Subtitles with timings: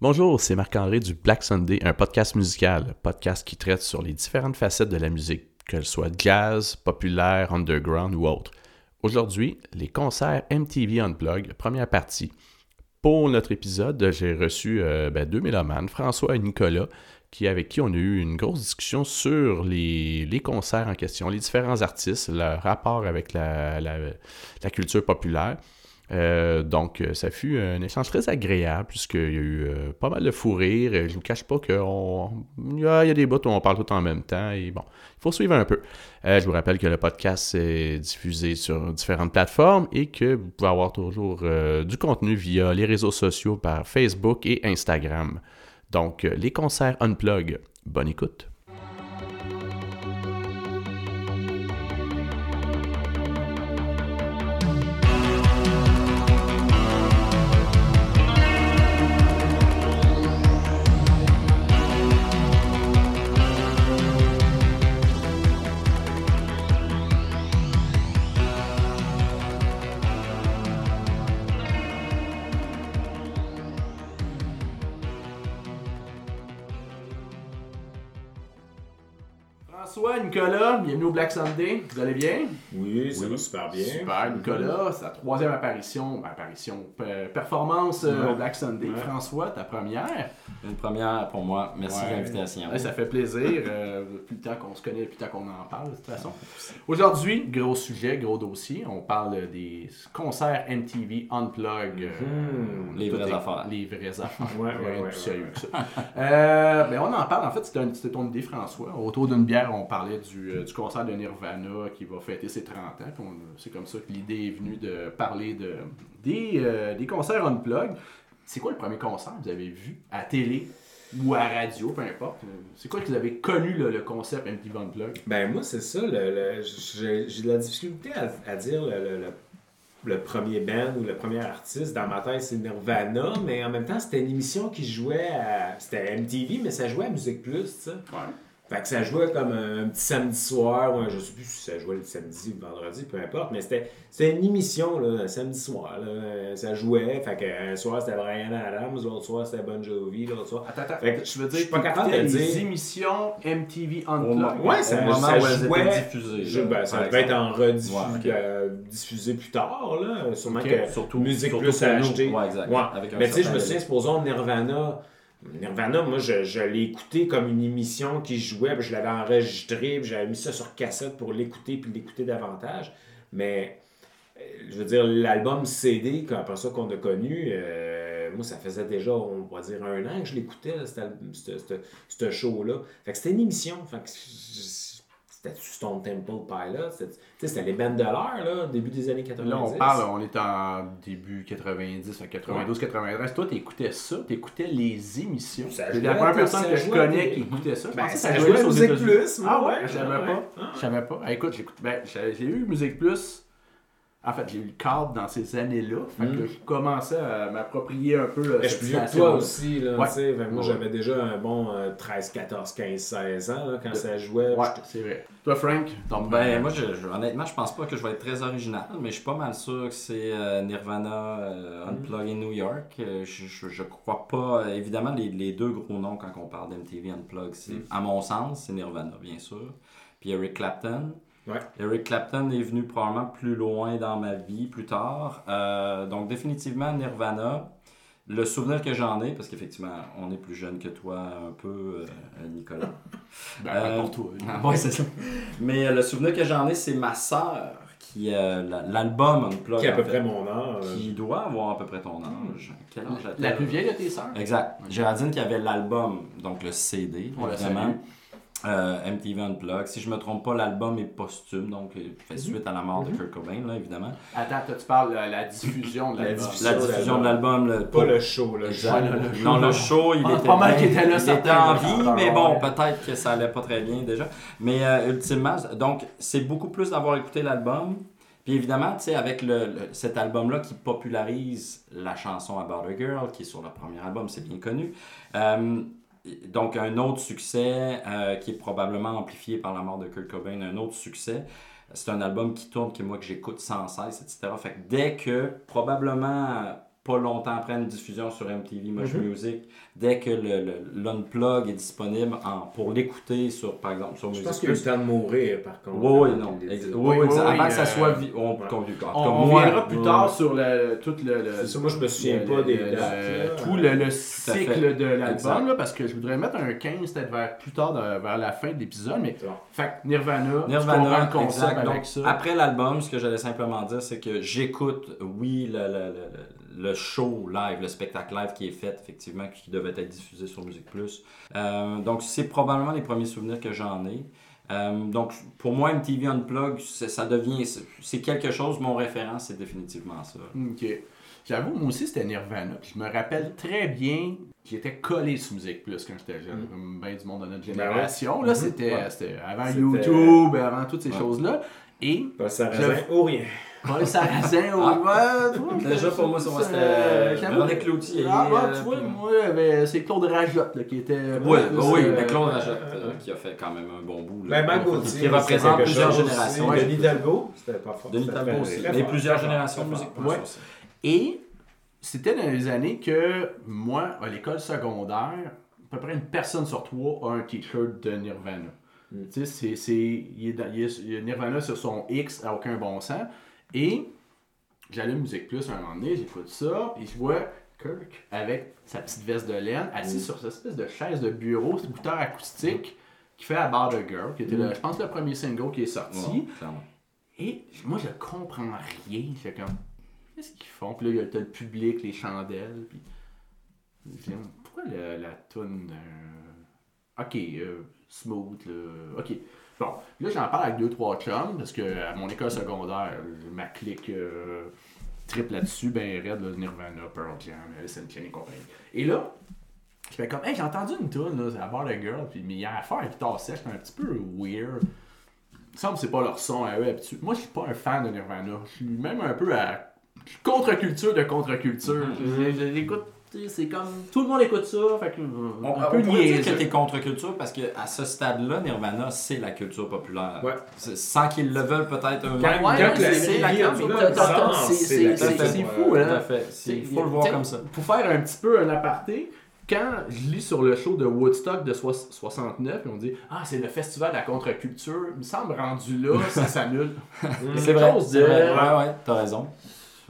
[0.00, 4.54] Bonjour, c'est Marc-André du Black Sunday, un podcast musical, podcast qui traite sur les différentes
[4.54, 8.52] facettes de la musique, qu'elle soit jazz, populaire, underground ou autre.
[9.02, 12.30] Aujourd'hui, les concerts MTV Unplugged, première partie.
[13.02, 16.86] Pour notre épisode, j'ai reçu euh, ben, deux mélomanes, François et Nicolas,
[17.32, 21.40] qui, avec qui on a eu une grosse discussion sur les, concerts en question, les
[21.40, 25.56] différents artistes, leur rapport avec la culture populaire.
[26.10, 30.08] Euh, donc, euh, ça fut un échange très agréable puisqu'il y a eu euh, pas
[30.08, 30.92] mal de fou rire.
[30.92, 33.84] Je ne vous cache pas qu'il y, a, y a des bouts où on parle
[33.84, 34.82] tout en même temps et bon,
[35.18, 35.82] il faut suivre un peu.
[36.24, 40.70] je vous rappelle que le podcast est diffusé sur différentes plateformes et que vous pouvez
[40.70, 41.42] avoir toujours
[41.84, 45.40] du contenu via les réseaux sociaux par Facebook et Instagram.
[45.90, 47.60] Donc, les concerts Unplug.
[47.86, 48.47] Bonne écoute.
[81.28, 81.82] Black Sunday.
[81.90, 82.38] Vous allez bien?
[82.74, 83.84] Oui, ça va super bien.
[83.84, 86.86] Super, Nicolas, c'est ta troisième apparition, apparition,
[87.34, 88.88] performance euh, Black Sunday.
[88.96, 90.30] François, ta première?
[90.64, 91.74] Une première pour moi.
[91.78, 92.62] Merci de l'invitation.
[92.78, 93.62] ça fait plaisir.
[93.66, 96.06] euh, plus le temps qu'on se connaît, plus le temps qu'on en parle, de toute
[96.06, 96.32] façon.
[96.86, 98.84] Aujourd'hui, gros sujet, gros dossier.
[98.88, 102.02] On parle des concerts MTV Unplug.
[102.02, 103.66] Euh, hmm, les vraies affaires.
[103.70, 104.46] Les vraies affaires.
[104.58, 105.66] ouais, ouais, ouais, sérieux que ça.
[106.16, 107.46] euh, ben, on en parle.
[107.46, 108.94] En fait, c'était ton idée, François.
[108.96, 112.64] Autour d'une bière, on parlait du, euh, du, concert de Nirvana qui va fêter ses
[112.64, 113.34] 30 ans.
[113.56, 115.74] C'est comme ça que l'idée est venue de parler de,
[116.22, 117.90] des, euh, des concerts Unplug.
[118.44, 120.68] C'est quoi le premier concert que vous avez vu à télé
[121.22, 122.40] ou à radio, peu importe?
[122.76, 125.22] C'est quoi que vous avez connu le concept MTV Unplugged?
[125.26, 126.00] Ben moi, c'est ça.
[126.00, 128.10] J'ai de la difficulté
[128.46, 129.32] à, dire le,
[130.04, 131.94] le, premier band ou le premier artiste.
[131.94, 135.78] Dans ma tête, c'est Nirvana, mais en même temps, c'était une émission qui jouait à...
[135.78, 137.90] C'était MTV, mais ça jouait à Musique Plus, tu sais.
[137.90, 138.32] Ouais.
[138.68, 141.78] Fait que ça jouait comme un petit samedi soir, ou je sais plus si ça
[141.78, 145.58] jouait le samedi ou le vendredi, peu importe, mais c'était, une émission, là, un samedi
[145.58, 145.98] soir.
[145.98, 150.26] Là, ça jouait, fait que un soir c'était Brian Adams, l'autre soir c'était Bon Jovi,
[150.26, 150.66] l'autre soir.
[150.68, 152.38] Attends, attends, fait que, je veux dire, je suis pas capable de dire.
[152.38, 154.66] des émissions MTV Unplugged.
[154.66, 155.86] Ouais, ça, moment ça où elles jouait.
[155.86, 157.96] Étaient diffusées, je, ben, ça devait être en rediffusé
[158.26, 160.34] euh, diffusé plus tard, là.
[160.34, 162.28] Sûrement que surtout, Musique surtout Plus acheté.
[162.28, 162.68] Ouais, exact.
[162.68, 163.08] Ouais.
[163.18, 165.00] mais tu sais, je me souviens, supposons Nirvana.
[165.42, 170.10] Nirvana, moi, je, l'ai écouté comme une émission qui jouait, puis je l'avais enregistré, puis
[170.10, 172.92] j'avais mis ça sur cassette pour l'écouter, puis l'écouter davantage.
[173.32, 173.80] Mais,
[174.38, 178.84] euh, je veux dire, l'album CD, après ça qu'on a connu, euh, moi, ça faisait
[178.84, 180.74] déjà, on va dire, un an que je l'écoutais,
[182.08, 182.82] ce show-là.
[183.04, 183.84] Fait que c'était une émission.
[183.84, 184.10] Fait que
[185.40, 186.90] c'était Stone Temple Pilot,
[187.38, 189.48] c'était les bandes de l'heure, là, début des années 90.
[189.48, 193.34] Là, on parle, on est en début 90, 92, 93.
[193.34, 195.68] Toi, t'écoutais ça, t'écoutais les émissions.
[195.70, 197.90] C'est la première personne que je connais qui écoutait ça.
[197.94, 199.40] Ben, ça, ça jouait, Musique Plus.
[199.46, 199.74] Ah ouais?
[199.82, 200.42] Je savais pas.
[200.74, 201.20] Je savais pas.
[201.28, 203.47] écoute, ben, j'ai eu Musique Plus
[204.28, 206.00] en fait, j'ai eu le cadre dans ces années-là.
[206.18, 206.46] Fait que mm.
[206.46, 209.18] je commençais à m'approprier un peu euh, cette situation.
[209.18, 210.48] toi aussi, là, ouais.
[210.50, 214.54] moi j'avais déjà un bon 13, 14, 15, 16 ans là, quand ça jouait.
[214.54, 215.26] Ouais, c'est vrai.
[215.44, 215.88] Toi, Frank?
[216.10, 219.08] Donc, ben, moi, je, honnêtement, je pense pas que je vais être très original, mais
[219.08, 221.88] je suis pas mal sûr que c'est euh, Nirvana euh, mm.
[221.88, 222.96] Unplugged in New York.
[222.98, 224.68] je, je, je, crois pas.
[224.74, 227.84] évidemment, les, les, deux gros noms quand on parle d'MTV Unplugged, c'est, mm.
[227.90, 229.72] à mon sens, c'est Nirvana, bien sûr.
[230.20, 231.14] Puis Eric Clapton.
[231.78, 235.44] Eric Clapton est venu probablement plus loin dans ma vie plus tard.
[235.48, 237.70] Euh, donc définitivement Nirvana.
[238.30, 239.88] Le souvenir que j'en ai, parce qu'effectivement,
[240.20, 242.90] on est plus jeune que toi un peu, euh, Nicolas.
[243.64, 244.30] ben, euh, pour toi.
[244.64, 245.02] Oui, c'est ça.
[245.60, 249.80] Mais le souvenir que j'en ai, c'est ma sœur qui l'album Unplugged.
[249.80, 250.84] Qui a à peu près mon âge.
[250.94, 252.74] Qui doit avoir à peu près ton âge.
[252.90, 254.28] Quel âge La plus vieille de tes sœurs?
[254.36, 254.78] Exact.
[254.90, 257.94] Géraldine qui avait l'album, donc le CD, évidemment.
[258.64, 259.86] Euh, MTV Unplugged.
[259.86, 262.40] Si je me trompe pas, l'album est posthume, donc il fait mhm.
[262.40, 263.16] suite à la mort de mhm.
[263.16, 264.10] Kurt Cobain, là, évidemment.
[264.34, 266.46] Attends, tu parles de la diffusion de l'album.
[266.62, 267.86] La diffusion de l'album.
[267.92, 268.68] Pas le show, là.
[269.44, 272.32] non, le show, il était, pas mal qui était là, il était en vie, mais
[272.32, 274.28] bon, peut-être que ça allait pas très bien déjà.
[274.58, 277.96] Mais euh, ultimement, donc, c'est beaucoup plus d'avoir écouté l'album.
[278.44, 283.30] Puis évidemment, tu sais, avec le, cet album-là qui popularise la chanson About a Girl,
[283.30, 284.94] qui est sur le premier album, c'est bien connu.
[285.36, 285.82] Euh,
[286.46, 290.60] donc, un autre succès euh, qui est probablement amplifié par la mort de Kurt Cobain,
[290.60, 291.44] un autre succès.
[291.94, 294.52] C'est un album qui tourne, que moi, que j'écoute sans cesse, etc.
[294.58, 296.76] Fait que dès que, probablement
[297.08, 299.20] pas longtemps après une diffusion sur MTV Much Mhm.
[299.22, 304.28] Music, dès que le, le- l'unplug est disponible en, pour l'écouter sur, par exemple, sur
[304.28, 305.96] Je Music pense qu'il y a eu le temps de mourir, par contre.
[305.96, 306.58] Oui, oui, non.
[306.70, 306.92] Ex- dit.
[306.94, 307.44] oui, Oui, exact.
[307.48, 308.12] oui, Avant que ça euh, soit.
[308.12, 308.66] vi- on, ouais.
[309.14, 310.04] On, on moi, viendra plus ouais.
[310.04, 312.78] tard sur le, tout le, le- C'est ça, moi, je me souviens le- pas des
[313.64, 317.56] tout le, cycle de l'album, là, parce que je voudrais mettre un 15 peut-être vers,
[317.58, 319.36] plus tard, de- vers la fin de l'épisode, mais
[319.72, 321.88] fait que Nirvana, tu comprends Nirvana, le concept exact.
[321.88, 322.20] avec ça.
[322.28, 325.78] après l'album, ce que j'allais simplement dire, c'est que j'écoute, oui, le,
[326.78, 330.64] le, show live, le spectacle live qui est fait, effectivement, qui devait être diffusé sur
[330.64, 331.22] Musique Plus.
[331.56, 334.24] Euh, donc, c'est probablement les premiers souvenirs que j'en ai.
[334.70, 339.56] Euh, donc, pour moi, MTV Unplugged, c'est- ça devient, c'est- quelque chose, mon référent, c'est
[339.58, 340.38] définitivement ça.
[340.54, 340.84] Ok.
[341.46, 342.74] J'avoue, moi aussi, c'était Nirvana.
[342.74, 346.66] Puis je me rappelle très bien j'étais collé sur Musique Plus quand j'étais jeune.
[346.68, 348.40] Comme bien du monde de notre Ben génération.
[348.40, 348.46] ouais.
[348.48, 348.58] Là, Mhm.
[348.58, 349.36] c'était Ouais.
[349.46, 351.18] avant YouTube, avant toutes ces Ouais.
[351.18, 351.62] choses-là.
[352.02, 353.44] Et Pas sarrasin ou rien.
[353.88, 355.50] Paul Sarrazin, au Ah.
[355.82, 358.24] Déjà, pour moi, c'était euh, Véronique Cloutier.
[358.28, 361.38] Ah, ouais, euh, tu vois, moi, ben, c'est Claude Rajotte là, qui était.
[361.42, 364.02] Oui, plus, oui, euh, mais Claude Rajotte, euh, euh, qui a fait quand même un
[364.04, 364.46] bon bout.
[364.46, 364.62] là.
[364.62, 366.70] Ben, Qui représente plusieurs chose générations.
[366.70, 368.10] Denis Talbot, c'était pas fort.
[368.10, 368.82] Denis très- aussi.
[368.92, 370.08] Mais plusieurs générations de musique.
[371.04, 371.40] Et
[372.00, 375.32] c'était dans les années que moi, à l'école secondaire,
[375.90, 378.72] à peu près une personne sur trois a un t-shirt de Nirvana.
[379.10, 379.22] Mm.
[379.32, 380.26] Tu sais, c'est,
[381.22, 383.22] Nirvana sur son X à aucun bon sens.
[383.74, 384.08] Et
[384.90, 387.50] j'allume Musique Plus un moment donné, j'écoute ça, et je vois
[387.80, 390.20] Kirk avec sa petite veste de laine, assis Mm.
[390.20, 392.96] sur cette espèce de chaise de bureau, ce écouteur acoustique,
[393.36, 394.74] qui fait About a Girl, qui était, le- Mm.
[394.74, 396.48] je pense, le premier single qui est sorti.
[396.60, 396.68] Ouais.
[397.38, 398.64] Et moi, je comprends
[399.06, 399.32] rien.
[399.36, 399.76] J'étais comme,
[400.34, 400.94] qu'est-ce qu'ils font?
[400.94, 402.86] Puis là, il y a le public, les chandelles.
[402.88, 403.00] Puis,
[404.16, 405.90] je dis, pourquoi le- la toune.
[405.92, 409.18] euh, Ok, euh, smooth, là.
[409.18, 409.32] Ok.
[409.80, 413.12] Bon, là, j'en parle avec deux, trois chums, parce que à mon école secondaire,
[413.52, 414.64] ma clique euh,
[415.26, 417.54] triple là-dessus, ben raide, là, Nirvana, Pearl Jam,
[417.86, 418.56] Chains et compagnie.
[418.94, 419.30] Et là,
[420.10, 422.52] je fais comme, hey, j'ai entendu une tune, là, à Bar the Girl, puis il
[422.52, 424.82] y a affaire à guitare sèche, un petit peu weird.
[425.52, 427.20] Il me semble que c'est pas leur son à eux habituel.
[427.22, 428.58] Moi, je suis pas un fan de Nirvana.
[428.64, 429.92] Je suis même un peu à
[430.42, 432.06] contre-culture de contre-culture.
[432.18, 432.86] Je- je- sais,
[433.48, 433.88] c'est comme.
[434.12, 435.20] Tout le monde écoute ça, fait que.
[435.20, 435.24] euh,
[435.62, 439.10] On, un on peu pourrait dire que t'es contre-culture parce que à ce stade-là, Nirvana,
[439.10, 440.40] c'est la culture populaire.
[440.42, 440.54] Ouais.
[440.76, 442.40] Sans qu'ils le veulent peut-être eux-mêmes.
[442.40, 443.72] Quand, Ouais, quand c'est la c'est- culture,
[445.64, 446.08] fou, Tout hein.
[446.16, 446.46] à fait.
[446.50, 447.58] C'est- Il faut le voir comme ça.
[447.72, 449.30] Pour faire un petit peu un aparté,
[449.68, 453.58] quand je lis sur le show de Woodstock de soix- 69, on dit Ah, c'est
[453.58, 456.92] le festival de la contre-culture, il me semble rendu là, ça s'annule.
[457.56, 457.92] C'est vrai.
[457.92, 459.46] Ouais, ouais, t'as raison.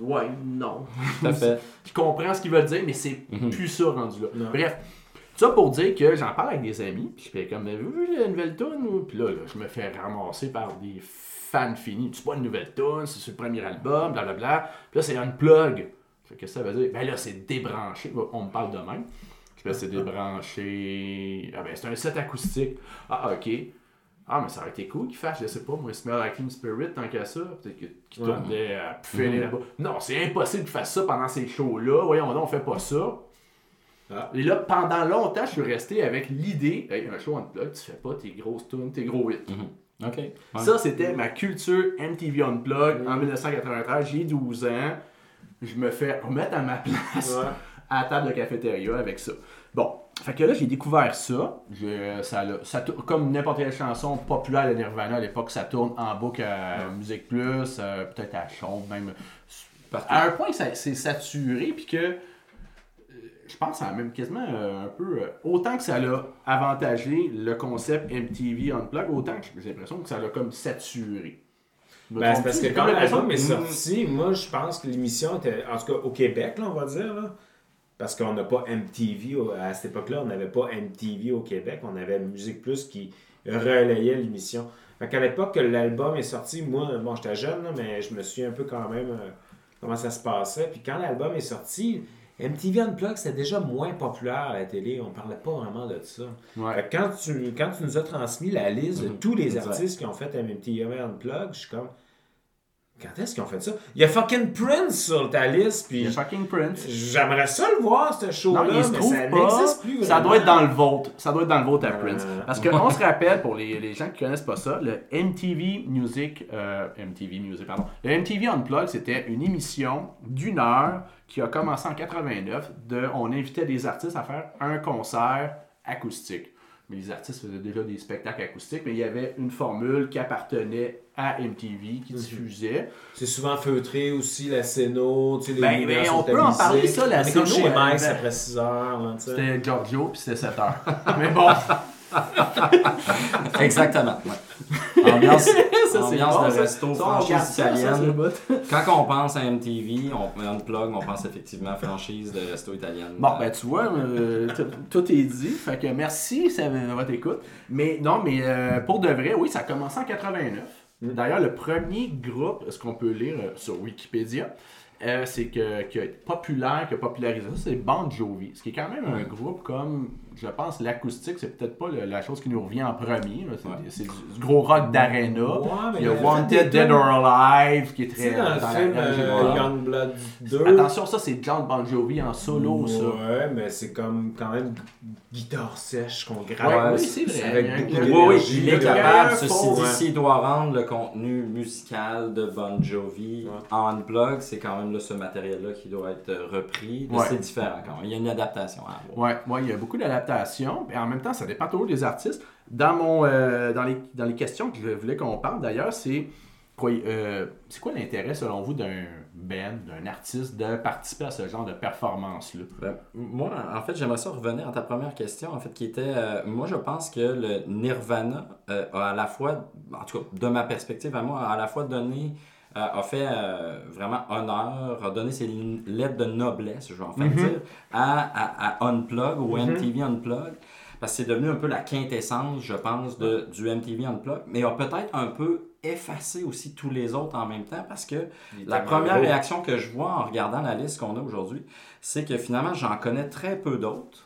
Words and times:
Ouais, 0.01 0.29
non. 0.45 0.87
Tout 1.21 1.27
à 1.27 1.33
fait. 1.33 1.61
Je 1.87 1.93
comprends 1.93 2.33
ce 2.35 2.41
qu'ils 2.41 2.51
veulent 2.51 2.65
dire, 2.67 2.83
mais 2.87 2.93
c'est 2.93 3.21
Mhm. 3.31 3.51
plus 3.51 3.69
ça 3.69 3.91
rendu 3.91 4.21
là. 4.23 4.29
Non. 4.35 4.51
Bref, 4.51 4.77
ça 5.37 5.51
pour 5.51 5.71
dire 5.71 5.95
que 5.95 6.15
j'en 6.17 6.33
parle 6.35 6.49
avec 6.51 6.63
des 6.63 6.81
amis, 6.81 7.13
puis 7.17 7.25
je 7.27 7.31
fais 7.31 7.47
comme, 7.47 7.67
avez-vous 7.67 7.91
vu 7.93 8.17
la 8.19 8.29
nouvelle 8.29 8.57
tune 8.57 8.87
ou? 8.89 9.01
Puis 9.05 9.19
là, 9.19 9.31
là, 9.31 9.43
je 9.47 9.59
me 9.59 9.67
fais 9.69 9.91
ramasser 9.91 10.51
par 10.53 10.75
des 10.79 11.01
fans 11.01 11.75
finis. 11.77 12.11
C'est 12.13 12.25
pas 12.25 12.35
une 12.35 12.43
nouvelle 12.43 12.73
tune, 12.75 13.07
c'est 13.07 13.19
sur 13.21 13.33
le 13.33 13.37
premier 13.37 13.63
album, 13.65 14.13
blablabla. 14.13 14.71
Puis 14.91 14.99
là, 14.99 15.03
c'est 15.03 15.17
un 15.17 15.29
plug. 15.29 15.89
Fait 16.25 16.35
que 16.37 16.47
ça 16.47 16.63
veut 16.63 16.75
dire, 16.75 16.91
ben 16.93 17.07
là, 17.07 17.17
c'est 17.17 17.47
débranché. 17.47 18.13
On 18.33 18.45
me 18.45 18.51
parle 18.51 18.71
de 18.73 18.79
même. 18.79 19.05
Je 19.57 19.63
fais, 19.63 19.73
c'est 19.73 19.89
débranché. 19.89 21.53
Ah 21.57 21.63
ben, 21.63 21.73
c'est 21.75 21.89
un 21.89 21.95
set 21.97 22.17
acoustique. 22.17 22.79
Ah, 23.09 23.33
ok. 23.33 23.49
Ah, 24.29 24.41
mais 24.43 24.49
ça 24.49 24.61
aurait 24.61 24.71
été 24.71 24.87
cool 24.89 25.09
qu'il 25.09 25.17
fasse, 25.17 25.41
je 25.41 25.47
sais 25.47 25.65
pas, 25.65 25.75
moi, 25.81 25.93
Smell 25.95 26.17
Like 26.17 26.35
Teen 26.35 26.51
Spirit, 26.51 26.93
tant 26.95 27.09
qu'à 27.09 27.25
ça. 27.25 27.41
Peut-être 27.41 27.79
que- 27.81 27.87
qu'il 28.11 28.23
Ouais. 28.25 28.29
tournait 28.35 28.75
à 28.75 29.01
Mhm. 29.15 29.41
là-bas. 29.41 29.59
Non, 29.79 30.01
c'est 30.01 30.23
impossible 30.25 30.65
qu'il 30.65 30.73
fasse 30.73 30.93
ça 30.93 31.03
pendant 31.05 31.29
ces 31.29 31.47
shows-là. 31.47 32.05
Voyons 32.05 32.29
on 32.31 32.47
fait 32.47 32.61
pas 32.61 32.79
ça. 32.79 33.19
Ah. 34.11 34.31
Et 34.35 34.43
là, 34.43 34.57
pendant 34.57 35.05
longtemps, 35.05 35.45
je 35.47 35.51
suis 35.53 35.63
resté 35.63 36.03
avec 36.03 36.29
l'idée, 36.31 36.87
hey, 36.91 37.09
un 37.15 37.19
show 37.19 37.37
Unplugged, 37.37 37.73
tu 37.73 37.81
fais 37.91 37.97
pas 37.99 38.15
tes 38.15 38.31
grosses 38.31 38.67
tunes, 38.69 38.91
tes 38.93 39.05
gros 39.05 39.31
hits. 39.31 39.39
OK. 40.05 40.17
Ouais. 40.17 40.33
Ça, 40.57 40.79
c'était 40.79 41.13
ma 41.13 41.29
culture 41.29 41.93
MTV 41.99 42.43
Unplugged 42.43 43.07
en 43.07 43.17
1993. 43.17 44.07
J'ai 44.11 44.25
12 44.25 44.65
ans. 44.65 44.97
Je 45.61 45.75
me 45.75 45.91
fais 45.91 46.21
remettre 46.21 46.55
à 46.57 46.63
ma 46.63 46.77
place 47.13 47.37
Ouais. 47.37 47.47
à 47.91 48.03
la 48.03 48.09
table 48.09 48.29
de 48.29 48.33
cafétéria 48.33 48.97
avec 48.97 49.19
ça. 49.19 49.33
Bon, 49.79 49.95
fait 50.23 50.35
que 50.35 50.43
là, 50.43 50.55
j'ai 50.55 50.67
découvert 50.67 51.15
ça. 51.15 51.61
Je- 51.71 52.21
ça, 52.23 52.43
l'a- 52.45 52.59
ça 52.65 52.81
tourne- 52.81 53.03
comme 53.05 53.31
n'importe 53.31 53.59
quelle 53.59 53.73
chanson 53.73 54.17
populaire 54.17 54.69
de 54.69 54.75
Nirvana 54.75 55.17
à 55.17 55.21
l'époque, 55.21 55.53
ça 55.53 55.63
tourne 55.63 55.93
en 55.97 56.17
boucle 56.17 56.43
à 56.43 56.89
Musique 56.89 57.29
Plus, 57.29 57.77
euh, 57.79 58.05
peut-être 58.07 58.35
à 58.35 58.49
Chaude, 58.49 58.89
même. 58.91 59.13
Partout. 59.91 60.07
À 60.11 60.25
un 60.25 60.31
point 60.33 60.49
que 60.49 60.57
ça- 60.57 60.75
c'est 60.75 60.97
saturé, 60.97 61.73
puis 61.77 61.87
que 61.87 61.97
euh, 61.97 62.13
je 63.47 63.57
pense 63.57 63.79
que 63.79 63.85
ça 63.85 63.87
a 63.87 63.93
même 63.93 64.11
quasiment 64.13 64.45
euh, 64.49 64.87
un 64.87 64.89
peu. 64.89 65.21
euh, 65.23 65.29
autant 65.45 65.77
que 65.77 65.83
ça 65.85 66.01
l'a 66.01 66.27
avantagé 66.45 67.31
le 67.33 67.55
concept 67.55 68.11
MTV 68.13 68.73
Unplugged, 68.73 69.11
autant 69.13 69.37
que 69.37 69.47
j'ai 69.63 69.69
l'impression 69.71 69.99
que 69.99 70.09
ça 70.09 70.19
l'a 70.19 70.29
comme 70.29 70.51
saturé. 70.51 71.41
Ben, 72.11 72.35
c'est 72.35 72.43
parce 72.43 72.59
que 72.61 72.67
quand 72.75 72.87
l'album 72.87 73.31
est 73.31 73.37
sorti, 73.37 74.07
moi, 74.07 74.33
je 74.33 74.49
pense 74.49 74.81
que 74.81 74.89
l'émission 74.89 75.37
était, 75.39 75.63
en 75.73 75.79
tout 75.79 75.87
cas 75.93 75.99
au 76.03 76.11
Québec, 76.11 76.59
là, 76.59 76.65
on 76.69 76.75
va 76.75 76.87
dire, 76.87 77.15
là, 77.15 77.35
parce 77.99 78.15
qu'on 78.17 78.33
n'a 78.33 78.45
pas 78.45 78.65
MTV, 78.69 79.37
à 79.61 79.75
cette 79.75 79.91
époque-là, 79.91 80.23
on 80.23 80.27
n'avait 80.27 80.47
pas 80.51 80.69
MTV 80.73 81.33
au 81.33 81.41
Québec, 81.41 81.81
on 81.83 81.97
avait 81.97 82.19
Musique 82.21 82.63
Plus 82.63 82.85
qui 82.85 83.11
relayait 83.47 84.15
l'émission. 84.15 84.69
Fait 84.99 85.09
qu'à 85.09 85.21
l'époque 85.21 85.55
que 85.55 85.61
l'album 85.61 86.17
est 86.17 86.23
sorti, 86.23 86.63
moi, 86.63 86.97
bon, 86.99 87.15
j'étais 87.15 87.35
jeune, 87.37 87.63
là, 87.65 87.71
mais 87.77 88.03
je 88.03 88.15
me 88.15 88.23
suis 88.23 88.43
un 88.45 88.51
peu 88.51 88.65
quand 88.65 88.89
même 88.89 89.11
euh, 89.11 89.31
comment 89.81 89.97
ça 89.97 90.11
se 90.11 90.23
passait. 90.23 90.69
Puis 90.71 90.81
quand 90.85 90.99
l'album 90.99 91.35
est 91.35 91.41
sorti, 91.41 92.03
MTV 92.41 92.81
Unplugged, 92.81 93.17
c'était 93.17 93.37
déjà 93.37 93.61
moins 93.61 93.93
populaire 93.95 94.51
à 94.51 94.59
la 94.59 94.65
télé, 94.65 95.01
on 95.01 95.11
parlait 95.11 95.37
pas 95.37 95.51
vraiment 95.53 95.87
de 95.87 95.99
ça. 96.03 96.25
Ouais. 96.57 96.75
Fait 96.75 96.89
que 96.89 96.97
quand, 96.97 97.11
tu, 97.21 97.53
quand 97.57 97.71
tu 97.77 97.85
nous 97.85 97.97
as 97.99 98.03
transmis 98.03 98.51
la 98.51 98.71
liste 98.71 99.03
de 99.03 99.09
Mhm. 99.09 99.19
tous 99.19 99.35
les 99.35 99.57
artistes 99.57 99.99
qui 99.99 100.07
ont 100.07 100.13
fait 100.13 100.35
MTV 100.35 100.99
Unplugged, 101.01 101.49
je 101.53 101.59
suis 101.61 101.71
comme. 101.71 101.89
Quand 103.01 103.23
est-ce 103.23 103.35
qu'ils 103.35 103.43
ont 103.45 103.47
fait 103.47 103.63
ça? 103.63 103.71
Il 103.95 104.03
y 104.03 104.05
a 104.05 104.09
fucking 104.09 104.53
Prince 104.53 105.05
sur 105.07 105.31
ta 105.31 105.47
liste, 105.47 105.87
Il 105.93 105.99
y 105.99 106.01
a 106.03 106.07
puis 106.07 106.15
fucking 106.17 106.47
Prince. 106.49 106.85
j'aimerais 106.89 107.47
ça 107.47 107.67
le 107.77 107.83
voir, 107.83 108.13
ce 108.19 108.31
show-là, 108.33 108.65
mais 108.65 108.83
ça 108.83 108.91
n'existe 109.29 109.83
plus. 109.83 110.03
Ça 110.05 110.21
doit 110.21 110.37
être 110.39 110.45
dans 110.45 110.63
le 110.63 110.67
vote. 110.69 111.13
Ça 111.17 111.31
doit 111.33 111.43
être 111.43 111.49
dans 111.49 111.61
le 111.61 111.65
vote 111.67 111.85
à 111.85 111.89
Euh. 111.93 111.99
Prince. 112.01 112.27
Parce 112.45 112.59
qu'on 112.61 112.91
se 112.91 112.99
rappelle, 112.99 113.41
pour 113.41 113.55
les, 113.55 113.79
les 113.79 113.95
gens 113.95 114.09
qui 114.11 114.25
connaissent 114.25 114.43
pas 114.43 114.57
ça, 114.57 114.81
le 114.83 115.01
MTV 115.13 115.85
Music, 115.87 116.45
euh, 116.53 116.89
MTV 116.99 117.39
Music, 117.39 117.67
pardon, 117.67 117.85
le 118.03 118.19
MTV 118.19 118.47
Unplugged, 118.49 118.89
c'était 118.89 119.27
une 119.29 119.43
émission 119.43 120.09
d'une 120.27 120.59
heure 120.59 121.03
qui 121.29 121.41
a 121.41 121.47
commencé 121.47 121.89
en 121.89 121.95
89. 121.95 122.73
De, 122.89 123.09
on 123.15 123.31
invitait 123.33 123.65
des 123.67 123.87
artistes 123.87 124.17
à 124.17 124.23
faire 124.25 124.47
un 124.61 124.79
concert 124.79 125.57
acoustique. 125.85 126.47
Mais 126.91 126.97
les 126.97 127.11
artistes 127.11 127.41
faisaient 127.43 127.59
déjà 127.59 127.83
des 127.83 127.99
spectacles 127.99 128.43
acoustiques, 128.43 128.83
mais 128.87 128.93
il 128.93 128.99
y 128.99 129.05
avait 129.05 129.35
une 129.39 129.51
formule 129.51 130.09
qui 130.09 130.19
appartenait 130.19 131.01
à 131.17 131.39
MTV, 131.41 132.01
qui 132.07 132.13
Mhm. 132.15 132.19
diffusait. 132.19 132.89
C'est 133.15 133.27
souvent 133.27 133.57
feutré 133.57 134.11
aussi, 134.13 134.49
la 134.49 134.63
Céno. 134.63 135.39
Tu 135.41 135.47
sais, 135.47 135.53
les 135.53 135.61
Ben, 135.61 135.87
ben, 135.87 136.07
on 136.13 136.23
peut 136.23 136.41
en 136.41 136.53
parler, 136.53 136.87
ça, 136.87 137.07
la 137.07 137.25
comme 137.25 137.47
chez 137.47 137.69
Max 137.69 138.05
avait- 138.05 138.15
après 138.17 138.31
6 138.31 138.57
heures. 138.57 139.15
C'était 139.19 139.61
Giorgio, 139.63 140.07
puis 140.09 140.21
c'était 140.21 140.37
7 140.37 140.59
heures. 140.59 140.77
mais 141.19 141.29
bon, 141.31 141.49
Exactement. 143.61 144.19
ouais. 144.25 145.13
Ambiance, 145.13 145.49
Ça, 145.89 146.03
c'est 146.03 146.23
ambiance 146.23 146.37
bon, 146.37 146.47
de 146.47 146.51
ça. 146.51 146.61
resto, 146.61 146.95
Ça, 146.95 147.03
on 147.05 147.07
regarde 147.07 147.25
franchise 147.25 147.55
ça, 147.55 147.63
ça, 147.65 147.75
c'est 147.77 147.81
italienne. 147.83 148.13
bout. 148.13 148.55
Quand 148.87 149.01
on 149.01 149.05
pense 149.05 149.37
à 149.37 149.45
MTV, 149.51 150.11
on 150.13 150.41
Unplug, 150.41 150.95
on 150.95 151.01
pense 151.01 151.25
effectivement 151.25 151.71
à 151.71 151.75
franchise 151.77 152.33
de 152.33 152.41
resto 152.51 152.73
italienne. 152.75 153.15
Bon, 153.19 153.31
ben 153.39 153.51
tu 153.51 153.67
vois, 153.67 153.93
euh, 153.93 154.49
tout- 154.55 154.65
tout 154.91 155.13
est 155.13 155.23
dit. 155.25 155.49
Fait 155.49 155.79
que 155.79 155.87
merci, 155.89 156.51
ça 156.51 156.69
votre 156.69 157.11
écoute. 157.11 157.41
Mais 157.71 157.99
non, 158.03 158.21
mais 158.25 158.41
euh, 158.43 158.81
pour 158.81 159.01
de 159.01 159.09
vrai, 159.09 159.35
oui, 159.35 159.49
ça 159.49 159.61
a 159.61 159.63
commencé 159.65 159.99
en 159.99 160.05
89. 160.05 160.63
Mm. 161.01 161.09
D'ailleurs, 161.13 161.41
le 161.41 161.55
premier 161.55 162.09
groupe, 162.09 162.65
ce 162.71 162.79
qu'on 162.79 162.95
peut 162.95 163.11
lire 163.11 163.37
euh, 163.39 163.51
sur 163.57 163.81
Wikipédia, 163.81 164.55
euh, 165.07 165.23
c'est 165.27 165.47
que, 165.47 165.83
qui 165.83 166.01
a 166.01 166.05
été 166.05 166.19
populaire, 166.27 166.87
qui 166.89 166.95
a 166.95 166.99
popularisé 166.99 167.47
ça, 167.51 167.57
c'est 167.57 167.77
Bon 167.77 168.11
Jovi. 168.11 168.51
Ce 168.55 168.63
qui 168.63 168.71
est 168.71 168.73
quand 168.73 168.89
même 168.89 169.05
un 169.07 169.23
groupe 169.23 169.63
comme, 169.63 170.11
je 170.41 170.47
pense, 170.49 170.81
l'acoustique, 170.81 171.39
c'est 171.39 171.57
peut-être 171.57 171.79
pas 171.79 171.89
le- 171.89 172.05
la 172.07 172.23
chose 172.23 172.41
qui 172.41 172.49
nous 172.49 172.63
revient 172.63 172.83
en 172.85 172.95
premier. 172.95 173.47
C'est 173.61 173.69
Ouais. 173.69 173.75
c'est 173.89 174.03
du, 174.05 174.09
du 174.35 174.41
gros 174.41 174.61
rock 174.63 174.91
d'arena. 174.93 175.61
Ouais, 175.61 175.69
Il 176.01 176.07
y 176.07 176.09
a 176.09 176.13
Wanted, 176.13 176.71
Dead 176.71 176.91
or 176.91 177.05
Alive, 177.05 177.93
qui 177.95 178.05
est 178.05 178.09
très. 178.09 178.31
sais, 178.31 178.37
dans 178.37 178.55
le 178.55 178.61
film 178.61 178.93
euh. 178.97 179.55
Youngblood 179.57 180.15
2. 180.43 180.67
Attention, 180.67 181.07
ça, 181.07 181.19
c'est 181.19 181.39
John 181.43 181.67
Bon 181.67 181.85
Jovi 181.85 182.23
en 182.23 182.33
solo, 182.33 182.87
ça. 182.87 183.03
Ouais, 183.05 183.51
mais 183.55 183.69
c'est 183.69 183.93
comme 183.93 184.33
quand 184.39 184.49
même 184.51 184.75
guitare 185.33 185.77
sèche 185.77 186.25
qu'on 186.25 186.35
Ouais, 186.41 186.55
grave. 186.55 186.95
oui, 186.99 187.05
c'est 187.05 187.25
vrai. 187.25 187.49
Avec 187.51 187.87
beaucoup 188.01 188.29
Oui, 188.29 188.35
oui, 188.37 188.59
il 188.63 188.69
est 188.71 188.77
le 188.77 188.79
capable, 188.79 189.35
ceci 189.37 189.75
dit, 189.75 189.81
ouais. 189.81 189.87
s'il 189.87 190.15
doit 190.15 190.37
rendre 190.37 190.75
le 190.75 190.83
contenu 190.85 191.43
musical 191.43 192.33
de 192.33 192.47
Bon 192.47 192.81
Jovi 192.83 193.45
Ouais. 193.47 193.53
en 193.71 193.89
unplug, 193.89 194.41
c'est 194.41 194.59
quand 194.59 194.79
même 194.79 194.93
là, 194.93 195.01
ce 195.01 195.15
matériel-là 195.15 195.73
qui 195.73 195.89
doit 195.89 196.11
être 196.11 196.33
repris. 196.53 197.09
Mais 197.11 197.19
Ouais. 197.19 197.25
C'est 197.29 197.41
différent 197.41 197.83
quand 197.85 197.97
même. 197.97 198.05
Il 198.05 198.11
y 198.11 198.15
a 198.15 198.17
une 198.19 198.29
adaptation 198.29 198.83
à 198.87 199.01
avoir. 199.13 199.19
Ouais, 199.19 199.53
ouais, 199.55 199.63
il 199.65 199.69
y 199.69 199.73
a 199.73 199.77
beaucoup 199.77 199.97
d'adaptations. 199.99 200.28
Et 200.31 200.97
en 200.97 201.07
même 201.07 201.21
temps, 201.21 201.33
ça 201.33 201.47
dépend 201.47 201.69
toujours 201.69 201.87
des 201.87 202.05
artistes. 202.05 202.45
Dans, 202.71 202.95
mon, 202.95 203.25
euh, 203.25 203.73
dans, 203.73 203.85
les, 203.85 203.97
dans 204.15 204.27
les 204.27 204.35
questions 204.35 204.71
que 204.71 204.79
je 204.79 204.91
voulais 204.91 205.17
qu'on 205.17 205.39
parle 205.39 205.61
d'ailleurs, 205.61 205.93
c'est 205.93 206.29
quoi, 206.77 206.91
euh, 206.91 207.47
c'est 207.69 207.81
quoi 207.81 207.93
l'intérêt 207.93 208.35
selon 208.35 208.61
vous 208.61 208.75
d'un 208.75 209.05
band, 209.35 209.79
d'un 209.87 210.07
artiste 210.07 210.57
de 210.57 210.77
participer 210.77 211.25
à 211.25 211.31
ce 211.31 211.49
genre 211.49 211.65
de 211.65 211.73
performance-là? 211.73 212.65
Ben, 212.81 212.97
moi, 213.15 213.51
en 213.75 213.81
fait, 213.83 213.97
j'aimerais 213.97 214.19
ça 214.19 214.31
revenir 214.31 214.69
à 214.69 214.73
ta 214.73 214.83
première 214.83 215.15
question, 215.15 215.53
en 215.53 215.61
fait, 215.61 215.73
qui 215.73 215.87
était, 215.87 216.03
euh, 216.05 216.43
moi, 216.45 216.67
je 216.67 216.77
pense 216.77 217.09
que 217.09 217.21
le 217.21 217.67
Nirvana 217.67 218.49
a 218.69 219.11
à 219.11 219.15
la 219.15 219.27
fois, 219.27 219.71
en 219.99 220.05
tout 220.05 220.19
cas, 220.19 220.27
de 220.33 220.49
ma 220.49 220.65
perspective 220.65 221.17
à 221.17 221.23
moi, 221.23 221.41
a 221.41 221.53
à 221.53 221.57
la 221.57 221.69
fois 221.69 221.85
donné, 221.85 222.35
a 222.75 223.03
fait 223.03 223.27
euh, 223.31 223.81
vraiment 223.91 224.21
honneur, 224.31 225.05
a 225.05 225.11
donné 225.11 225.33
ses 225.33 225.47
lettres 225.87 226.17
de 226.17 226.25
noblesse, 226.27 226.89
je 226.89 226.95
vais 226.95 227.05
en 227.05 227.13
fait 227.13 227.25
Mhm. 227.25 227.35
dire, 227.37 227.61
à, 227.93 228.21
à, 228.21 228.85
à 228.85 228.87
Unplug 228.87 229.39
ou 229.41 229.57
Mhm. 229.57 229.71
MTV 229.73 230.03
Unplug. 230.03 230.53
Parce 231.01 231.13
que 231.13 231.23
c'est 231.23 231.29
devenu 231.29 231.49
un 231.49 231.55
peu 231.55 231.69
la 231.69 231.79
quintessence, 231.79 232.61
je 232.63 232.75
pense, 232.75 233.19
de, 233.19 233.47
du 233.53 233.69
MTV 233.69 234.05
Unplug, 234.05 234.41
mais 234.49 234.65
a 234.65 234.71
peut-être 234.73 235.15
un 235.15 235.29
peu 235.29 235.71
effacé 235.85 236.43
aussi 236.43 236.75
tous 236.75 236.91
les 236.91 237.15
autres 237.15 237.37
en 237.39 237.47
même 237.47 237.63
temps 237.65 237.85
parce 237.89 238.05
que 238.05 238.17
la 238.67 238.81
première 238.81 239.21
réaction 239.21 239.63
que 239.63 239.79
je 239.79 239.91
vois 239.93 240.11
en 240.11 240.25
regardant 240.25 240.61
la 240.61 240.75
liste 240.75 240.99
qu'on 240.99 241.17
a 241.17 241.21
aujourd'hui, 241.21 241.63
c'est 242.01 242.25
que 242.25 242.37
finalement, 242.37 242.75
j'en 242.75 242.97
connais 242.97 243.29
très 243.29 243.55
peu 243.57 243.77
d'autres. 243.79 244.25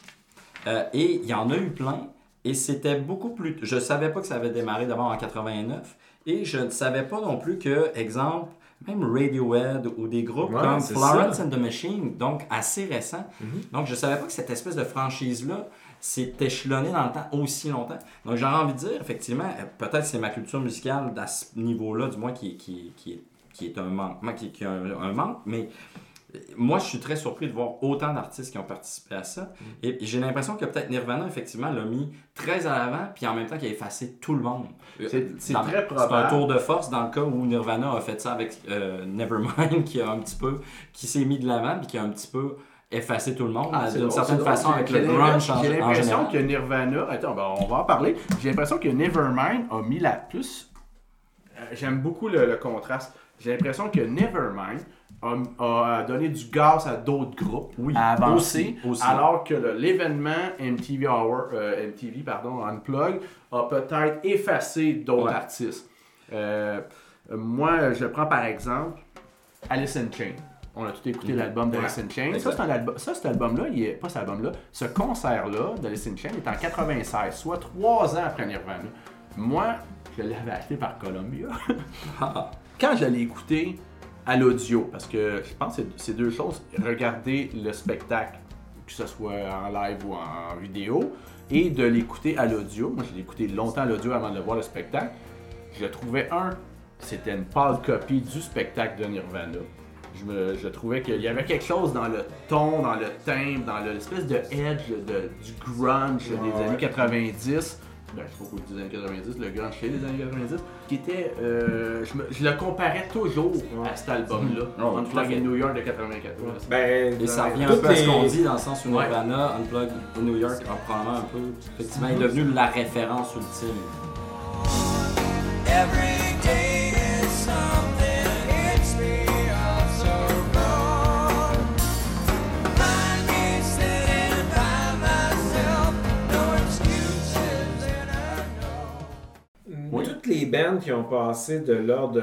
Euh, 0.67 0.85
et 0.95 1.17
il 1.17 1.27
y 1.27 1.35
en 1.35 1.51
a 1.51 1.57
eu 1.57 1.71
plein. 1.71 2.07
Et 2.45 2.55
c'était 2.55 2.97
beaucoup 2.99 3.31
plus. 3.31 3.59
Je 3.63 3.79
savais 3.79 4.11
pas 4.11 4.21
que 4.21 4.27
ça 4.27 4.37
avait 4.37 4.51
démarré 4.51 4.87
d'abord 4.87 5.07
en 5.07 5.17
89. 5.19 5.97
Et 6.26 6.45
je 6.45 6.59
ne 6.59 6.71
savais 6.71 7.02
pas 7.05 7.21
non 7.21 7.37
plus 7.38 7.59
que, 7.59 7.91
exemple, 7.95 8.50
même 8.87 9.02
Radiohead 9.05 9.87
ou 9.97 10.09
des 10.09 10.23
groupes 10.25 10.52
Ouais, 10.52 10.61
comme 10.61 10.81
Florence 10.81 11.37
ça. 11.37 11.45
and 11.45 11.50
the 11.50 11.59
Machine, 11.59 12.17
donc 12.17 12.43
assez 12.50 12.85
récents. 12.87 13.26
Mhm. 13.41 13.62
Donc 13.73 13.87
je 13.87 13.95
savais 13.95 14.17
pas 14.17 14.26
que 14.26 14.33
cette 14.33 14.50
espèce 14.50 14.75
de 14.76 14.85
franchise-là 14.85 15.67
s'est 16.00 16.33
échelonnée 16.41 16.91
dans 16.91 17.05
le 17.05 17.12
temps 17.12 17.29
aussi 17.33 17.69
longtemps. 17.71 17.99
Donc 18.25 18.37
j'ai 18.37 18.45
envie 18.45 18.73
de 18.73 18.79
dire, 18.79 19.00
effectivement, 19.00 19.45
euh, 19.61 19.64
peut-être 19.79 20.05
c'est 20.05 20.19
ma 20.19 20.31
culture 20.31 20.61
musicale 20.61 21.12
à 21.17 21.26
ce 21.29 21.47
niveau-là, 21.57 22.09
du 22.09 22.17
moins, 22.17 22.33
qui, 22.33 22.57
qui, 22.57 22.93
qui, 22.97 23.12
est, 23.12 23.23
qui 23.52 23.67
est 23.67 23.79
un 23.79 23.85
manque, 23.85 24.35
qui, 24.37 24.50
qui 24.50 24.64
a 24.64 24.71
un, 24.71 24.91
un 25.00 25.12
manque, 25.12 25.38
mais 25.47 25.69
moi, 26.57 26.79
je 26.79 26.85
suis 26.85 26.99
très 26.99 27.17
surpris 27.17 27.47
de 27.49 27.53
voir 27.53 27.83
autant 27.83 28.15
d'artistes 28.15 28.53
qui 28.53 28.59
ont 28.59 28.62
participé 28.65 29.15
à 29.17 29.23
ça. 29.25 29.53
Et 29.83 29.99
j'ai 30.01 30.19
l'impression 30.21 30.57
que 30.57 30.65
peut-être 30.65 30.89
Nirvana, 30.91 31.27
effectivement, 31.27 31.71
l'a 31.71 31.85
mis 31.85 32.11
très 32.35 32.67
à 32.67 32.79
l'avant, 32.79 33.09
puis 33.15 33.27
en 33.27 33.35
même 33.35 33.47
temps 33.47 33.59
qu'il 33.59 33.69
a 33.69 33.73
effacé 33.73 34.15
tout 34.21 34.35
le 34.35 34.41
monde. 34.43 34.67
C'est- 35.09 35.29
c'est 35.39 35.53
Dans- 35.53 35.62
très 35.62 35.81
C'est 35.81 35.87
probable. 35.95 36.15
un 36.15 36.29
tour 36.31 36.47
de 36.47 36.57
force 36.59 36.89
dans 36.91 37.05
le 37.05 37.11
cas 37.11 37.21
où 37.23 37.45
Nirvana 37.47 37.93
a 37.93 38.01
fait 38.01 38.21
ça 38.21 38.33
avec 38.33 38.57
euh, 38.71 39.05
Nevermind, 39.05 39.85
qui 39.85 40.01
a 40.01 40.11
un 40.11 40.19
petit 40.21 40.37
peu, 40.37 40.61
qui 40.93 41.07
s'est 41.07 41.25
mis 41.25 41.39
de 41.39 41.47
l'avant, 41.47 41.79
puis 41.79 41.87
qui 41.89 41.99
a 41.99 42.03
un 42.03 42.09
petit 42.11 42.29
peu 42.29 42.57
effacé 42.91 43.35
tout 43.35 43.47
le 43.47 43.53
monde, 43.53 43.71
Ah, 43.73 43.85
euh, 43.87 43.91
c'est 43.91 43.99
d'une 43.99 44.11
certaine 44.11 44.39
c'est 44.39 44.45
façon, 44.45 44.71
avec 44.71 44.91
le 44.91 45.01
grunge 45.01 45.51
en, 45.51 45.62
J'ai 45.62 45.77
l'impression 45.79 46.27
que 46.31 46.37
Nirvana. 46.39 47.07
Attends, 47.11 47.35
ben, 47.35 47.55
on 47.59 47.65
va 47.67 47.77
en 47.79 47.85
parler. 47.85 48.17
J'ai 48.43 48.51
l'impression 48.51 48.79
que 48.79 48.89
Nevermind 48.89 49.65
a 49.71 49.81
mis 49.83 49.99
la 49.99 50.12
plus. 50.12 50.71
euh, 51.59 51.65
J'aime 51.73 52.01
beaucoup 52.01 52.29
le, 52.29 52.45
le 52.47 52.57
contraste. 52.57 53.15
J'ai 53.41 53.51
l'impression 53.53 53.89
que 53.89 54.01
Nevermind 54.01 54.81
a, 55.23 55.99
a 55.99 56.02
donné 56.05 56.29
du 56.29 56.45
gaz 56.47 56.87
à 56.87 56.97
d'autres 56.97 57.37
groupes 57.45 57.73
Oui, 57.79 57.95
à 57.97 58.12
avancer, 58.12 58.76
aussi, 58.81 58.88
aussi. 58.91 59.02
alors 59.07 59.45
que 59.45 59.55
l'événement 59.55 60.50
MTV 60.61 61.07
Hour, 61.07 61.45
euh, 61.52 61.87
MTV 61.88 62.23
pardon, 62.23 62.64
Unplug 62.64 63.21
a 63.52 63.62
peut-être 63.69 64.19
effacé 64.25 64.95
d'autres 64.95 65.26
Ouais. 65.26 65.33
artistes. 65.33 65.88
Euh, 66.33 66.81
moi, 67.31 67.93
je 67.93 68.05
prends 68.07 68.26
par 68.26 68.45
exemple 68.45 69.00
Alice 69.71 69.97
in 69.97 70.11
Chains. 70.11 70.35
On 70.75 70.85
a 70.87 70.91
tout 70.93 71.07
écouté 71.07 71.33
Mhm. 71.33 71.38
l'album 71.38 71.71
d'Alice 71.71 71.99
in 71.99 72.09
Chains. 72.09 72.38
Ça, 72.38 72.62
album, 72.64 72.97
ça, 72.99 73.14
cet 73.14 73.26
album-là, 73.26 73.64
il 73.73 73.83
est, 73.85 73.93
pas 73.93 74.09
cet 74.09 74.23
album-là, 74.23 74.52
ce 74.73 74.87
concert-là 74.87 75.75
d'Alice 75.81 76.07
in 76.07 76.17
Chains 76.17 76.31
est 76.31 76.49
en 76.49 76.55
96, 76.55 77.35
soit 77.37 77.59
trois 77.59 78.17
ans 78.17 78.25
après 78.26 78.47
Nirvana. 78.47 78.85
Moi, 79.37 79.67
je 80.17 80.23
l'avais 80.23 80.50
acheté 80.50 80.76
par 80.76 80.99
Columbia. 80.99 81.49
Quand 82.81 82.97
je 82.97 83.05
l'ai 83.05 83.21
écouté 83.21 83.79
à 84.26 84.37
l'audio, 84.37 84.88
parce 84.93 85.07
que 85.07 85.43
je 85.45 85.55
pense 85.55 85.76
que 85.76 85.83
c'est- 85.97 86.12
deux 86.12 86.31
choses, 86.31 86.62
regarder 86.85 87.50
le 87.55 87.73
spectacle, 87.73 88.38
que 88.87 88.93
ce 88.93 89.07
soit 89.07 89.33
en 89.33 89.69
live 89.71 89.99
ou 90.07 90.14
en 90.14 90.57
vidéo, 90.61 91.12
et 91.50 91.71
de 91.71 91.85
l'écouter 91.85 92.38
à 92.38 92.47
l'audio. 92.47 92.91
Moi, 92.91 93.05
je 93.09 93.14
l'ai 93.14 93.21
écouté 93.21 93.49
longtemps 93.49 93.83
à 93.83 93.87
l'audio 93.87 94.12
avant 94.12 94.31
de 94.31 94.41
voir 94.41 94.57
le 94.57 94.62
spectacle. 94.62 95.12
Je 95.79 95.87
trouvais 95.87 96.29
un, 96.31 96.50
c'était 96.99 97.33
une 97.35 97.45
pâle 97.45 97.79
copie 97.85 98.21
du 98.21 98.41
spectacle 98.41 99.02
de 99.02 99.07
Nirvana. 99.09 99.59
Je, 100.14 100.25
me- 100.25 100.55
je 100.57 100.69
trouvais 100.69 101.00
qu'il 101.02 101.21
y 101.21 101.26
avait 101.29 101.45
quelque 101.45 101.64
chose 101.64 101.93
dans 101.95 102.07
le 102.07 102.25
ton, 102.49 102.83
dans 102.83 102.95
le 102.95 103.07
timbre, 103.25 103.64
dans 103.64 103.79
le- 103.81 103.93
l'espèce 103.95 104.26
de 104.26 104.37
edge 104.50 104.88
de- 104.91 105.31
du 105.43 105.52
grunge 105.64 106.29
des 106.29 106.37
Ouais. 106.37 106.64
années 106.69 106.76
90. 106.76 107.81
Ben, 108.14 108.25
je 108.28 108.33
sais 108.33 108.45
pas 108.45 108.50
quoi 108.50 108.59
des 108.69 108.81
années 108.81 108.90
90, 108.90 109.38
le 109.38 109.49
grunge 109.50 109.75
chez 109.81 109.88
les 109.88 110.04
années 110.04 110.19
90, 110.19 110.61
qui 110.88 110.95
était. 110.97 111.33
euh, 111.42 112.04
je, 112.04 112.19
me- 112.19 112.26
je 112.31 112.45
le 112.45 112.52
comparais 112.52 113.09
toujours 113.12 113.52
à 113.90 113.97
cet 113.97 114.09
album-là. 114.11 114.64
Oh, 114.83 114.97
Unplugged 114.99 115.38
in 115.38 115.40
New 115.40 115.57
York 115.57 115.75
de 115.75 115.81
94. 115.81 116.66
Ben, 116.69 117.21
Et 117.21 117.26
ça 117.26 117.45
dans 117.45 117.50
revient 117.54 117.64
un 117.64 117.76
peu 117.76 117.88
à 117.88 117.97
ce 117.97 118.04
qu'on 118.07 118.23
dit 118.25 118.42
dans 118.45 118.52
le 118.52 118.59
sens 118.59 118.85
où 118.85 118.90
Ouais. 118.90 119.04
Nirvana, 119.09 119.57
Unplug 119.57 119.88
in 120.19 120.23
New 120.23 120.37
York 120.37 120.57
a 120.71 120.75
probablement 120.87 121.16
un 121.19 121.23
peu, 121.33 121.38
effectivement, 121.78 122.09
est 122.09 122.16
devenu 122.16 122.52
la 122.52 122.66
référence 122.66 123.35
ultime. 123.35 123.76
Every 125.66 126.37
day 126.42 126.92
is 127.23 127.49
Toutes 140.05 140.27
les 140.27 140.47
bands 140.47 140.79
qui 140.79 140.93
ont 140.93 141.05
passé 141.05 141.61
de 141.61 141.73
l'ordre 141.75 142.21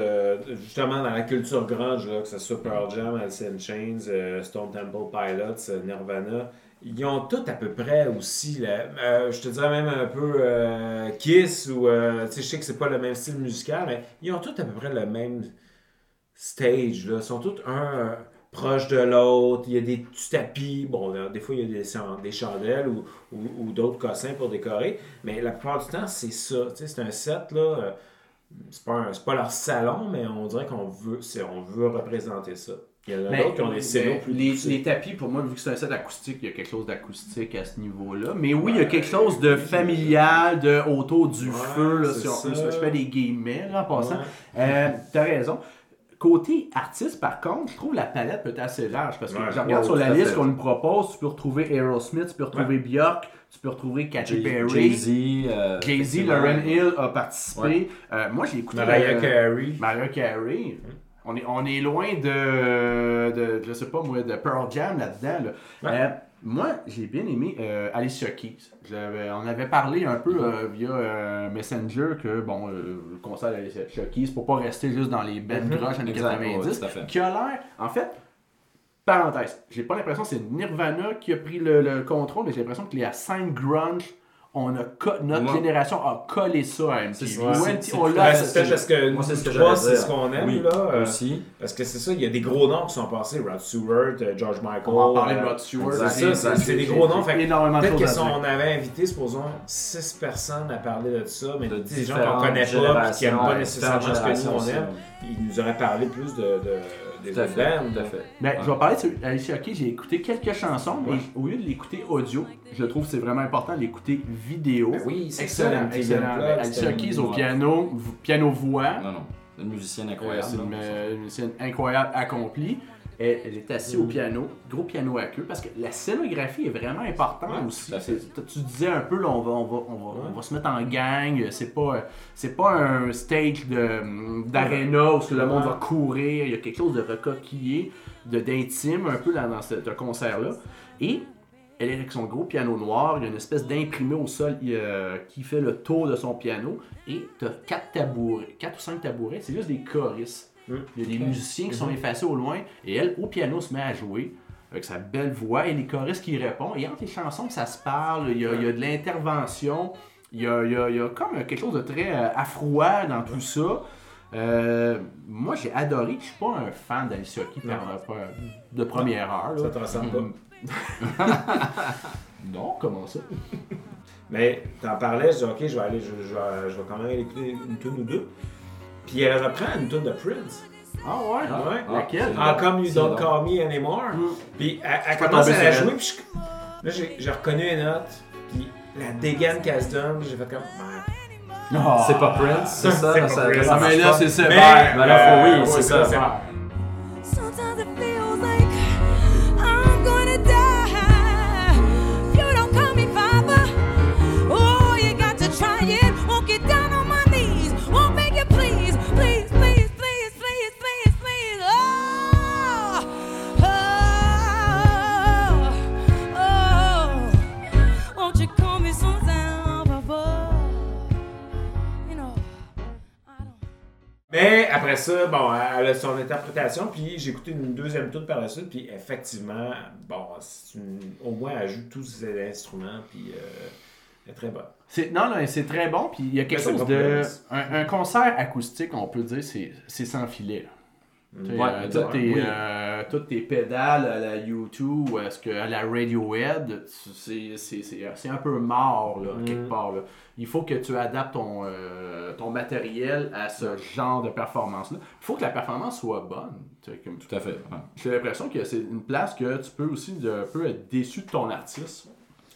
justement 0.56 1.02
dans 1.02 1.10
la 1.10 1.22
culture 1.22 1.66
grunge, 1.66 2.06
là, 2.08 2.20
que 2.22 2.28
ce 2.28 2.38
soit 2.38 2.62
Pearl 2.62 2.90
Jam, 2.94 3.14
Alice 3.16 3.42
in 3.42 3.58
Chains, 3.58 4.08
euh, 4.08 4.42
Stone 4.42 4.70
Temple 4.72 5.10
Pilots, 5.10 5.70
euh, 5.70 5.82
Nirvana, 5.84 6.50
ils 6.82 7.04
ont 7.04 7.20
toutes 7.26 7.48
à 7.48 7.52
peu 7.52 7.72
près 7.72 8.06
aussi, 8.08 8.58
la- 8.60 8.86
euh, 9.02 9.30
je 9.32 9.40
te 9.42 9.48
dirais 9.48 9.70
même 9.70 9.88
un 9.88 10.06
peu 10.06 10.34
euh, 10.40 11.10
Kiss, 11.18 11.68
ou 11.68 11.86
je 11.86 12.40
sais 12.40 12.58
que 12.58 12.64
c'est 12.64 12.78
pas 12.78 12.88
le 12.88 12.98
même 12.98 13.14
style 13.14 13.36
musical, 13.38 13.84
mais 13.86 14.02
ils 14.22 14.32
ont 14.32 14.38
toutes 14.40 14.58
à 14.60 14.64
peu 14.64 14.72
près 14.72 14.92
le 14.92 15.06
même 15.06 15.42
stage. 16.34 17.06
Là. 17.08 17.16
Ils 17.18 17.22
sont 17.22 17.38
tous 17.40 17.56
un 17.66 18.16
proche 18.52 18.88
de 18.88 18.98
l'autre. 18.98 19.64
Il 19.68 19.74
y 19.74 19.78
a 19.78 19.80
des 19.80 19.98
petits 19.98 20.30
tapis. 20.30 20.86
Bon, 20.88 21.12
là, 21.12 21.28
des 21.28 21.40
fois, 21.40 21.54
il 21.54 21.60
y 21.60 21.64
a 21.64 21.82
des, 21.82 22.22
des 22.22 22.32
chandelles 22.32 22.88
ou, 22.88 23.04
ou- 23.32 23.64
ou 23.68 23.72
d'autres 23.72 23.98
cossins 23.98 24.34
pour 24.34 24.48
décorer. 24.48 24.98
Mais 25.24 25.40
la 25.40 25.52
plupart 25.52 25.84
du 25.84 25.90
temps, 25.90 26.06
c'est 26.06 26.32
ça. 26.32 26.66
Tu 26.70 26.76
sais, 26.76 26.86
c'est 26.88 27.00
un 27.02 27.10
set, 27.10 27.52
là. 27.52 27.60
euh, 27.60 27.90
C'est 28.70 28.84
pas, 28.84 28.94
un- 28.94 29.12
pas 29.24 29.34
leur 29.36 29.50
salon, 29.52 30.08
mais 30.10 30.26
on 30.26 30.46
dirait 30.48 30.66
qu'on 30.66 30.88
veut, 30.88 31.22
c'est- 31.22 31.42
on 31.44 31.62
veut 31.62 31.86
représenter 31.86 32.56
ça. 32.56 32.72
Il 33.06 33.14
y 33.14 33.16
en 33.16 33.26
a 33.26 33.30
Mais- 33.30 33.42
d'autres 33.44 33.54
qui 33.54 33.62
ont 33.62 33.72
des 33.72 33.80
cellos 33.80 34.12
mais 34.14 34.18
plus 34.18 34.66
les, 34.66 34.82
tapis, 34.82 35.12
pour 35.14 35.28
moi, 35.28 35.40
vu 35.42 35.54
que 35.54 35.60
c'est 35.60 35.70
un 35.70 35.76
set 35.76 35.90
acoustique, 35.92 36.38
il 36.42 36.48
y 36.48 36.52
a 36.52 36.54
quelque 36.54 36.68
chose 36.68 36.84
d'acoustique 36.84 37.54
à 37.54 37.64
ce 37.64 37.78
niveau-là. 37.80 38.34
Mais 38.34 38.52
oui, 38.52 38.72
il 38.74 38.78
y 38.78 38.80
a 38.80 38.86
quelque 38.86 39.06
chose 39.06 39.38
de 39.40 39.54
familial, 39.56 40.58
de 40.60 40.82
autour 40.90 41.28
du 41.28 41.48
Ouais, 41.48 41.54
feu, 41.76 41.98
là, 42.02 42.12
si 42.12 42.26
on 42.28 42.32
ça. 42.32 42.70
Je 42.70 42.76
fais 42.78 42.90
des 42.90 43.04
guillemets 43.04 43.68
là, 43.72 43.82
en 43.82 43.84
passant. 43.84 44.16
Ouais. 44.16 44.24
Euh, 44.58 44.88
T'as 45.12 45.22
raison. 45.22 45.58
Côté 46.20 46.68
artiste, 46.74 47.18
par 47.18 47.40
contre, 47.40 47.72
je 47.72 47.76
trouve 47.78 47.94
la 47.94 48.02
palette 48.04 48.42
peut 48.44 48.50
être 48.50 48.58
assez 48.60 48.88
large 48.90 49.18
parce 49.18 49.32
que 49.32 49.38
Ouais. 49.38 49.46
je 49.50 49.58
regarde 49.58 49.82
Ouais, 49.82 49.86
sur 49.86 49.96
la 49.96 50.10
liste 50.10 50.34
qu'on 50.36 50.44
nous 50.44 50.54
propose, 50.56 51.12
tu 51.12 51.18
peux 51.18 51.26
retrouver 51.28 51.74
Aerosmith, 51.74 52.28
tu 52.28 52.34
peux 52.34 52.44
retrouver 52.44 52.78
Björk, 52.78 53.26
tu 53.50 53.58
peux 53.58 53.70
retrouver 53.70 54.10
Katy 54.10 54.42
Perry. 54.42 54.68
Jay-Z. 54.68 55.48
euh, 55.48 55.80
Jay-Z, 55.80 56.00
effectivement. 56.00 56.34
Lauren 56.36 56.58
Hill 56.66 56.92
a 56.98 57.08
participé. 57.08 57.62
Ouais. 57.66 57.88
Euh, 58.12 58.28
moi, 58.32 58.44
j'ai 58.44 58.58
écouté. 58.58 58.82
Mariah 58.84 59.16
euh, 59.16 59.20
Carey. 59.20 59.72
Mariah 59.80 60.08
Carey. 60.08 60.76
On 61.24 61.36
est, 61.36 61.44
on 61.48 61.64
est 61.64 61.80
loin 61.80 62.12
de, 62.14 63.30
de, 63.32 63.62
je 63.66 63.72
sais 63.72 63.86
pas 63.86 64.02
moi, 64.02 64.22
de 64.22 64.36
Pearl 64.36 64.70
Jam 64.70 64.98
là-dedans. 64.98 65.44
là. 65.82 65.90
Ouais. 65.90 66.00
Euh, 66.02 66.08
moi, 66.42 66.76
j'ai 66.86 67.06
bien 67.06 67.26
aimé 67.26 67.56
euh, 67.60 67.90
Alicia 67.92 68.30
Keys. 68.30 68.70
On 68.92 69.46
avait 69.46 69.68
parlé 69.68 70.04
un 70.06 70.16
peu 70.16 70.42
euh, 70.42 70.68
via 70.68 70.90
euh, 70.90 71.50
Messenger 71.50 72.14
que, 72.22 72.40
bon, 72.40 72.68
euh, 72.68 73.02
le 73.10 73.16
concert 73.18 73.50
d'Alicia 73.50 73.82
Keys, 74.10 74.28
pour 74.32 74.46
pas 74.46 74.56
rester 74.56 74.90
juste 74.90 75.10
dans 75.10 75.22
les 75.22 75.40
belles 75.40 75.64
Mhm. 75.64 75.76
groches 75.76 75.98
années 75.98 76.10
Exact, 76.12 76.38
90, 76.40 76.66
ouais, 76.66 76.78
tout 76.78 76.84
à 76.84 76.88
fait. 76.88 77.06
qui 77.06 77.18
a 77.18 77.28
l'air, 77.30 77.60
en 77.78 77.88
fait, 77.88 78.10
parenthèse, 79.04 79.62
j'ai 79.70 79.82
pas 79.82 79.96
l'impression 79.96 80.22
que 80.22 80.28
c'est 80.28 80.50
Nirvana 80.50 81.14
qui 81.14 81.32
a 81.32 81.36
pris 81.36 81.58
le, 81.58 81.82
le 81.82 82.02
contrôle, 82.02 82.46
mais 82.46 82.52
j'ai 82.52 82.60
l'impression 82.60 82.84
que 82.86 82.96
les 82.96 83.08
scène 83.12 83.52
grunge, 83.52 84.04
on 84.52 84.74
a 84.74 84.82
co- 84.98 85.12
notre 85.22 85.42
Moi- 85.42 85.54
génération 85.54 85.98
a 86.04 86.26
collé 86.28 86.64
ça 86.64 86.92
à 86.92 87.00
MTV. 87.04 87.14
C'est- 87.26 87.38
Ou 87.40 87.54
c'est- 87.54 87.70
MTV, 87.70 87.82
c'est- 87.82 87.96
on 87.96 88.06
l'a 88.08 88.34
c'est 88.34 88.52
peut-être 88.52 88.68
parce 88.70 88.84
que 88.86 89.10
Moi, 89.10 89.22
c'est 89.22 89.36
ce 89.36 89.44
que 89.44 89.50
nous 89.56 89.76
c'est 89.76 89.90
dire. 89.90 89.98
ce 90.00 90.06
qu'on 90.06 90.32
aime, 90.32 90.44
Oui, 90.48 90.60
là. 90.64 90.70
euh, 90.74 91.02
aussi. 91.04 91.42
Parce 91.60 91.72
que 91.72 91.84
c'est 91.84 91.98
ça, 91.98 92.12
il 92.12 92.20
y 92.20 92.26
a 92.26 92.30
des 92.30 92.40
gros 92.40 92.66
noms 92.66 92.86
qui 92.86 92.94
sont 92.94 93.06
passés. 93.06 93.38
Rod 93.40 93.60
Stewart, 93.60 94.14
euh, 94.20 94.32
George 94.36 94.60
Michael. 94.60 94.82
On 94.88 94.98
en 95.00 95.14
parler 95.14 95.36
de 95.36 95.44
Rod 95.46 95.58
Stewart. 95.60 95.92
C'est 96.08 96.34
ça, 96.34 96.56
c'est- 96.56 96.62
c'est 96.64 96.74
des 96.74 96.86
gros 96.86 97.06
noms. 97.06 97.22
Peut-être 97.22 97.88
choses 97.88 98.00
que 98.00 98.06
à 98.06 98.06
si 98.08 98.24
dire. 98.24 98.36
on 98.40 98.42
avait 98.44 98.72
invité, 98.74 99.06
supposons, 99.06 99.44
six 99.66 100.12
personnes 100.14 100.70
à 100.70 100.78
parler 100.78 101.10
de 101.20 101.24
ça, 101.26 101.46
mais 101.60 101.68
des 101.68 102.04
gens 102.04 102.14
qu'on 102.16 102.40
connaît 102.44 102.66
pas 102.66 103.08
et 103.08 103.12
qui 103.12 103.24
n'aiment 103.26 103.38
pas 103.38 103.54
nécessairement 103.58 104.00
ce 104.14 104.20
que 104.20 104.28
nous 104.30 104.50
on 104.56 104.66
aime, 104.66 104.86
ils 105.22 105.46
nous 105.46 105.60
auraient 105.60 105.76
parlé 105.76 106.06
plus 106.06 106.34
de, 106.34 106.42
de, 106.42 106.78
des 107.22 107.32
Tout 107.32 107.40
à 107.40 107.46
fait. 107.46 107.64
bands. 107.78 107.84
Tout 107.92 107.98
à 108.00 108.04
fait. 108.04 108.24
Ben, 108.40 108.48
Ouais. 108.50 108.58
Je 108.64 108.70
vais 108.70 108.78
parler 108.78 108.96
de 108.96 109.26
Alicia 109.26 109.58
Keys. 109.58 109.74
J'ai 109.74 109.88
écouté 109.88 110.20
quelques 110.20 110.52
chansons, 110.54 110.98
mais 111.06 111.18
au 111.34 111.46
lieu 111.46 111.56
de 111.56 111.62
l'écouter 111.62 112.04
audio, 112.08 112.46
je 112.76 112.84
trouve 112.84 113.04
que 113.04 113.10
c'est 113.10 113.18
vraiment 113.18 113.40
important 113.42 113.74
de 113.74 113.80
l'écouter 113.80 114.20
vidéo. 114.28 114.90
Ben 114.92 115.00
oui, 115.06 115.26
c'est 115.30 115.46
ça, 115.46 115.64
excellent. 115.66 115.88
Excellent. 115.92 116.26
Unplugged, 116.26 116.56
Ben, 116.56 116.58
Alicia 116.60 116.92
Keys 116.92 117.18
au 117.18 117.30
piano, 117.30 117.92
piano-voix. 118.22 119.00
Non, 119.02 119.12
non. 119.12 119.20
Une 119.58 119.68
musicienne 119.68 120.08
Euh, 120.08 120.12
incroyable. 120.12 120.46
c'est 120.50 120.56
là. 120.56 120.62
une, 120.64 120.74
euh, 120.74 121.16
une 121.16 121.28
scène 121.30 121.50
incroyable 121.60 122.10
accomplie. 122.14 122.78
Elle, 123.22 123.38
elle 123.44 123.56
est 123.58 123.70
assise 123.70 123.96
au 123.96 124.04
piano, 124.04 124.48
gros 124.70 124.82
piano 124.84 125.18
à 125.18 125.26
queue, 125.26 125.42
parce 125.42 125.60
que 125.60 125.68
la 125.78 125.92
scénographie 125.92 126.66
est 126.66 126.70
vraiment 126.70 127.02
importante 127.02 127.50
Ouais, 127.50 127.66
aussi. 127.66 127.92
Tu 128.48 128.58
disais 128.60 128.86
un 128.88 129.00
peu, 129.02 129.20
là, 129.20 129.28
on, 129.28 129.42
va, 129.42 129.50
on, 129.50 129.64
va, 129.64 129.76
on, 129.90 129.94
va, 129.94 130.20
Ouais. 130.20 130.26
on 130.30 130.32
va 130.36 130.40
se 130.42 130.54
mettre 130.54 130.70
en 130.70 130.80
gang, 130.82 131.46
c'est 131.50 131.74
pas, 131.74 132.06
c'est 132.34 132.56
pas 132.56 132.72
un 132.72 133.12
stage 133.12 133.66
d'aréna 134.46 135.14
où 135.14 135.20
le 135.34 135.46
monde 135.46 135.64
va 135.64 135.74
courir, 135.80 136.46
il 136.46 136.50
y 136.50 136.54
a 136.54 136.58
quelque 136.58 136.78
chose 136.78 136.94
de 136.94 137.02
recoquillé, 137.02 137.92
de- 138.26 138.40
d'intime 138.40 139.06
un 139.06 139.16
peu 139.16 139.32
dans, 139.34 139.48
dans 139.48 139.62
ce, 139.62 139.74
ce 139.84 139.90
concert-là. 139.90 140.52
Et 141.00 141.20
elle 141.78 141.90
est 141.90 141.94
avec 141.94 142.12
son 142.12 142.24
gros 142.24 142.44
piano 142.44 142.76
noir, 142.76 143.16
il 143.18 143.22
y 143.24 143.26
a 143.26 143.28
une 143.28 143.36
espèce 143.36 143.66
d'imprimé 143.66 144.14
au 144.14 144.26
sol 144.26 144.56
euh, 144.64 145.18
qui 145.28 145.42
fait 145.42 145.60
le 145.60 145.76
tour 145.78 146.06
de 146.06 146.16
son 146.16 146.34
piano, 146.34 146.78
et 147.08 147.26
tu 147.38 147.46
as 147.46 147.50
quatre 147.66 147.92
tabourets, 147.92 148.56
quatre 148.58 148.76
ou 148.78 148.80
cinq 148.80 149.00
tabourets, 149.00 149.40
c'est 149.42 149.54
juste 149.54 149.68
des 149.68 149.80
choristes. 149.80 150.49
Mm. 150.68 150.74
Il 150.96 151.02
y 151.02 151.06
a 151.14 151.18
des 151.18 151.24
musiciens 151.24 151.68
qui 151.68 151.74
sont 151.74 151.90
effacés 151.90 152.26
au 152.26 152.34
loin 152.34 152.58
et 152.84 152.96
elle, 152.96 153.14
au 153.20 153.26
piano, 153.26 153.60
se 153.60 153.72
met 153.74 153.82
à 153.82 153.92
jouer 153.92 154.34
avec 154.70 154.84
sa 154.84 154.98
belle 154.98 155.32
voix 155.32 155.66
et 155.66 155.74
les 155.74 155.86
choristes 155.86 156.22
qui 156.24 156.36
répondent. 156.36 156.74
Et 156.76 156.86
entre 156.86 157.00
les 157.02 157.06
chansons, 157.08 157.50
ça 157.50 157.66
se 157.66 157.82
parle, 157.82 158.30
il 158.30 158.38
y 158.38 158.46
a, 158.46 158.54
il 158.54 158.62
y 158.62 158.68
a 158.68 158.72
de 158.72 158.80
l'intervention, 158.80 159.92
il 160.32 160.42
y 160.42 160.46
a, 160.46 160.62
il 160.64 160.72
y 160.72 160.76
a- 160.76 160.88
il 160.90 160.96
y 160.96 161.00
a 161.00 161.08
comme 161.08 161.32
quelque 161.44 161.56
chose 161.58 161.74
de 161.74 161.80
très 161.82 162.12
euh, 162.14 162.28
affroid 162.36 163.04
dans 163.06 163.22
tout 163.22 163.40
ça. 163.40 163.82
Euh, 164.32 165.00
moi, 165.26 165.56
j'ai 165.56 165.72
adoré. 165.72 166.16
Je 166.20 166.26
suis 166.26 166.38
pas 166.38 166.54
un 166.58 166.70
fan 166.70 167.08
d'Alicia 167.08 167.42
Keys 167.52 167.66
par- 167.66 168.00
par- 168.02 168.16
de 168.70 168.84
première 168.84 169.28
heure. 169.32 169.54
là. 169.56 169.62
Ça 169.62 169.70
te 169.70 169.78
ressemble 169.80 170.10
pas. 171.16 171.26
Non, 172.52 172.74
comment 172.80 173.06
ça? 173.06 173.20
Mais 174.30 174.62
t'en 174.80 174.96
parlais, 174.96 175.32
je 175.32 175.38
dis, 175.38 175.44
ok, 175.44 175.56
je 175.60 175.74
vais 175.74 175.80
aller, 175.80 176.00
je, 176.00 176.06
je 176.22 176.34
vais, 176.34 176.70
je 176.70 176.76
vais 176.76 176.82
quand 176.88 176.96
même 176.96 177.06
aller 177.06 177.20
écouter 177.20 177.50
une 177.50 177.76
tune 177.78 177.94
ou 177.98 178.02
deux. 178.04 178.28
Puis 179.10 179.22
elle 179.22 179.42
reprend 179.42 179.66
une 179.78 179.88
tune 179.88 180.02
de 180.04 180.10
Prince. 180.12 180.64
Ah 181.06 181.16
ouais? 181.16 181.42
Ah, 181.50 181.68
Ouais. 181.70 181.76
ah, 181.88 181.92
Laquelle? 181.94 182.28
c'est 182.32 182.38
Ah, 182.40 182.56
comme 182.60 182.78
You 182.80 182.84
C'est 182.86 182.94
Don't. 182.94 183.16
Call 183.16 183.44
Me 183.44 183.64
Anymore. 183.64 184.02
Mm. 184.14 184.20
Puis 184.58 184.80
elle, 184.82 185.16
commence 185.18 185.48
à 185.48 185.62
la 185.62 185.72
jouer, 185.72 185.92
puis 185.96 186.14
je- 186.16 186.86
là 186.86 186.92
j'ai 186.94 187.16
j'ai 187.18 187.30
reconnu 187.30 187.66
une 187.68 187.82
note, 187.84 188.08
puis 188.52 188.68
la 188.98 189.12
dégaine 189.12 189.60
qu'elle 189.62 189.82
se 189.82 189.90
donne, 189.92 190.22
j'ai 190.28 190.36
fait 190.36 190.48
comme. 190.48 190.62
Ah. 191.74 192.04
C'est 192.06 192.18
pas 192.18 192.30
Prince, 192.30 192.70
c'est 192.82 192.90
ça? 192.90 193.12
C'est 193.14 193.20
pas 193.20 193.28
ça, 193.28 193.42
Prince. 193.46 193.66
ça 193.66 193.74
Ah, 193.76 193.78
mais 193.88 193.96
là, 193.96 194.12
c'est 194.12 194.28
sévère. 194.28 194.50
Mais- 194.50 194.98
Ben 194.98 195.06
là, 195.06 195.18
faut- 195.18 195.44
oui, 195.44 195.50
Euh, 195.50 195.64
c'est 195.66 195.76
ouais, 195.94 196.04
ça. 196.04 196.40
Ça, 225.10 225.26
bon, 225.26 225.52
elle 225.78 225.86
a 225.86 225.94
son 225.94 226.16
interprétation, 226.16 226.86
puis 226.88 227.14
j'ai 227.18 227.30
écouté 227.30 227.50
une 227.52 227.74
deuxième 227.74 228.10
tune 228.10 228.26
par 228.26 228.40
la 228.40 228.48
suite, 228.48 228.68
puis 228.70 228.88
effectivement, 228.94 229.70
bon, 230.08 230.26
une- 230.74 231.00
au 231.24 231.30
moins 231.32 231.52
elle 231.60 231.68
joue 231.68 231.82
tous 231.90 232.02
ses 232.04 232.48
instruments, 232.48 233.00
puis 233.10 233.32
euh, 233.34 233.68
elle 234.26 234.32
est 234.32 234.34
très 234.34 234.48
bonne. 234.48 234.64
Non, 235.12 235.28
non, 235.30 235.36
c'est 235.46 235.66
très 235.66 235.88
bon. 235.88 236.10
Puis 236.12 236.24
il 236.24 236.34
y 236.34 236.40
a 236.40 236.44
quelque 236.44 236.66
Mais 236.66 236.78
chose 236.78 236.86
de. 236.86 237.22
Un, 237.50 237.80
un 237.80 237.84
concert 237.84 238.34
acoustique, 238.36 238.92
on 238.92 239.06
peut 239.06 239.22
dire, 239.22 239.42
c'est 239.44 239.72
c'est 239.86 240.04
sans 240.04 240.26
filet. 240.26 240.66
Ouais, 241.32 241.58
euh, 241.62 241.88
toutes, 241.90 242.10
tes, 242.10 242.34
Oui. 242.34 242.42
euh, 242.44 243.02
toutes 243.08 243.28
tes 243.28 243.40
pédales 243.40 244.04
à 244.04 244.18
la 244.18 244.36
U2 244.38 244.82
ou 244.82 245.18
est-ce 245.20 245.38
que 245.38 245.50
à 245.50 245.68
la 245.68 245.82
Radiohead, 245.82 246.82
c'est- 246.86 247.56
c'est 247.56 247.82
c'est- 247.84 248.10
c'est 248.16 248.28
un 248.28 248.36
peu 248.36 248.58
mort, 248.58 249.20
là, 249.24 249.34
Mm. 249.34 249.44
quelque 249.44 249.68
part. 249.68 249.92
là. 249.92 250.02
Il 250.38 250.46
faut 250.48 250.62
que 250.62 250.74
tu 250.74 250.96
adaptes 250.96 251.34
ton, 251.34 251.62
euh, 251.64 252.32
ton 252.36 252.50
matériel 252.50 253.30
à 253.32 253.48
ce 253.48 253.76
genre 253.76 254.22
de 254.22 254.30
performance-là. 254.30 254.98
Il 255.00 255.24
faut 255.24 255.34
que 255.34 255.42
la 255.42 255.50
performance 255.50 256.00
soit 256.00 256.26
bonne. 256.28 256.58
Comme- 257.04 257.18
Tout 257.18 257.32
à 257.34 257.38
fait. 257.38 257.50
ouais. 257.50 257.78
J'ai 257.94 258.10
l'impression 258.10 258.48
que 258.48 258.64
c'est 258.64 258.78
une 258.78 259.02
place 259.02 259.34
que 259.34 259.56
tu 259.62 259.70
peux 259.70 259.86
aussi 259.86 260.14
de, 260.14 260.30
un 260.30 260.46
peu 260.52 260.66
être 260.66 260.88
déçu 260.90 261.20
de 261.20 261.26
ton 261.30 261.48
artiste. 261.50 262.08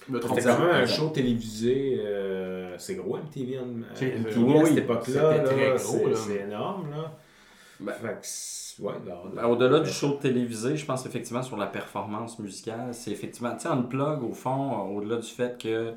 C'était 0.06 0.20
quand 0.20 0.58
même 0.58 0.82
un 0.82 0.86
show 0.86 1.08
télévisé, 1.10 1.98
euh, 2.04 2.74
c'est 2.76 2.96
gros 2.96 3.16
MTV, 3.18 3.58
en- 3.58 3.62
MTV 3.62 4.40
oui, 4.42 4.58
à 4.58 4.64
cette 4.66 4.78
époque-là, 4.78 5.32
c'était 5.36 5.44
très 5.44 5.70
gros, 5.76 6.14
c'est 6.14 6.36
énorme, 6.42 6.90
là. 6.90 7.12
Ben- 7.80 7.94
ouais, 8.80 8.94
Ben, 9.34 9.44
Au-delà 9.46 9.80
du 9.80 9.90
show 9.90 10.12
télévisé, 10.20 10.76
je 10.76 10.84
pense 10.86 11.06
effectivement 11.06 11.42
sur 11.42 11.56
la 11.56 11.66
performance 11.66 12.38
musicale. 12.38 12.94
C'est 12.94 13.10
effectivement, 13.10 13.52
tu 13.54 13.60
sais, 13.62 13.68
Unplug, 13.68 14.22
au 14.22 14.32
fond, 14.32 14.72
euh, 14.72 14.96
au-delà 14.96 15.16
du 15.16 15.28
fait 15.28 15.58
que, 15.60 15.94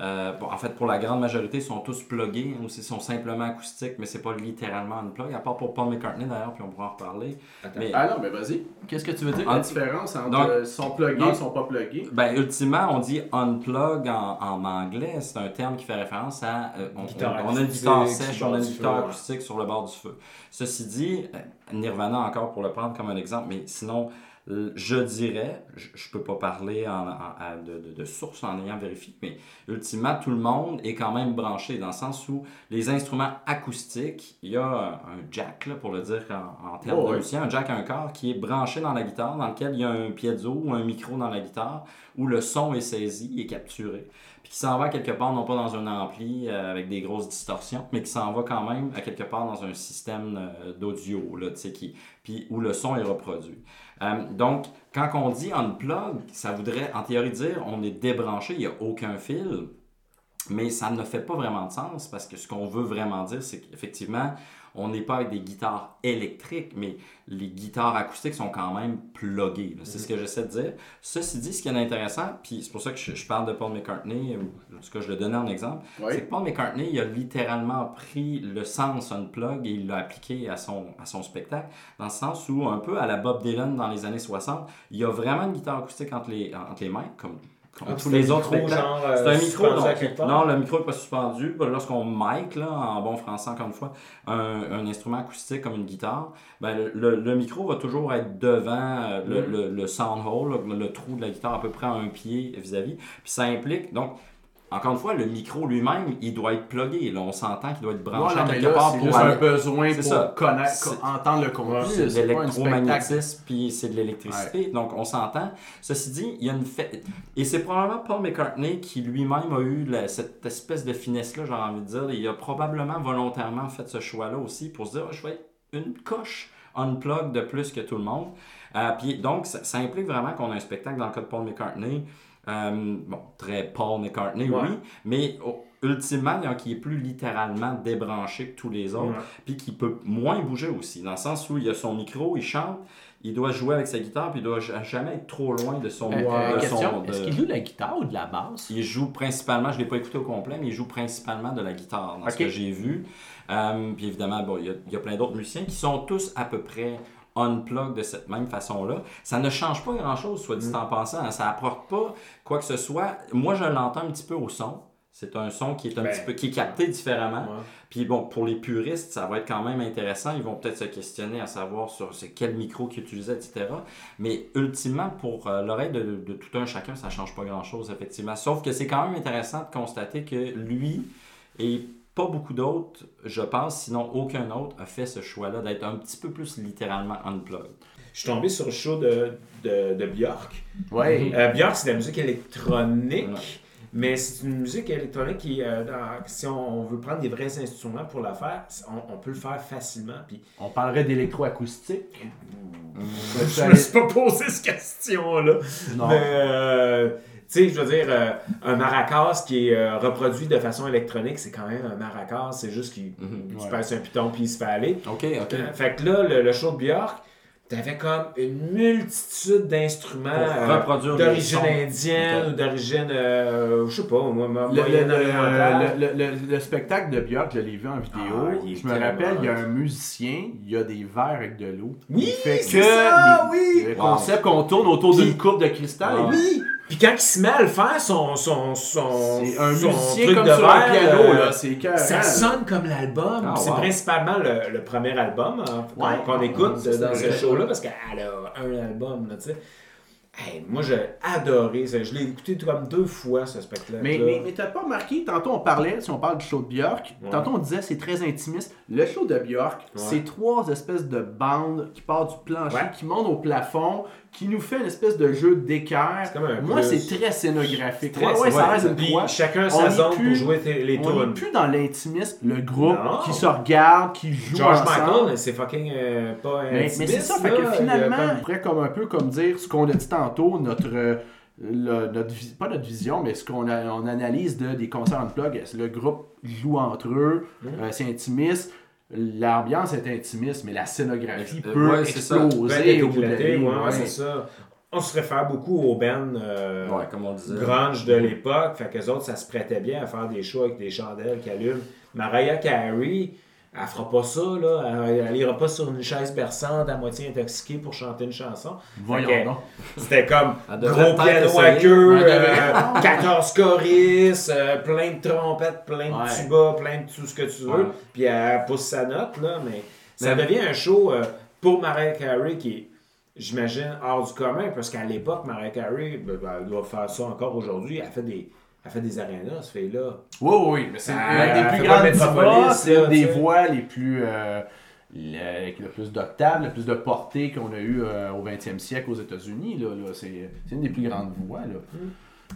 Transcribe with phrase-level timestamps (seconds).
[0.00, 2.98] euh, bon, en fait, pour la grande majorité, ils sont tous pluggés ou ils sont
[2.98, 6.70] simplement acoustiques, mais c'est pas littéralement Unplug, à part pour Paul McCartney d'ailleurs, puis on
[6.70, 7.36] pourra en reparler.
[7.62, 7.78] Attends.
[7.78, 8.62] Mais, Ah non, mais vas-y.
[8.88, 9.46] Qu'est-ce que tu veux dire?
[9.48, 12.08] En- La différence entre Donc- euh, sont pluggés et sont pas pluggés?
[12.10, 16.72] ben, ultimement, on dit Unplug en, en anglais, c'est un terme qui fait référence à.
[16.78, 18.98] euh, on, Guitare on- on a une guitare sèche, on a une du guitare feu,
[18.98, 19.04] ouais.
[19.04, 20.16] acoustique sur le bord du feu.
[20.50, 21.38] Ceci dit, euh,
[21.72, 24.08] Nirvana encore pour le prendre comme un exemple, mais sinon,
[24.46, 29.14] je dirais, je, je peux pas parler en, en- à- de, source en ayant vérifié,
[29.22, 33.34] mais ultimement, tout le monde est quand même branché dans le sens où les instruments
[33.46, 35.00] acoustiques, il y a un,
[35.30, 38.12] jack, là, pour le dire en, termes Oh, de musicien, un jack à un corps
[38.12, 40.82] qui est branché dans la guitare, dans lequel il y a un piezo ou un
[40.84, 41.84] micro dans la guitare,
[42.18, 44.08] où le son est saisi et capturé,
[44.42, 47.28] puis qui s'en va quelque part, non pas dans un ampli euh, avec des grosses
[47.28, 51.36] distorsions, mais qui s'en va quand même à quelque part dans un système euh, d'audio,
[51.36, 53.58] là, tu sais, qui puis où le son est reproduit.
[54.02, 58.60] Euh, donc, quand on dit unplug, ça voudrait en théorie dire on est débranché, il
[58.60, 59.68] n'y a aucun fil.
[60.50, 63.42] Mais ça ne fait pas vraiment de sens parce que ce qu'on veut vraiment dire,
[63.42, 64.34] c'est qu'effectivement,
[64.74, 66.96] on n'est pas avec des guitares électriques, mais
[67.28, 69.76] les guitares acoustiques sont quand même pluguées.
[69.84, 70.72] C'est ce que j'essaie de dire.
[71.00, 73.52] Ceci dit, ce qui est intéressant, puis c'est pour ça que je, je parle de
[73.52, 76.12] Paul McCartney, ou en tout cas je le donnais en exemple, Oui.
[76.12, 80.48] c'est que Paul McCartney, il a littéralement pris le sens unplug et il l'a appliqué
[80.48, 83.76] à son, à son spectacle, dans le sens où, un peu à la Bob Dylan
[83.76, 86.88] dans les années 60, il y a vraiment une guitare acoustique entre les, entre les
[86.90, 87.38] mains, comme,
[87.78, 88.82] comme tous les autres micro, spectacles.
[88.88, 91.56] genre, euh, C'est un micro, suspendu non, le micro n'est pas suspendu.
[91.58, 93.92] Ben, Lorsqu'on mic, là, en bon français, encore une fois,
[94.26, 98.38] un, un instrument acoustique comme une guitare, ben, le, le- le micro va toujours être
[98.38, 99.74] devant euh, le, Mm.
[99.76, 102.52] le, sound hole, le, le trou de la guitare, à peu près à un pied
[102.58, 102.94] vis-à-vis.
[102.96, 104.12] Puis ça implique, donc,
[104.72, 107.10] encore une fois, le micro lui-même, il doit être plugué.
[107.10, 109.94] Là, on s'entend qu'il doit être branché Voilà, à quelque là, part pour un besoin
[109.94, 110.32] pour ça.
[110.36, 111.84] connaître, entendre le contenu.
[111.88, 114.66] C'est de l'électromagnétisme, puis c'est de l'électricité.
[114.72, 115.50] Donc, on s'entend.
[115.80, 116.64] Ceci dit, il y a une.
[117.36, 121.52] Et c'est probablement Paul McCartney qui lui-même a eu la- cette espèce de finesse-là, j'ai
[121.52, 122.10] envie de dire.
[122.10, 125.48] Il a probablement volontairement fait ce choix-là aussi pour se dire Ah, je vais être
[125.72, 128.28] une coche unplug de plus que tout le monde.
[128.76, 131.26] Euh, puis, donc, ça, ça implique vraiment qu'on a un spectacle dans le cas de
[131.26, 132.04] Paul McCartney.
[132.48, 134.60] Euh, bon, très Paul McCartney, Ouais.
[134.62, 139.56] oui, mais oh, ultimement, donc, qui est plus littéralement débranché que tous les autres puis
[139.56, 142.78] qui peut moins bouger aussi, dans le sens où il a son micro, il chante,
[143.24, 145.88] il doit jouer avec sa guitare, puis il doit ja- jamais être trop loin de
[145.88, 146.10] son...
[146.12, 148.26] Euh, de euh, son- question, de- est-ce qu'il joue de la guitare ou de la
[148.26, 148.68] basse?
[148.70, 151.62] il joue principalement, je ne l'ai pas écouté au complet, mais il joue principalement de
[151.62, 153.04] la guitare, dans ce que j'ai vu.
[153.50, 156.44] Euh, puis évidemment, bon, il y y a plein d'autres musiciens qui sont tous à
[156.44, 156.98] peu près
[157.36, 159.02] unplug de cette même façon-là.
[159.24, 160.74] Ça ne change pas grand-chose, soit dit Mm.
[160.76, 161.20] en passant.
[161.24, 161.30] hein.
[161.30, 162.14] Ça apporte pas
[162.44, 163.16] quoi que ce soit.
[163.32, 164.80] Moi, je l'entends un petit peu au son.
[165.14, 167.42] C'est un son qui est un Ben, petit peu qui est capté différemment.
[167.42, 167.58] Ouais.
[167.90, 170.32] Puis bon, pour les puristes, ça va être quand même intéressant.
[170.34, 173.66] Ils vont peut-être se questionner à savoir sur c'est quel micro qu'ils utilisaient, etc.
[174.18, 178.36] Mais ultimement, pour euh, l'oreille de, de tout un chacun, ça change pas grand-chose, effectivement.
[178.36, 181.06] Sauf que c'est quand même intéressant de constater que lui
[181.58, 185.96] et pas beaucoup d'autres, je pense, sinon aucun autre, a fait ce choix-là d'être un
[185.96, 187.70] petit peu plus littéralement unplugged.
[188.12, 189.32] Je suis tombé sur le show de,
[189.64, 190.62] de, de Björk.
[190.90, 191.32] Oui.
[191.34, 193.40] Euh, Björk, c'est de la musique électronique, Ouais.
[193.94, 198.04] mais c'est une musique électronique qui, euh, dans- si on veut prendre des vrais instruments
[198.04, 200.20] pour la faire, on, on peut le faire facilement.
[200.28, 202.26] Puis, On parlerait d'électroacoustique.
[202.94, 205.54] je me suis pas posé cette question-là.
[205.96, 206.08] Non.
[206.08, 207.10] Mais, euh,
[207.52, 208.30] sais, je veux dire, euh,
[208.64, 212.52] un maracas qui est euh, reproduit de façon électronique, c'est quand même un maracas.
[212.52, 213.70] C'est juste qu'il tu ouais.
[213.70, 214.98] passes un piton puis il se fait aller.
[215.06, 215.54] Ok, ok.
[215.54, 217.22] Euh, Fait que là, le, le show de Björk,
[217.68, 220.30] t'avais comme une multitude d'instruments
[221.16, 226.60] d'origine indienne ou d'origine, je sais pas, moi, mo- Le, le- le- le- le- le
[226.60, 228.20] spectacle de Björk, je l'ai vu en vidéo.
[228.50, 231.56] Ah, je me rappelle, il y a un musicien, il y a des verres avec
[231.56, 231.96] de l'eau.
[232.10, 233.84] Oui, c'est ça, les- oui!
[233.88, 234.00] Le Wow.
[234.12, 236.14] concept qu'on tourne autour d'une coupe de cristal.
[236.18, 236.26] Ah.
[236.30, 236.62] Oui!
[236.92, 240.52] Puis quand il se met à le faire, son, son, son, un truc comme de
[240.52, 241.50] sur un verre, piano, euh, là.
[241.52, 243.44] C'est Ça sonne comme l'album.
[243.46, 243.76] Ah, c'est wow.
[243.76, 246.16] principalement le, le premier album hein, qu'on Ouais.
[246.26, 249.26] qu'on écoute dans ce show-là parce qu'elle a un album.
[249.26, 249.56] Là, tu sais.
[250.34, 252.02] Hey, moi, j'ai adoré ça.
[252.02, 253.98] Je l'ai écouté comme deux fois, ce spectacle-là.
[254.02, 256.68] Mais, mais, mais t'as pas remarqué, tantôt on parlait, si on parle du show de
[256.74, 257.28] Björk, Ouais.
[257.30, 258.74] tantôt on disait c'est très intimiste.
[258.88, 259.86] Le show de Björk, Ouais.
[259.94, 262.90] c'est trois espèces de bandes qui partent du plancher, Ouais.
[262.94, 266.32] qui montent au plafond, qui nous fait une espèce de jeu d'équerre.
[266.62, 268.12] Moi, c'est très scénographique.
[268.12, 269.26] Très- ouais, ça reste une croix.
[269.26, 273.18] chacun sa zone pour jouer les On n'est plus dans l'intimisme, le groupe Non.
[273.26, 275.10] qui se regarde, qui joue George ensemble.
[275.24, 278.60] Michael, c'est fucking euh, pas Mais, mais c'est intimiste, ça, fait que finalement, on pourrait
[278.62, 280.21] comme un peu comme dire ce qu'on a dit tantôt,
[280.60, 281.16] notre, euh,
[281.60, 285.62] le- notre pas notre vision, mais ce qu'on on analyse de, des concerts en plug.
[285.76, 287.70] Le groupe joue entre eux, Mhm.
[287.80, 288.72] euh, c'est intimiste,
[289.14, 293.92] l'ambiance est intimiste, mais la scénographie Euh, peut ouais, exploser être au ouais, ouais.
[293.92, 294.48] c'est ça.
[294.94, 297.54] On se réfère beaucoup aux bands euh, Ouais, comme on disait.
[297.56, 298.76] grunge de l'époque.
[298.76, 301.48] Fait qu'eux autres, ça se prêtait bien à faire des shows avec des chandelles qui
[301.48, 301.80] allument.
[302.14, 303.30] Mariah Carey,
[303.74, 305.06] elle fera pas ça, là.
[305.08, 308.76] Elle, elle ira pas sur une chaise berçante à moitié intoxiquée pour chanter une chanson.
[308.98, 309.58] Voyons donc.
[309.96, 312.60] C'était comme gros piano à queue, Elle devrait.
[312.96, 316.42] euh, 14 choristes, euh, plein de trompettes, plein de Ouais.
[316.42, 317.84] tubas, plein de tout ce que tu veux.
[317.84, 317.90] Ouais.
[318.12, 319.82] Puis elle pousse sa note, là, mais
[320.16, 321.22] ça Mais- devient un show euh,
[321.60, 322.88] pour Mariah Carey qui est,
[323.36, 327.22] j'imagine, hors du commun, parce qu'à l'époque, Mariah Carey, ben, ben, elle doit faire ça
[327.24, 328.50] encore aujourd'hui, elle fait des,
[328.84, 330.18] elle fait des arénas, ce fait-là.
[330.40, 333.68] Oui, oui, mais c'est Euh, une elle des plus grandes divas, c'est une des voix
[333.68, 334.22] les plus.
[334.24, 334.60] euh,
[335.14, 338.78] le- avec le plus d'octaves, le plus de portée qu'on a eu euh, au 20e
[338.78, 339.76] siècle aux États-Unis.
[339.78, 340.12] Là, là.
[340.14, 341.60] C'est, c'est une des plus grandes voix.
[341.60, 341.80] Là.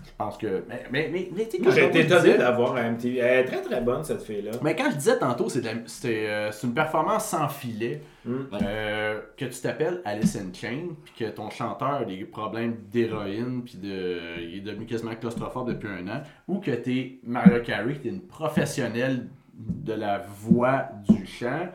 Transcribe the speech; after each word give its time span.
Je 0.04 0.10
pense 0.16 0.36
que. 0.38 0.64
Mais, 0.68 0.84
mais, 0.90 1.10
mais, 1.12 1.28
mais 1.36 1.44
tu 1.48 1.62
sais, 1.62 1.86
étonné 2.00 2.04
disais- 2.22 2.38
d'avoir 2.38 2.76
un 2.76 2.92
MTV. 2.92 3.18
Elle 3.18 3.40
est 3.40 3.44
très 3.44 3.60
très 3.62 3.80
bonne, 3.82 4.02
cette 4.04 4.22
fille-là. 4.22 4.52
Mais 4.62 4.74
quand 4.74 4.90
je 4.90 4.96
disais 4.96 5.18
tantôt, 5.18 5.48
c'est 5.50 5.62
euh, 5.66 6.50
c'est 6.50 6.66
une 6.66 6.74
performance 6.74 7.26
sans 7.26 7.48
filet. 7.48 8.00
Mm. 8.26 8.48
Euh, 8.60 9.20
que 9.36 9.44
tu 9.44 9.60
t'appelles 9.60 10.02
Alice 10.04 10.36
in 10.36 10.52
Chain, 10.52 10.88
puis 11.04 11.14
que 11.18 11.30
ton 11.30 11.48
chanteur 11.50 11.88
a 11.94 12.04
des 12.04 12.24
problèmes 12.24 12.76
d'héroïne, 12.90 13.62
puis 13.64 13.78
de, 13.78 14.40
il 14.42 14.56
est 14.56 14.60
devenu 14.60 14.84
quasiment 14.86 15.14
claustrophobe 15.14 15.68
depuis 15.68 15.88
un 15.88 16.08
an, 16.08 16.22
ou 16.48 16.58
que 16.58 16.72
tu 16.72 16.98
es 16.98 17.18
Mariah 17.24 17.60
Carey, 17.60 17.94
qui 18.02 18.08
est 18.08 18.10
une 18.10 18.22
professionnelle 18.26 19.28
de 19.54 19.92
la 19.92 20.18
voix 20.18 20.88
du 21.08 21.24
chant, 21.26 21.68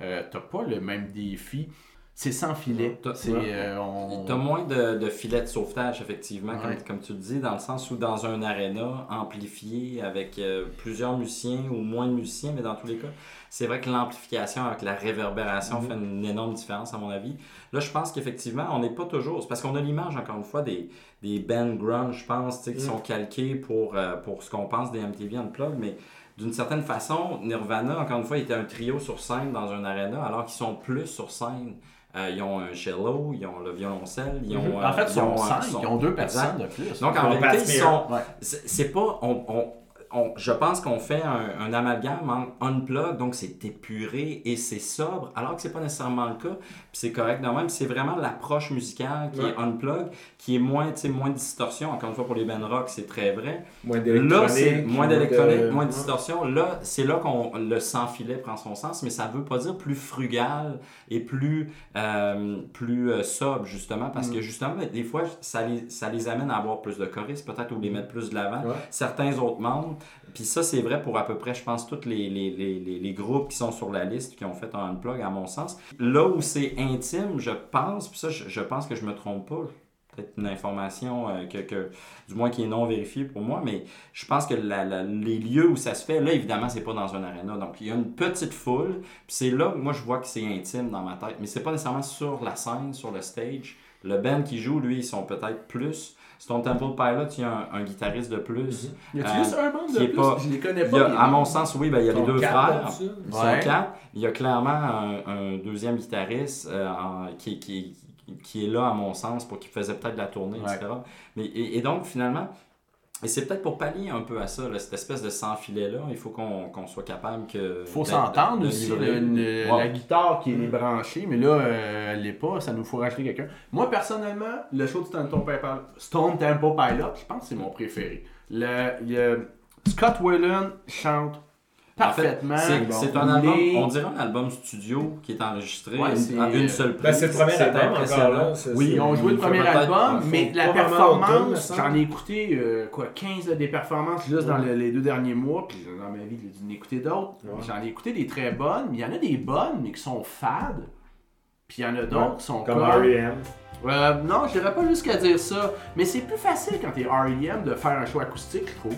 euh, 0.00 0.22
t'as 0.30 0.40
pas 0.40 0.62
le 0.62 0.80
même 0.80 1.08
défi. 1.12 1.68
C'est 2.14 2.32
sans 2.32 2.56
filet. 2.56 2.98
T'as- 3.00 3.14
euh, 3.28 3.78
on- 3.78 4.24
moins 4.38 4.64
de, 4.64 4.98
de 4.98 5.08
filets 5.08 5.42
de 5.42 5.46
sauvetage, 5.46 6.00
effectivement, 6.00 6.54
comme 6.84 6.98
tu 6.98 7.12
le 7.12 7.18
dis, 7.20 7.38
dans 7.38 7.52
le 7.52 7.60
sens 7.60 7.92
où 7.92 7.96
dans 7.96 8.26
un 8.26 8.42
aréna 8.42 9.06
amplifié 9.08 10.02
avec 10.02 10.36
euh, 10.40 10.64
plusieurs 10.78 11.16
musiciens 11.16 11.60
ou 11.70 11.76
moins 11.76 12.08
de 12.08 12.12
musiciens, 12.14 12.50
mais 12.56 12.62
dans 12.62 12.74
tous 12.74 12.88
les 12.88 12.96
cas, 12.96 13.06
c'est 13.50 13.66
vrai 13.66 13.80
que 13.80 13.88
l'amplification 13.90 14.64
avec 14.66 14.82
la 14.82 14.94
réverbération 14.94 15.80
fait 15.80 15.94
une 15.94 16.24
énorme 16.24 16.54
différence, 16.54 16.92
à 16.94 16.98
mon 16.98 17.10
avis. 17.10 17.36
Là, 17.72 17.80
je 17.80 17.90
pense 17.90 18.12
qu'effectivement, 18.12 18.66
on 18.72 18.78
n'est 18.80 18.90
pas 18.94 19.04
toujours. 19.04 19.42
C'est 19.42 19.48
parce 19.48 19.60
qu'on 19.62 19.74
a 19.74 19.80
l'image, 19.80 20.16
encore 20.16 20.36
une 20.36 20.44
fois, 20.44 20.62
des, 20.62 20.88
des 21.22 21.38
bands 21.40 21.74
grunge, 21.74 22.18
je 22.20 22.24
pense, 22.26 22.60
qui 22.62 22.70
Mm. 22.70 22.78
sont 22.80 22.98
calqués 22.98 23.54
pour, 23.54 23.96
euh, 23.96 24.16
pour 24.16 24.42
ce 24.42 24.50
qu'on 24.50 24.66
pense 24.66 24.90
des 24.92 25.00
MTV 25.00 25.36
Unplugged, 25.36 25.78
mais 25.78 25.96
d'une 26.36 26.52
certaine 26.52 26.82
façon, 26.82 27.40
Nirvana, 27.42 27.98
encore 27.98 28.18
une 28.18 28.24
fois, 28.24 28.38
était 28.38 28.54
un 28.54 28.64
trio 28.64 28.98
sur 28.98 29.18
scène 29.18 29.52
dans 29.52 29.72
un 29.72 29.84
aréna, 29.84 30.22
alors 30.24 30.44
qu'ils 30.44 30.54
sont 30.54 30.74
plus 30.76 31.06
sur 31.06 31.30
scène. 31.30 31.74
Euh, 32.16 32.30
ils 32.34 32.40
ont 32.42 32.60
un 32.60 32.74
cello, 32.74 33.32
ils 33.34 33.44
ont 33.46 33.58
le 33.58 33.72
violoncelle, 33.72 34.40
ils 34.44 34.56
ont. 34.56 34.62
Mhm. 34.78 34.84
en 34.84 34.92
fait, 34.92 35.12
ils 35.14 35.20
ont, 35.20 35.36
cinq, 35.36 35.60
ils 35.68 35.86
ont 35.86 35.96
deux 35.96 36.14
personnes 36.14 36.56
de 36.58 36.66
plus. 36.66 37.00
Donc, 37.00 37.18
en 37.18 37.28
réalité, 37.30 37.40
Pat 37.46 37.54
ils 37.60 37.66
Smear. 37.66 38.06
sont. 38.06 38.12
Ouais. 38.14 38.20
C'est 38.40 38.68
c'est 38.68 38.88
pas. 38.90 39.18
On, 39.20 39.44
on- 39.48 39.72
on- 40.12 40.32
je 40.36 40.52
pense 40.52 40.80
qu'on 40.80 40.98
fait 40.98 41.22
un, 41.22 41.60
un 41.66 41.72
amalgame 41.72 42.28
entre 42.30 42.52
unplug, 42.60 43.16
donc 43.18 43.34
c'est 43.34 43.64
épuré 43.64 44.42
et 44.44 44.56
c'est 44.56 44.78
sobre, 44.78 45.30
alors 45.36 45.56
que 45.56 45.62
c'est 45.62 45.72
pas 45.72 45.80
nécessairement 45.80 46.26
le 46.26 46.34
cas. 46.34 46.56
Puis 46.58 46.92
c'est 47.00 47.12
correct 47.12 47.42
de 47.42 47.48
même. 47.48 47.68
C'est 47.68 47.86
vraiment 47.86 48.16
l'approche 48.16 48.70
musicale 48.70 49.30
qui 49.32 49.40
Ouais. 49.40 49.50
est 49.50 49.56
unplug, 49.58 50.06
qui 50.38 50.56
est 50.56 50.58
moins, 50.58 50.92
moins 51.12 51.28
de 51.30 51.34
distorsion. 51.34 51.90
Encore 51.90 52.08
une 52.10 52.14
fois, 52.14 52.26
pour 52.26 52.34
les 52.34 52.44
bands 52.44 52.66
rock, 52.66 52.84
c'est 52.88 53.06
très 53.06 53.32
vrai. 53.32 53.64
Moins 53.84 54.00
c'est 54.48 54.82
moins 54.82 55.06
d'électronique, 55.06 55.60
de- 55.60 55.70
moins 55.70 55.84
de 55.84 55.90
distorsion. 55.90 56.44
Là, 56.44 56.78
c'est 56.82 57.04
là 57.04 57.16
qu'on 57.16 57.52
le 57.56 57.78
sans 57.80 58.06
filet 58.06 58.36
prend 58.36 58.56
son 58.56 58.74
sens, 58.74 59.02
mais 59.02 59.10
ça 59.10 59.26
veut 59.32 59.44
pas 59.44 59.58
dire 59.58 59.76
plus 59.76 59.94
frugal 59.94 60.78
et 61.10 61.20
plus, 61.20 61.70
euh, 61.96 62.58
plus 62.72 63.10
euh, 63.10 63.22
sobre, 63.22 63.64
justement, 63.66 64.10
parce 64.10 64.28
Mm. 64.28 64.34
que 64.34 64.40
justement, 64.40 64.74
des 64.92 65.04
fois, 65.04 65.22
ça 65.40 65.66
les, 65.66 65.88
ça 65.90 66.08
les 66.08 66.28
amène 66.28 66.50
à 66.50 66.56
avoir 66.56 66.80
plus 66.80 66.98
de 66.98 67.06
choristes, 67.06 67.46
peut-être, 67.46 67.72
ou 67.76 67.80
les 67.80 67.90
mettre 67.90 68.08
plus 68.08 68.30
de 68.30 68.34
l'avant. 68.34 68.62
Ouais. 68.64 68.74
Certains 68.90 69.36
autres 69.38 69.60
membres. 69.60 69.96
Puis 70.34 70.44
ça, 70.44 70.62
c'est 70.62 70.80
vrai 70.82 71.02
pour 71.02 71.18
à 71.18 71.26
peu 71.26 71.36
près, 71.36 71.54
je 71.54 71.62
pense, 71.62 71.86
tous 71.86 72.04
les, 72.04 72.28
les, 72.28 72.50
les, 72.50 72.78
les, 72.78 73.12
groupes 73.12 73.48
qui 73.50 73.56
sont 73.56 73.72
sur 73.72 73.90
la 73.90 74.04
liste, 74.04 74.36
qui 74.36 74.44
ont 74.44 74.54
fait 74.54 74.74
un 74.74 74.90
unplug, 74.90 75.20
à 75.20 75.30
mon 75.30 75.46
sens. 75.46 75.78
Là 75.98 76.26
où 76.26 76.40
c'est 76.40 76.74
intime, 76.78 77.38
je 77.38 77.50
pense, 77.50 78.08
puis 78.08 78.18
ça, 78.18 78.28
je, 78.30 78.60
pense 78.60 78.86
que 78.86 78.94
je 78.94 79.04
me 79.04 79.14
trompe 79.14 79.48
pas, 79.48 79.62
peut-être 80.14 80.32
une 80.36 80.46
information 80.46 81.28
euh, 81.28 81.46
que, 81.46 81.58
que, 81.58 81.90
du 82.28 82.34
moins 82.34 82.50
qui 82.50 82.64
est 82.64 82.66
non 82.66 82.86
vérifiée 82.86 83.24
pour 83.24 83.42
moi, 83.42 83.62
mais 83.64 83.84
je 84.12 84.26
pense 84.26 84.46
que 84.46 84.54
les 84.54 85.38
lieux 85.38 85.68
où 85.68 85.76
ça 85.76 85.94
se 85.94 86.04
fait, 86.04 86.20
là, 86.20 86.32
évidemment, 86.32 86.68
c'est 86.68 86.84
pas 86.84 86.94
dans 86.94 87.14
un 87.14 87.22
aréna. 87.22 87.56
Donc, 87.56 87.80
il 87.80 87.88
y 87.88 87.90
a 87.90 87.94
une 87.94 88.12
petite 88.12 88.52
foule, 88.52 89.00
puis 89.00 89.10
c'est 89.28 89.50
là 89.50 89.70
que 89.70 89.78
moi, 89.78 89.92
je 89.92 90.02
vois 90.02 90.18
que 90.18 90.26
c'est 90.26 90.46
intime 90.46 90.90
dans 90.90 91.02
ma 91.02 91.16
tête. 91.16 91.36
Mais 91.40 91.46
c'est 91.46 91.62
pas 91.62 91.72
nécessairement 91.72 92.02
sur 92.02 92.42
la 92.44 92.56
scène, 92.56 92.92
sur 92.92 93.10
le 93.10 93.22
stage. 93.22 93.76
Le 94.04 94.18
band 94.18 94.42
qui 94.42 94.58
joue, 94.58 94.78
lui, 94.78 94.98
ils 94.98 95.04
sont 95.04 95.24
peut-être 95.24 95.66
plus. 95.66 96.16
Stone 96.38 96.62
Temple 96.62 96.94
Pilot, 96.96 97.28
il 97.36 97.40
y 97.40 97.44
a 97.44 97.50
un, 97.50 97.78
un 97.80 97.82
guitariste 97.84 98.30
de 98.30 98.36
plus. 98.36 98.90
Y 99.12 99.20
a-t-il 99.20 99.40
Euh, 99.40 99.44
juste 99.44 99.56
un 99.58 99.72
membre 99.72 99.92
de 99.92 100.06
plus? 100.06 100.14
pas- 100.16 100.36
Je 100.38 100.48
les 100.48 100.58
connais 100.60 100.82
Il 100.84 100.90
pas. 100.90 100.98
y 100.98 101.00
a, 101.00 101.20
à 101.20 101.26
mon 101.26 101.44
sens, 101.44 101.74
oui, 101.74 101.90
ben, 101.90 101.98
il 102.00 102.06
y 102.06 102.10
a 102.10 102.12
les 102.12 102.22
deux 102.22 102.38
frères. 102.38 102.68
là-dessus. 102.82 103.04
Ils 103.26 103.34
Ouais. 103.34 103.60
sont 103.60 103.64
quatre. 103.68 103.90
Il 104.14 104.20
y 104.20 104.26
a 104.26 104.30
clairement 104.30 104.70
un, 104.70 105.18
un 105.26 105.56
deuxième 105.58 105.96
guitariste 105.96 106.68
euh, 106.70 106.88
en- 106.88 107.26
qui, 107.36 107.58
qui, 107.58 107.96
qui 108.42 108.64
est 108.66 108.68
là, 108.68 108.88
à 108.88 108.92
mon 108.94 109.14
sens, 109.14 109.44
pour 109.46 109.58
qu'il 109.58 109.70
faisait 109.70 109.94
peut-être 109.94 110.16
la 110.16 110.26
tournée, 110.26 110.58
Ouais. 110.60 110.72
etc. 110.74 110.86
Mais, 111.36 111.44
et, 111.44 111.78
et 111.78 111.82
donc, 111.82 112.04
finalement, 112.04 112.48
et 113.22 113.28
c'est 113.28 113.46
peut-être 113.46 113.62
pour 113.62 113.78
pallier 113.78 114.10
un 114.10 114.20
peu 114.20 114.40
à 114.40 114.46
ça, 114.46 114.68
là, 114.68 114.78
cette 114.78 114.92
espèce 114.92 115.22
de 115.22 115.30
sans-filet-là, 115.30 116.00
il 116.10 116.16
faut 116.16 116.30
qu'on 116.30 116.68
qu'on 116.70 116.86
soit 116.86 117.02
capable 117.04 117.46
que. 117.46 117.84
faut 117.84 118.04
s'entendre 118.04 118.66
aussi. 118.68 118.86
La 119.78 119.88
guitare 119.88 120.40
qui 120.40 120.52
est 120.52 120.56
branchée, 120.68 121.26
mais 121.28 121.36
là, 121.36 121.48
euh, 121.48 122.12
elle 122.14 122.22
l'est 122.22 122.32
pas, 122.32 122.60
ça 122.60 122.72
nous 122.72 122.84
faut 122.84 122.98
racheter 122.98 123.24
quelqu'un. 123.24 123.48
Moi, 123.72 123.90
personnellement, 123.90 124.62
le 124.72 124.86
show 124.86 125.00
de 125.00 125.06
Stone 125.06 125.28
Temple 125.28 125.58
Pilot, 125.60 125.82
Stone 125.96 126.38
Temple 126.38 126.74
Pilot, 126.76 127.12
je 127.20 127.24
pense 127.26 127.42
que 127.42 127.48
c'est 127.48 127.54
mon 127.56 127.70
préféré. 127.70 128.24
Le, 128.50 128.90
le- 129.06 129.48
Scott 129.86 130.14
Weiland 130.20 130.70
chante 130.86 131.40
En 132.00 132.12
fait, 132.12 132.22
parfaitement. 132.22 132.56
c'est- 132.56 133.16
un 133.16 133.40
Les- 133.40 133.48
album, 133.48 133.76
on 133.82 133.86
dirait 133.88 134.04
un 134.16 134.20
album 134.20 134.50
studio 134.50 135.18
qui 135.22 135.32
est 135.32 135.42
enregistré 135.42 135.96
Ouais, 135.98 136.10
à 136.10 136.14
une, 136.14 136.40
à 136.40 136.50
une 136.50 136.68
seule 136.68 136.96
Ben, 137.02 137.12
c'est 137.12 137.26
le 137.26 137.32
prise. 137.32 137.42
premier 137.42 137.56
album 137.56 137.92
encore 138.02 138.30
là. 138.30 138.52
Oui, 138.74 139.00
ont 139.00 139.14
joué 139.14 139.32
le 139.32 139.38
premier 139.38 139.66
album, 139.66 140.20
mais 140.30 140.52
la 140.54 140.68
performance, 140.68 141.72
j'en 141.76 141.94
ai 141.94 142.00
écouté 142.00 142.50
euh, 142.60 142.86
quoi, 142.90 143.06
15 143.14 143.48
là, 143.48 143.54
des 143.54 143.68
performances 143.68 144.26
juste 144.28 144.46
dans 144.46 144.58
le- 144.58 144.74
les 144.74 144.92
deux 144.92 145.00
derniers 145.00 145.34
mois, 145.34 145.66
puis 145.68 145.84
dans 146.00 146.10
ma 146.10 146.24
vie, 146.24 146.36
j'ai 146.42 146.48
dû 146.48 146.66
en 146.66 146.70
écouter 146.74 147.00
d'autres. 147.00 147.34
Ouais. 147.44 147.60
J'en 147.66 147.82
ai 147.82 147.88
écouté 147.88 148.12
des 148.12 148.26
très 148.26 148.52
bonnes, 148.52 148.86
mais 148.90 148.98
il 148.98 149.00
y 149.00 149.04
en 149.04 149.12
a 149.12 149.18
des 149.18 149.36
bonnes, 149.36 149.80
mais 149.82 149.92
qui 149.92 150.00
sont 150.00 150.22
fades. 150.22 150.84
Puis 151.66 151.82
il 151.82 151.84
y 151.84 151.86
en 151.86 151.96
a 151.96 152.02
d'autres 152.02 152.36
qui 152.38 152.44
sont 152.44 152.62
Comme 152.62 152.78
comme. 152.78 152.88
R.E.M. 153.02 153.34
Euh, 153.86 154.14
non, 154.24 154.46
je 154.48 154.52
dirais 154.58 154.74
pas 154.74 154.84
jusqu'à 154.88 155.16
dire 155.18 155.38
ça, 155.38 155.72
mais 155.94 156.04
c'est 156.04 156.22
plus 156.22 156.36
facile 156.38 156.78
quand 156.82 156.90
t'es 156.90 157.04
R.E.M. 157.04 157.62
de 157.64 157.74
faire 157.74 157.92
un 157.98 158.06
show 158.06 158.20
acoustique, 158.20 158.64
je 158.66 158.74
trouve. 158.78 158.96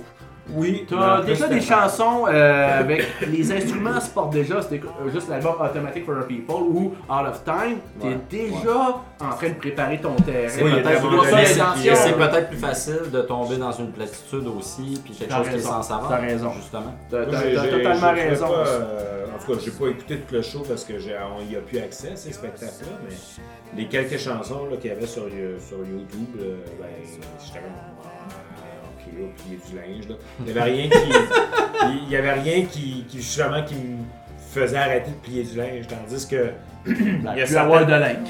Oui. 0.54 0.86
T'as 0.88 1.22
déjà 1.22 1.48
des 1.48 1.60
chansons 1.60 2.26
euh, 2.28 2.80
avec 2.80 3.04
les 3.26 3.52
instruments 3.52 4.00
se 4.00 4.10
portent 4.10 4.32
déjà, 4.32 4.60
c'était 4.62 4.80
euh, 4.84 5.10
juste 5.10 5.28
l'album 5.28 5.54
Automatic 5.60 6.04
for 6.04 6.16
a 6.18 6.22
People 6.22 6.62
ou 6.68 6.94
Out 7.08 7.26
of 7.28 7.44
Time, 7.44 7.78
t'es 8.00 8.06
Ouais, 8.08 8.18
déjà 8.30 9.00
en 9.20 9.30
train 9.30 9.48
de 9.48 9.54
préparer 9.54 9.98
ton 10.00 10.14
terrain. 10.16 10.48
C'est 10.48 10.62
Oui, 10.62 10.72
peut-être 10.82 11.06
plus 11.08 11.18
facile- 11.30 11.58
l'intention. 11.58 11.92
et 11.92 11.96
c'est 11.96 12.12
peut-être 12.16 12.48
plus 12.48 12.58
facile 12.58 13.10
de 13.12 13.20
tomber 13.22 13.56
dans 13.56 13.72
une 13.72 13.92
platitude 13.92 14.46
aussi, 14.58 15.00
puis 15.04 15.14
quelque 15.14 15.30
T'as 15.30 15.38
chose 15.38 15.48
qui 15.48 15.54
est 15.56 15.58
sans 15.60 15.82
savoir. 15.82 16.08
t'as 16.08 16.16
raison. 16.16 16.50
Justement. 16.52 16.94
T'as 17.10 17.18
Moi, 17.18 17.26
t'as- 17.30 17.42
j'ai- 17.48 17.54
t'as 17.54 17.62
j'ai- 17.64 17.70
totalement 17.70 18.10
raison. 18.12 18.46
pas, 18.48 18.52
euh, 18.66 19.24
en 19.34 19.44
tout 19.44 19.52
cas, 19.52 19.58
j'ai 19.64 19.70
pas 19.70 19.86
écouté 19.88 20.16
tout 20.18 20.34
le 20.34 20.42
show 20.42 20.62
parce 20.68 20.84
qu'il 20.84 20.96
n'y 20.98 21.56
a 21.56 21.60
plus 21.60 21.78
accès 21.78 22.12
à 22.12 22.16
ces 22.16 22.32
spectacles-là, 22.32 22.92
mais 23.08 23.14
les 23.76 23.86
quelques 23.88 24.18
chansons 24.18 24.66
là, 24.70 24.76
qu'il 24.76 24.90
y 24.90 24.94
avait 24.94 25.06
sur, 25.06 25.22
sur 25.66 25.78
YouTube, 25.78 26.36
euh, 26.40 26.56
ben, 26.80 26.88
j'étais 27.44 27.60
là, 29.20 29.26
plier 29.36 29.58
du 29.68 29.76
linge. 29.76 30.08
Là. 30.08 30.14
Il 30.40 30.44
n'y 30.44 30.50
avait 30.50 30.70
rien 30.70 30.88
qui. 30.88 31.98
il 32.06 32.10
y 32.12 32.16
avait 32.16 32.32
rien 32.32 32.64
qui, 32.66 33.04
qui, 33.08 33.16
justement, 33.18 33.62
qui 33.64 33.74
me 33.74 33.98
faisait 34.52 34.76
arrêter 34.76 35.10
de 35.10 35.16
plier 35.16 35.42
du 35.44 35.56
linge, 35.56 35.86
tandis 35.88 36.26
que. 36.28 36.50
Il 36.86 37.22
y 37.24 37.28
a 37.42 37.46
certaines- 37.46 37.86
de 37.86 37.92
linge. 37.92 38.28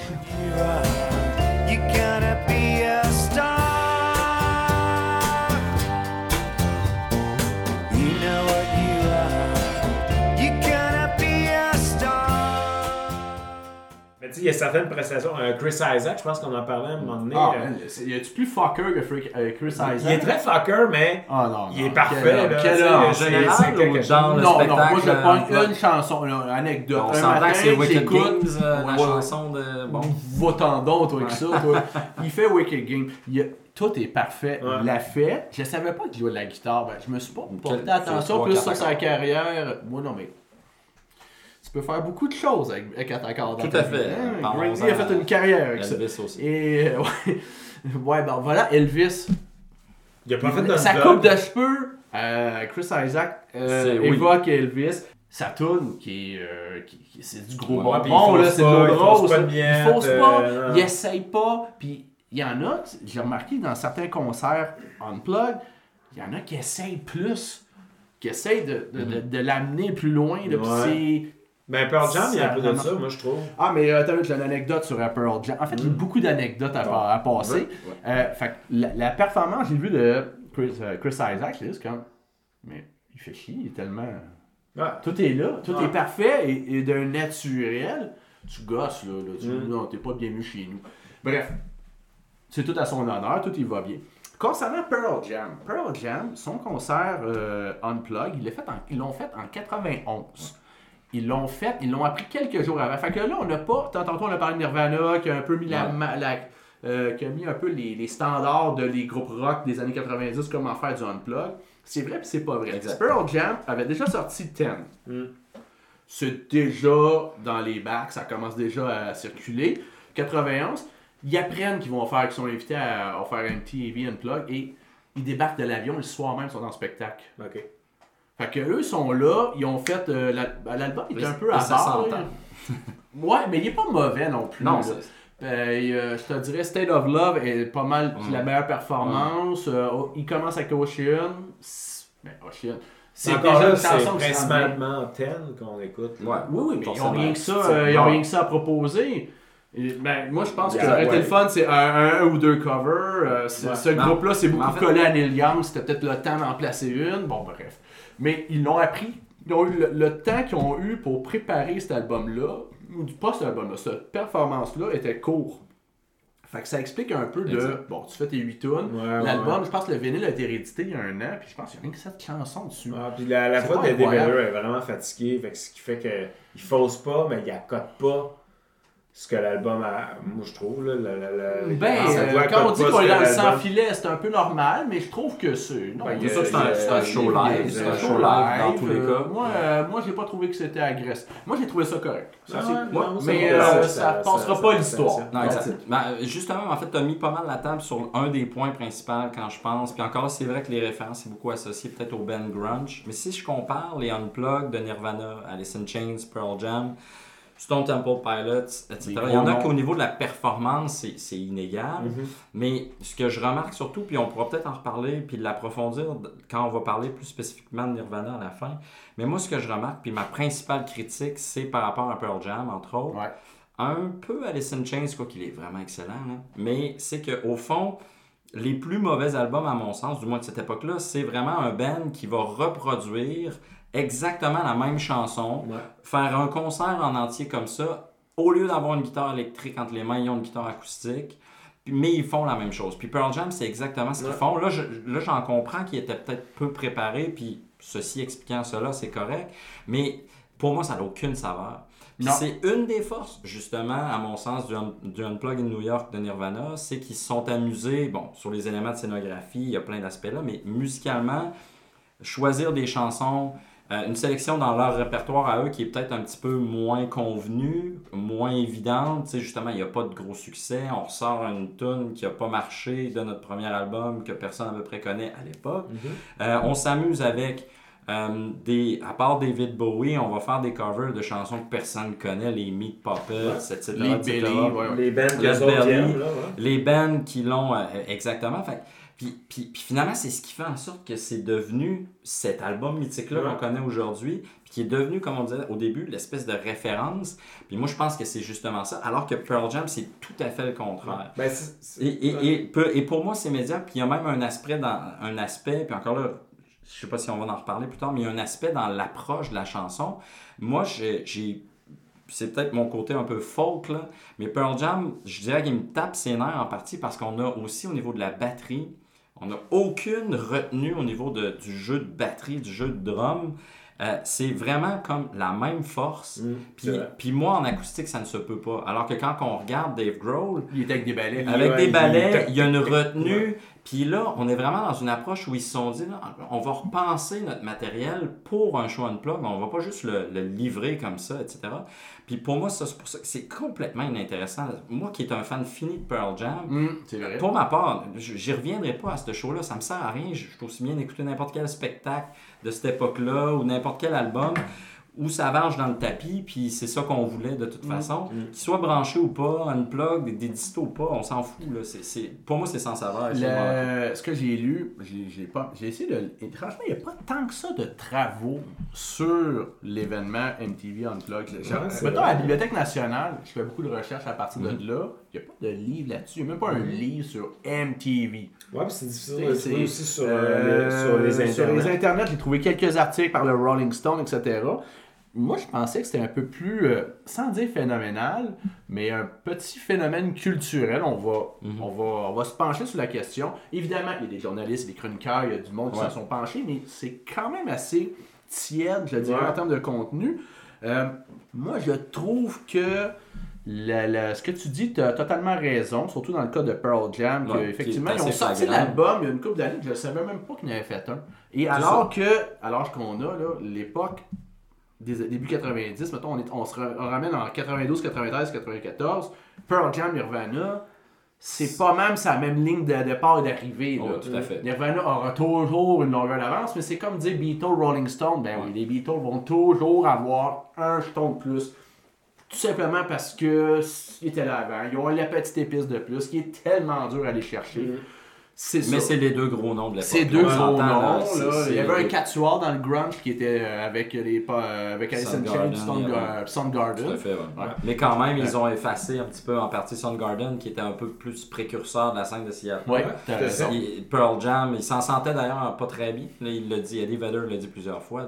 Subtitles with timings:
[14.38, 15.30] Il y a certaines prestations.
[15.38, 17.34] Euh, Chris Isaac, je pense qu'on en parlait à un moment donné.
[17.38, 19.96] Ah, euh, y a-tu plus fucker que Freak- euh, Chris Isaac?
[20.02, 21.24] il est très fucker, mais.
[21.28, 22.84] Ah non, Il non, est parfait, quel là, quel.
[22.88, 25.66] En général, c'est ou le Non, non, moi je euh, ouais.
[25.66, 27.02] une chanson, une anecdote.
[27.06, 28.98] On un s'entend matin, que c'est Wicked j'écoute- Games, euh, la Ouais.
[28.98, 29.86] chanson de.
[29.88, 30.00] Bon.
[30.36, 31.82] Va-t'en donc, toi, avec ça, toi.
[32.22, 33.08] Il fait Wicked Game.
[33.28, 34.60] Il a- Tout est parfait.
[34.62, 34.70] Ouais.
[34.80, 35.48] Il l'a fait.
[35.52, 36.86] Je savais pas qu'il jouait de la guitare.
[36.86, 39.76] Ben, je me suis pas porté attention plus sur sa carrière.
[39.88, 40.28] Moi, non, mais.
[41.72, 43.56] Tu peux faire beaucoup de choses avec, avec quatre accords.
[43.56, 44.06] dans Tout à fait.
[44.10, 45.94] Hein, a fait une carrière avec ça.
[45.94, 46.44] Elvis aussi.
[46.44, 47.40] Et euh, ouais,
[48.04, 49.28] ouais, ben voilà, Elvis.
[50.26, 51.02] Il a pas fait de Sa vlog.
[51.04, 54.08] coupe de cheveux, euh, Chris Isaac euh, oui.
[54.08, 55.02] évoque Elvis.
[55.32, 56.40] Sa toune, qui est.
[56.40, 59.20] euh, qui- qui- c'est du gros Ouais, bonbon, là, c'est de pas, l'eau il fausse
[59.20, 59.30] rose.
[59.30, 60.74] pas Il miette, fausse pas, non.
[60.74, 61.70] il essaye pas.
[61.78, 65.54] Puis il y en a, j'ai remarqué dans certains concerts unplug,
[66.16, 67.64] il y en a qui essayent plus,
[68.18, 70.40] qui essayent de, de, de- de l'amener plus loin.
[70.48, 71.34] Là, puis Ouais.
[71.70, 73.38] Ben, Pearl Jam, il y a un peu de Ça moi, je trouve.
[73.58, 75.56] Ah, mais euh, attends, j'ai une anecdote sur euh, Pearl Jam.
[75.60, 77.54] En fait, il y a beaucoup d'anecdotes à, à passer.
[77.54, 77.94] Ouais, ouais.
[78.06, 82.02] Euh, fait la, la performance, j'ai vu le Chris, euh, Chris Isaac, là, c'est comme.
[82.64, 84.02] Mais il fait chier, il est tellement.
[84.76, 84.82] Ouais.
[85.02, 88.12] Tout est là, tout est parfait et, et d'un naturel.
[88.48, 89.12] Tu gosses, là.
[89.12, 89.68] là tu, Mm.
[89.68, 90.80] Non, t'es pas bienvenu chez nous.
[91.22, 91.52] Bref,
[92.48, 93.96] c'est tout à son honneur, tout y va bien.
[94.38, 99.12] Concernant Pearl Jam, Pearl Jam, son concert euh, Unplug, il l'a fait en- ils l'ont
[99.12, 100.56] fait en 91.
[101.12, 102.96] Ils l'ont fait, ils l'ont appris quelques jours avant.
[102.96, 103.90] Fait que là, on n'a pas.
[103.92, 105.86] tant- Tantôt, on a parlé de Nirvana, qui a un peu mis la.
[105.86, 105.92] Ouais.
[105.92, 106.38] ma- la-
[106.84, 109.92] euh, qui a mis un peu les, les standards de les groupes rock des années
[109.92, 111.50] 90, comment faire du Unplug.
[111.84, 112.70] C'est vrai, puis c'est pas vrai.
[112.98, 114.66] Pearl Jam avait déjà sorti 10.
[115.06, 115.24] Mm.
[116.06, 116.88] C'est déjà
[117.44, 119.82] dans les bacs, ça commence déjà à circuler.
[120.14, 120.86] 91,
[121.22, 124.74] ils apprennent qu'ils vont faire, qu'ils sont invités à, à faire un TV Unplug et
[125.16, 127.24] ils débarquent de l'avion le soir même, ils sont en spectacle.
[127.40, 127.62] OK.
[128.40, 130.08] Fait que eux sont là, ils ont fait.
[130.08, 132.06] euh, la- ben, L'album est un peu à ça part.
[133.14, 134.64] Ouais, mais il est pas mauvais non plus.
[134.64, 134.94] Non, c'est-
[135.42, 138.32] Euh, euh, je te dirais State of Love est pas mal Mm.
[138.32, 139.66] la meilleure performance.
[139.68, 141.32] Euh, oh, il commence avec Ocean.
[141.60, 142.76] C'est- Mais Ocean.
[143.14, 146.12] C'est Encore déjà c'est principalement Ten qu'on écoute.
[146.22, 146.36] Ouais.
[146.50, 147.10] Oui, oui, mais ils ont Forcément.
[147.10, 148.10] rien que euh, ils ont non.
[148.10, 149.30] rien que ça à proposer.
[149.74, 151.18] Et, ben, moi, je pense que Yeah, ça aurait été ouais.
[151.18, 151.72] le fun, c'est un,
[152.20, 152.86] un ou deux covers.
[153.24, 153.48] Euh, Ouais.
[153.48, 156.54] Ce groupe-là, c'est beaucoup en fait- collé à Neil Young, c'était peut-être le temps d'en
[156.54, 157.26] placer une.
[157.26, 157.78] Bon, bref.
[158.20, 159.14] Mais ils l'ont appris.
[159.46, 162.58] Ils ont eu le, le temps qu'ils ont eu pour préparer cet album-là,
[162.96, 165.62] ou pas cet album-là, cette performance-là était court.
[166.46, 167.84] Fait que ça explique un peu de.
[167.88, 168.70] Bon, tu fais tes 8 tunes.
[168.70, 169.64] Ouais, ouais, L'album, ouais.
[169.64, 171.54] je pense que le vinyle a été réédité il y a un an, puis je
[171.54, 172.92] pense qu'il y a rien que 7 chansons dessus.
[172.96, 173.80] Ah, puis la, la voix.
[173.80, 177.96] Vedder est vraiment fatiguée, fait que ce qui fait qu'il fausse pas, mais il accote
[177.98, 178.39] pas
[179.20, 180.14] ce que l'album a.
[180.24, 180.94] Moi, je trouve, là.
[180.94, 183.88] La, la, la- Ben, euh, quand on dit qu'on est dans le l'album- sans filet,
[183.92, 185.92] c'est un peu normal, mais je trouve que c'est.
[185.94, 188.72] Non, Ben, C'est que c'est un- c'est un show live, C'est un show live dans
[188.78, 189.28] tous les euh, cas.
[189.28, 191.26] Moi, euh, moi j'ai pas trouvé que c'était agressif.
[191.46, 192.32] Moi, j'ai trouvé ça correct.
[192.46, 195.10] Ça, Ah non, mais euh, ça, ça- passera ça- pas ça- l'histoire.
[195.18, 195.40] ça- Non.
[195.86, 198.70] Ben, justement, en fait, tu as mis pas mal la table sur un des points
[198.70, 199.92] principaux quand je pense.
[199.92, 203.04] Puis encore, c'est vrai que les références, c'est beaucoup associé peut-être au Ben Grunge.
[203.06, 206.94] Mais si je compare les Unplugged de Nirvana, Alice in Chains, Pearl Jam,
[207.60, 212.04] Stone Temple Pilots, etc., il y en a qu'au niveau de la performance, c'est- inégal.
[212.04, 212.26] Mhm.
[212.54, 216.06] Mais ce que je remarque surtout, puis on pourra peut-être en reparler, puis l'approfondir
[216.50, 218.78] quand on va parler plus spécifiquement de Nirvana à la fin.
[219.18, 222.40] Mais moi, ce que je remarque, puis ma principale critique, c'est par rapport à Pearl
[222.42, 223.30] Jam, entre autres Ouais.
[223.78, 226.14] un peu Alice in Chains, quoi qu'il est vraiment excellent,
[226.56, 227.98] mais c'est qu'au fond,
[228.54, 231.72] les plus mauvais albums, à mon sens, du moins de cette époque-là, c'est vraiment un
[231.74, 233.52] band qui va reproduire
[233.92, 235.78] exactement la même chanson, Ouais.
[236.02, 240.04] faire un concert en entier comme ça, au lieu d'avoir une guitare électrique entre les
[240.04, 241.38] mains, ils ont une guitare acoustique.
[241.86, 242.96] Mais ils font la même chose.
[242.96, 244.36] Puis Pearl Jam, c'est exactement ce qu'ils Ouais.
[244.36, 244.56] font.
[244.58, 249.08] Là, je- là, j'en comprends qu'ils étaient peut-être peu préparés, puis ceci expliquant cela, c'est
[249.10, 249.50] correct.
[249.86, 250.24] Mais
[250.58, 251.80] pour moi, ça n'a aucune saveur.
[252.20, 256.12] C'est une des forces, justement, à mon sens, du, Un- du Unplug in New York
[256.12, 259.76] de Nirvana, c'est qu'ils se sont amusés, bon, sur les éléments de scénographie, il y
[259.76, 261.50] a plein d'aspects là, mais musicalement,
[262.20, 263.52] choisir des chansons,
[263.92, 267.06] euh, une sélection dans leur répertoire à eux qui est peut-être un petit peu moins
[267.06, 269.24] convenue, moins évidente.
[269.24, 270.82] Tu sais, justement, il n'y a pas de gros succès.
[270.94, 274.72] On ressort une tune qui n'a pas marché de notre premier album que personne à
[274.72, 275.86] peu près connaît à l'époque.
[275.90, 276.10] Mhm.
[276.40, 277.68] Euh, on s'amuse avec
[278.10, 279.00] euh, des.
[279.06, 282.70] À part David Bowie, on va faire des covers de chansons que personne connaît, les
[282.70, 283.94] Meat Puppets, etc.
[283.96, 284.40] Les etc.
[284.40, 284.96] Billy, ouais, ouais.
[284.96, 286.14] Les bands Belly.
[286.14, 286.14] ouais.
[286.58, 288.62] Les qui l'ont euh, exactement.
[288.62, 288.82] Fait,
[289.20, 292.98] puis, puis, puis finalement, c'est ce qui fait en sorte que c'est devenu cet album
[292.98, 293.50] mythique-là Ouais.
[293.50, 297.36] qu'on connaît aujourd'hui, puis qui est devenu, comme on disait au début, l'espèce de référence.
[297.68, 298.96] Puis moi, je pense que c'est justement ça.
[299.04, 301.32] Alors que Pearl Jam, c'est tout à fait le contraire.
[301.36, 301.50] Ben,
[302.00, 303.84] Et, et, et, pour moi, c'est médiocre.
[303.84, 306.30] Puis il y a même un aspect, dans, un aspect, puis encore là,
[306.86, 308.38] je sais pas si on va en reparler plus tard, mais il y a un
[308.38, 310.16] aspect dans l'approche de la chanson.
[310.58, 311.26] Moi, j'ai.
[311.26, 311.62] j'ai-
[312.32, 315.82] c'est peut-être mon côté un peu folk, là, mais Pearl Jam, je dirais qu'il me
[315.92, 318.88] tape ses nerfs en partie parce qu'on a aussi au niveau de la batterie,
[319.40, 323.54] on n'a aucune retenue au niveau de- du jeu de batterie, du jeu de drum.
[324.02, 326.38] Euh, c'est vraiment comme la même force.
[326.38, 326.54] Mm,
[327.18, 328.82] Puis, moi, en acoustique, ça ne se peut pas.
[328.86, 331.46] Alors que quand on regarde Dave Grohl, Il était avec des balais.
[331.46, 331.92] avec Ouais, des il-
[332.48, 333.56] il y a une retenue.
[333.84, 336.60] Puis là, on est vraiment dans une approche où ils se sont dit, là, on
[336.60, 339.38] va repenser notre matériel pour un show unplug.
[339.42, 341.60] On va pas juste le, le livrer comme ça, etc.
[342.26, 344.66] Puis pour moi, ça, c'est pour ça que c'est complètement inintéressant.
[344.90, 347.38] Moi qui est un fan fini de Pearl Jam, c'est vrai.
[347.38, 349.62] pour ma part, j'y reviendrai pas à ce show-là.
[349.62, 350.34] Ça me sert à rien.
[350.34, 352.28] Je je suis aussi bien d'écouter n'importe quel spectacle
[352.64, 354.52] de cette époque-là ou n'importe quel album
[355.20, 358.24] où ça varge dans le tapis, puis c'est ça qu'on voulait de toute façon.
[358.32, 358.46] Mm.
[358.52, 361.66] Qu'il soit branché ou pas, unplug, des, des distos ou pas, on s'en fout.
[361.72, 361.80] Là.
[361.84, 363.28] C'est, c'est- Pour moi, c'est sans saveur.
[363.34, 364.96] Le- ce que j'ai lu,
[365.28, 366.30] j'ai pas, j'ai essayé de.
[366.40, 368.60] et franchement, il n'y a pas tant que ça de travaux
[368.92, 371.62] sur l'événement MTV Unplugged.
[371.64, 374.68] Genre, Ouais, mettons, à la Bibliothèque nationale, je fais beaucoup de recherches à partir de
[374.68, 375.08] là.
[375.32, 376.40] Il n'y a pas de livre là-dessus.
[376.40, 378.50] Il n'y a même pas un livre sur MTV.
[378.72, 380.84] Ouais, puis c'est difficile de trouver aussi sur, euh, Euh,
[381.24, 381.82] les, sur les Sur internets.
[381.82, 384.60] les internets, j'ai trouvé quelques articles par le Rolling Stone, etc.
[385.32, 388.54] Moi, je pensais que c'était un peu plus, euh, sans dire phénoménal,
[388.88, 391.02] mais un petit phénomène culturel.
[391.04, 391.80] On va, Mhm.
[391.80, 393.52] on va, on va se pencher sur la question.
[393.72, 396.06] Évidemment, il y a des journalistes, des chroniqueurs, il y a du monde qui Ouais.
[396.06, 398.12] s'en sont penchés, mais c'est quand même assez
[398.48, 399.46] tiède, je dirais, Ouais.
[399.48, 400.40] en termes de contenu.
[400.82, 401.06] Euh,
[401.54, 403.08] moi, je trouve que
[403.66, 406.72] la- la- ce que tu dis, tu as totalement raison, surtout dans le cas de
[406.72, 409.90] Pearl Jam, Ouais, effectivement, ils ont sorti l'album il y a une couple d'années, je
[409.90, 411.20] ne savais même pas qu'ils en avaient fait un.
[411.52, 412.22] Et alors que,
[412.62, 414.24] à l'âge qu'on a, là, l'époque
[415.00, 419.32] des début 90, mettons, on, est- on se ramène en 92, 93, 94,
[419.66, 420.84] Pearl Jam, Nirvana,
[421.38, 423.96] c'est pas même sa même ligne de départ et d'arrivée.
[423.96, 424.04] là.
[424.14, 424.62] Oh, tout à fait.
[424.62, 428.42] Nirvana aura toujours une longueur d'avance, mais c'est comme dire Beatles, Rolling Stone.
[428.42, 431.72] Ben oui, les Beatles vont toujours avoir un jeton de plus.
[432.50, 433.80] Tout simplement parce que
[434.20, 434.86] ils étaient là avant.
[434.92, 437.80] Ils ont la petite épice de plus qui est tellement dur à aller chercher.
[437.82, 437.96] Mhm.
[438.62, 438.86] C'est.
[438.90, 440.04] Mais c'est les deux gros noms de l'époque.
[440.10, 442.78] Ces là, deux gros noms, là, c'est- c'est- Il y avait un quatuor dans le
[442.78, 446.44] grunge qui était euh, avec les pas euh, avec Alice in Chains, Soundgarden.
[447.06, 447.36] Tout à fait, ouais.
[447.56, 447.70] Ouais.
[447.84, 450.92] Mais quand même, ils ont effacé un petit peu en partie Soundgarden, qui était un
[450.92, 452.82] peu plus précurseur de la scène de Seattle.
[453.72, 456.26] Il- Pearl Jam, il s'en sentait d'ailleurs pas très bien.
[456.42, 458.26] Là, il l'a dit, Eddie Vedder l'a dit plusieurs fois.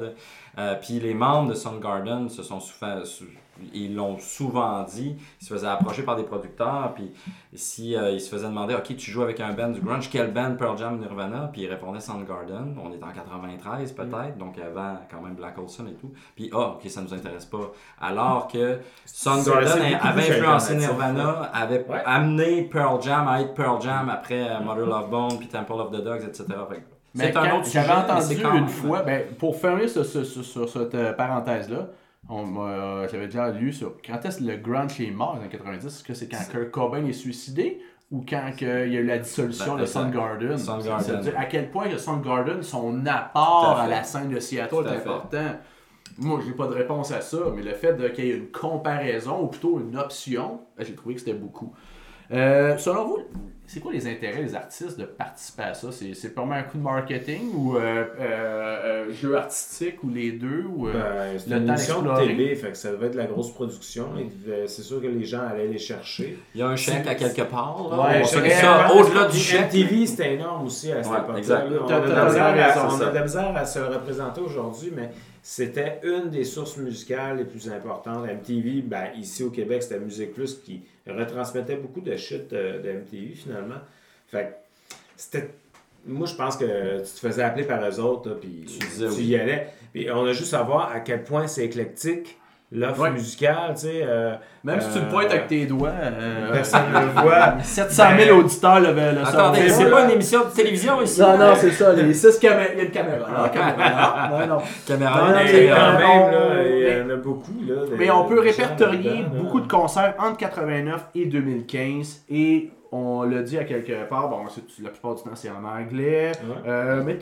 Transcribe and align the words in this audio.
Euh, 0.59 0.75
puis 0.81 0.99
les 0.99 1.13
membres 1.13 1.51
de 1.51 1.55
Soundgarden 1.55 2.31
se 2.31 2.43
sont 2.43 2.59
souvent, 2.59 3.05
sou- 3.05 3.25
ils 3.75 3.95
l'ont 3.95 4.19
souvent 4.19 4.83
dit, 4.85 5.15
ils 5.41 5.45
se 5.47 5.53
faisaient 5.53 5.67
approcher 5.69 6.03
par 6.03 6.17
des 6.17 6.23
producteurs, 6.23 6.93
puis 6.95 7.13
si 7.55 7.95
euh, 7.95 8.11
ils 8.11 8.21
se 8.21 8.29
faisaient 8.31 8.47
demander, 8.49 8.75
ok, 8.75 8.97
tu 8.97 9.11
joues 9.11 9.23
avec 9.23 9.41
un 9.41 9.53
band 9.53 9.69
du 9.69 9.81
grunge, 9.81 10.09
quel 10.11 10.33
band 10.33 10.55
Pearl 10.59 10.77
Jam, 10.79 10.99
Nirvana, 10.99 11.51
puis 11.53 11.63
ils 11.63 11.69
répondaient 11.69 12.01
Soundgarden. 12.01 12.77
On 12.83 12.91
est 12.93 13.03
en 13.05 13.13
93 13.13 13.93
peut-être, 13.93 14.39
donc 14.39 14.57
avant 14.59 14.97
quand 15.11 15.21
même 15.21 15.35
Black 15.35 15.59
Olson 15.59 15.85
et 15.87 15.95
tout. 15.95 16.13
Puis 16.35 16.51
ah, 16.55 16.77
ok, 16.77 16.89
ça 16.91 17.03
nous 17.03 17.13
intéresse 17.15 17.45
pas. 17.45 17.73
Alors 18.01 18.49
que 18.49 18.79
Soundgarden 19.05 19.97
avait 20.01 20.31
influencé 20.31 20.75
Nirvana, 20.77 21.51
avait 21.53 21.85
Ouais. 21.89 22.03
amené 22.05 22.63
Pearl 22.63 23.03
Jam 23.03 23.29
à 23.29 23.41
être 23.43 23.55
Pearl 23.55 23.81
Jam 23.83 24.09
après 24.09 24.49
euh, 24.49 24.61
Mother 24.61 24.87
Love 24.87 25.11
Bone, 25.11 25.39
puis 25.39 25.49
Temple 25.49 25.73
of 25.73 25.91
the 25.91 26.03
Dogs, 26.03 26.23
etc. 26.23 26.45
Fait 26.71 26.85
C'est 27.15 27.37
un 27.37 27.57
autre 27.57 27.67
sujet, 27.67 27.83
J'avais 27.87 28.01
entendu 28.13 28.59
une 28.59 28.69
fois, 28.69 29.03
ben, 29.03 29.27
pour 29.39 29.57
fermer 29.57 29.87
ce- 29.89 30.03
ce- 30.05 30.25
ce- 30.25 30.43
sur 30.43 30.69
cette 30.69 30.95
euh, 30.95 31.13
parenthèse-là, 31.13 31.89
euh, 32.31 33.09
j'avais 33.11 33.27
déjà 33.27 33.51
lu 33.51 33.73
sur 33.73 33.95
quand 34.05 34.25
est-ce 34.25 34.39
que 34.39 34.45
le 34.45 34.57
grunge 34.57 35.01
est 35.01 35.11
mort 35.11 35.39
les 35.43 35.49
90, 35.49 35.87
est-ce 35.87 36.05
que 36.05 36.15
c'est 36.15 36.29
quand 36.29 36.39
Kurt 36.51 36.71
Cobain 36.71 37.05
est 37.05 37.13
suicidé 37.13 37.81
ou 38.11 38.25
quand 38.29 38.51
il 38.61 38.67
y 38.67 38.71
a 38.71 38.85
eu 38.85 39.07
la 39.07 39.19
dissolution 39.19 39.75
Ben, 39.75 39.81
de. 39.81 39.87
Soundgarden? 39.87 40.59
Soundgarden. 40.59 41.05
C'est-à-dire 41.05 41.39
à 41.39 41.47
quel 41.47 41.71
point 41.71 41.89
que 41.89 41.99
Soundgarden, 41.99 42.63
son 42.63 43.07
apport 43.07 43.77
à 43.77 43.83
à, 43.83 43.89
la 43.89 44.05
scène 44.05 44.29
de 44.29 44.39
Seattle 44.39 44.87
est 44.87 44.97
important. 44.97 45.57
Moi, 46.19 46.41
j'ai 46.45 46.53
pas 46.53 46.67
de 46.67 46.75
réponse 46.75 47.11
à 47.11 47.23
ça, 47.23 47.39
mais 47.57 47.63
le 47.63 47.73
fait 47.73 47.97
qu'il 48.13 48.27
y 48.27 48.31
ait 48.31 48.37
une 48.37 48.51
comparaison, 48.51 49.45
ou 49.45 49.47
plutôt 49.47 49.81
une 49.81 49.97
option, 49.97 50.61
ben, 50.77 50.85
j'ai 50.87 50.95
trouvé 50.95 51.15
que 51.15 51.21
c'était 51.21 51.33
beaucoup. 51.33 51.73
Euh, 52.33 52.77
selon 52.79 53.07
vous, 53.09 53.19
c'est 53.67 53.81
quoi 53.81 53.93
les 53.93 54.07
intérêts 54.07 54.43
des 54.43 54.55
artistes 54.55 54.99
de 54.99 55.05
participer 55.05 55.63
à 55.63 55.75
ça? 55.75 55.91
C'est, 55.93 56.13
c'est 56.15 56.35
purement 56.35 56.55
un 56.55 56.63
coup 56.63 56.77
de 56.79 56.83
marketing 56.83 57.53
ou 57.55 57.77
euh, 57.77 57.81
euh, 57.81 58.07
euh, 58.21 59.13
jeu 59.13 59.35
artistique 59.37 60.03
ou 60.05 60.11
les 60.11 60.33
deux? 60.33 60.65
Ou, 60.75 60.87
Ben, 60.89 61.39
c'est 61.39 61.49
le 61.51 61.57
une 61.59 61.69
émission 61.69 62.03
de 62.03 62.15
télé, 62.27 62.55
fait 62.55 62.71
que 62.73 62.77
ça 62.77 62.91
devait 62.91 63.07
être 63.07 63.13
de 63.13 63.19
la 63.19 63.27
grosse 63.27 63.51
production. 63.53 64.09
et 64.19 64.25
devait- 64.25 64.69
C'est 64.69 64.83
sûr 64.83 65.01
que 65.01 65.07
les 65.07 65.25
gens 65.25 65.41
allaient 65.51 65.69
les 65.69 65.79
chercher. 65.79 66.39
Il 66.55 66.61
y 66.61 66.63
a 66.63 66.69
un 66.69 66.77
chèque 66.77 67.07
à 67.07 67.15
quelque 67.15 67.43
part. 67.43 67.89
Là. 67.91 68.19
Ouais, 68.19 68.25
ça 68.25 68.93
au-delà 68.95 69.27
du 69.29 69.39
chèque. 69.39 69.73
MTV, 69.73 70.07
c'était 70.07 70.35
énorme 70.35 70.67
aussi 70.67 70.93
à 70.93 71.03
cette 71.03 71.13
Ouais, 71.13 71.19
époque-là. 71.21 71.65
On 71.83 71.91
a 71.91 72.01
de 72.01 73.15
la 73.15 73.23
misère 73.25 73.57
à- 73.57 73.65
se 73.65 73.79
le 73.79 73.87
représenter 73.87 74.41
aujourd'hui, 74.41 74.93
mais 74.95 75.11
c'était 75.43 76.01
une 76.03 76.29
des 76.31 76.45
sources 76.45 76.77
musicales 76.77 77.39
les 77.39 77.45
plus 77.45 77.71
importantes. 77.71 78.27
MTV, 78.27 78.83
ben, 78.83 79.05
ici 79.19 79.43
au 79.45 79.51
Québec, 79.51 79.83
c'était 79.83 79.99
Musique 79.99 80.35
Plus 80.35 80.59
qui 80.63 80.83
retransmettait 81.07 81.77
beaucoup 81.77 82.01
de 82.01 82.17
shit 82.17 82.53
euh, 82.53 82.81
de 82.81 82.93
MTV 83.01 83.35
finalement. 83.35 83.81
Fait 84.29 84.57
c'était. 85.17 85.51
Moi, 86.05 86.27
je 86.27 86.35
pense 86.35 86.57
que 86.57 86.99
tu 86.99 87.05
te 87.05 87.21
faisais 87.21 87.45
appeler 87.45 87.65
par 87.65 87.89
eux 87.89 88.01
autres, 88.01 88.35
puis 88.35 88.65
Tu 88.67 89.05
oui. 89.07 89.25
y 89.25 89.37
allais. 89.37 89.69
Puis 89.93 90.11
on 90.11 90.25
a 90.25 90.33
juste 90.33 90.53
à 90.53 90.63
voir 90.63 90.91
à 90.91 90.99
quel 90.99 91.23
point 91.23 91.47
c'est 91.47 91.65
éclectique, 91.65 92.39
l'offre 92.75 93.01
Ouais. 93.03 93.11
musicale, 93.11 93.73
tu 93.75 93.83
sais. 93.83 94.01
euh, 94.07 94.35
Même 94.65 94.81
si 94.81 94.89
tu 94.91 94.99
le 95.01 95.05
euh, 95.05 95.09
pointes 95.11 95.31
avec 95.31 95.47
tes 95.49 95.67
doigts, 95.67 95.91
euh, 96.03 96.53
Personne 96.53 96.83
ne 96.93 97.01
le 97.01 97.07
voit. 97.23 97.55
700 97.63 98.03
000 98.17 98.17
Ben, 98.17 98.31
auditeurs 98.33 98.81
le, 98.81 98.93
le 98.93 99.27
Attendez, 99.27 99.69
c'est 99.69 99.91
pas 99.91 100.05
une 100.05 100.11
émission 100.13 100.41
de 100.45 100.51
télévision 100.55 101.03
ici? 101.03 101.21
Non, 101.21 101.37
non, 101.37 101.45
Euh, 101.47 101.55
c'est 101.57 101.71
ça. 101.73 101.93
Les 101.93 102.15
six 102.15 102.39
caméras. 102.39 102.65
Il 102.73 102.79
y 102.79 102.81
a 102.81 102.85
une 102.85 102.91
caméra. 102.91 103.19
là, 103.43 103.49
caméra. 103.49 104.29
Non, 104.31 104.47
non. 104.47 104.63
Caméra. 104.87 105.21
Non, 105.21 105.27
non, 105.29 105.35
Mais 105.35 105.53
mais, 105.53 105.69
quand 105.69 105.77
euh, 105.77 105.99
même, 105.99 106.09
on- 106.11 106.31
là, 106.31 106.63
il 106.65 106.99
y 106.99 107.03
en 107.03 107.11
a 107.11 107.17
beaucoup. 107.17 107.53
Là, 107.69 107.75
Mais 107.99 108.11
on 108.11 108.25
peut 108.25 108.41
répertorier 108.41 109.25
beaucoup 109.31 109.61
de 109.61 109.69
concerts 109.71 110.15
entre 110.19 110.37
89 110.39 111.07
et 111.15 111.27
2015 111.27 112.23
et 112.31 112.71
on 112.95 113.23
l'a 113.23 113.41
dit 113.43 113.57
à 113.57 113.65
quelque 113.65 114.05
part, 114.09 114.29
bon, 114.29 114.45
la 114.83 114.91
plupart 114.91 115.15
du 115.15 115.23
temps 115.23 115.31
c'est 115.35 115.49
en 115.51 115.65
anglais, 115.65 116.33
Ouais. 116.45 116.69
Euh, 116.71 117.03
mais 117.05 117.19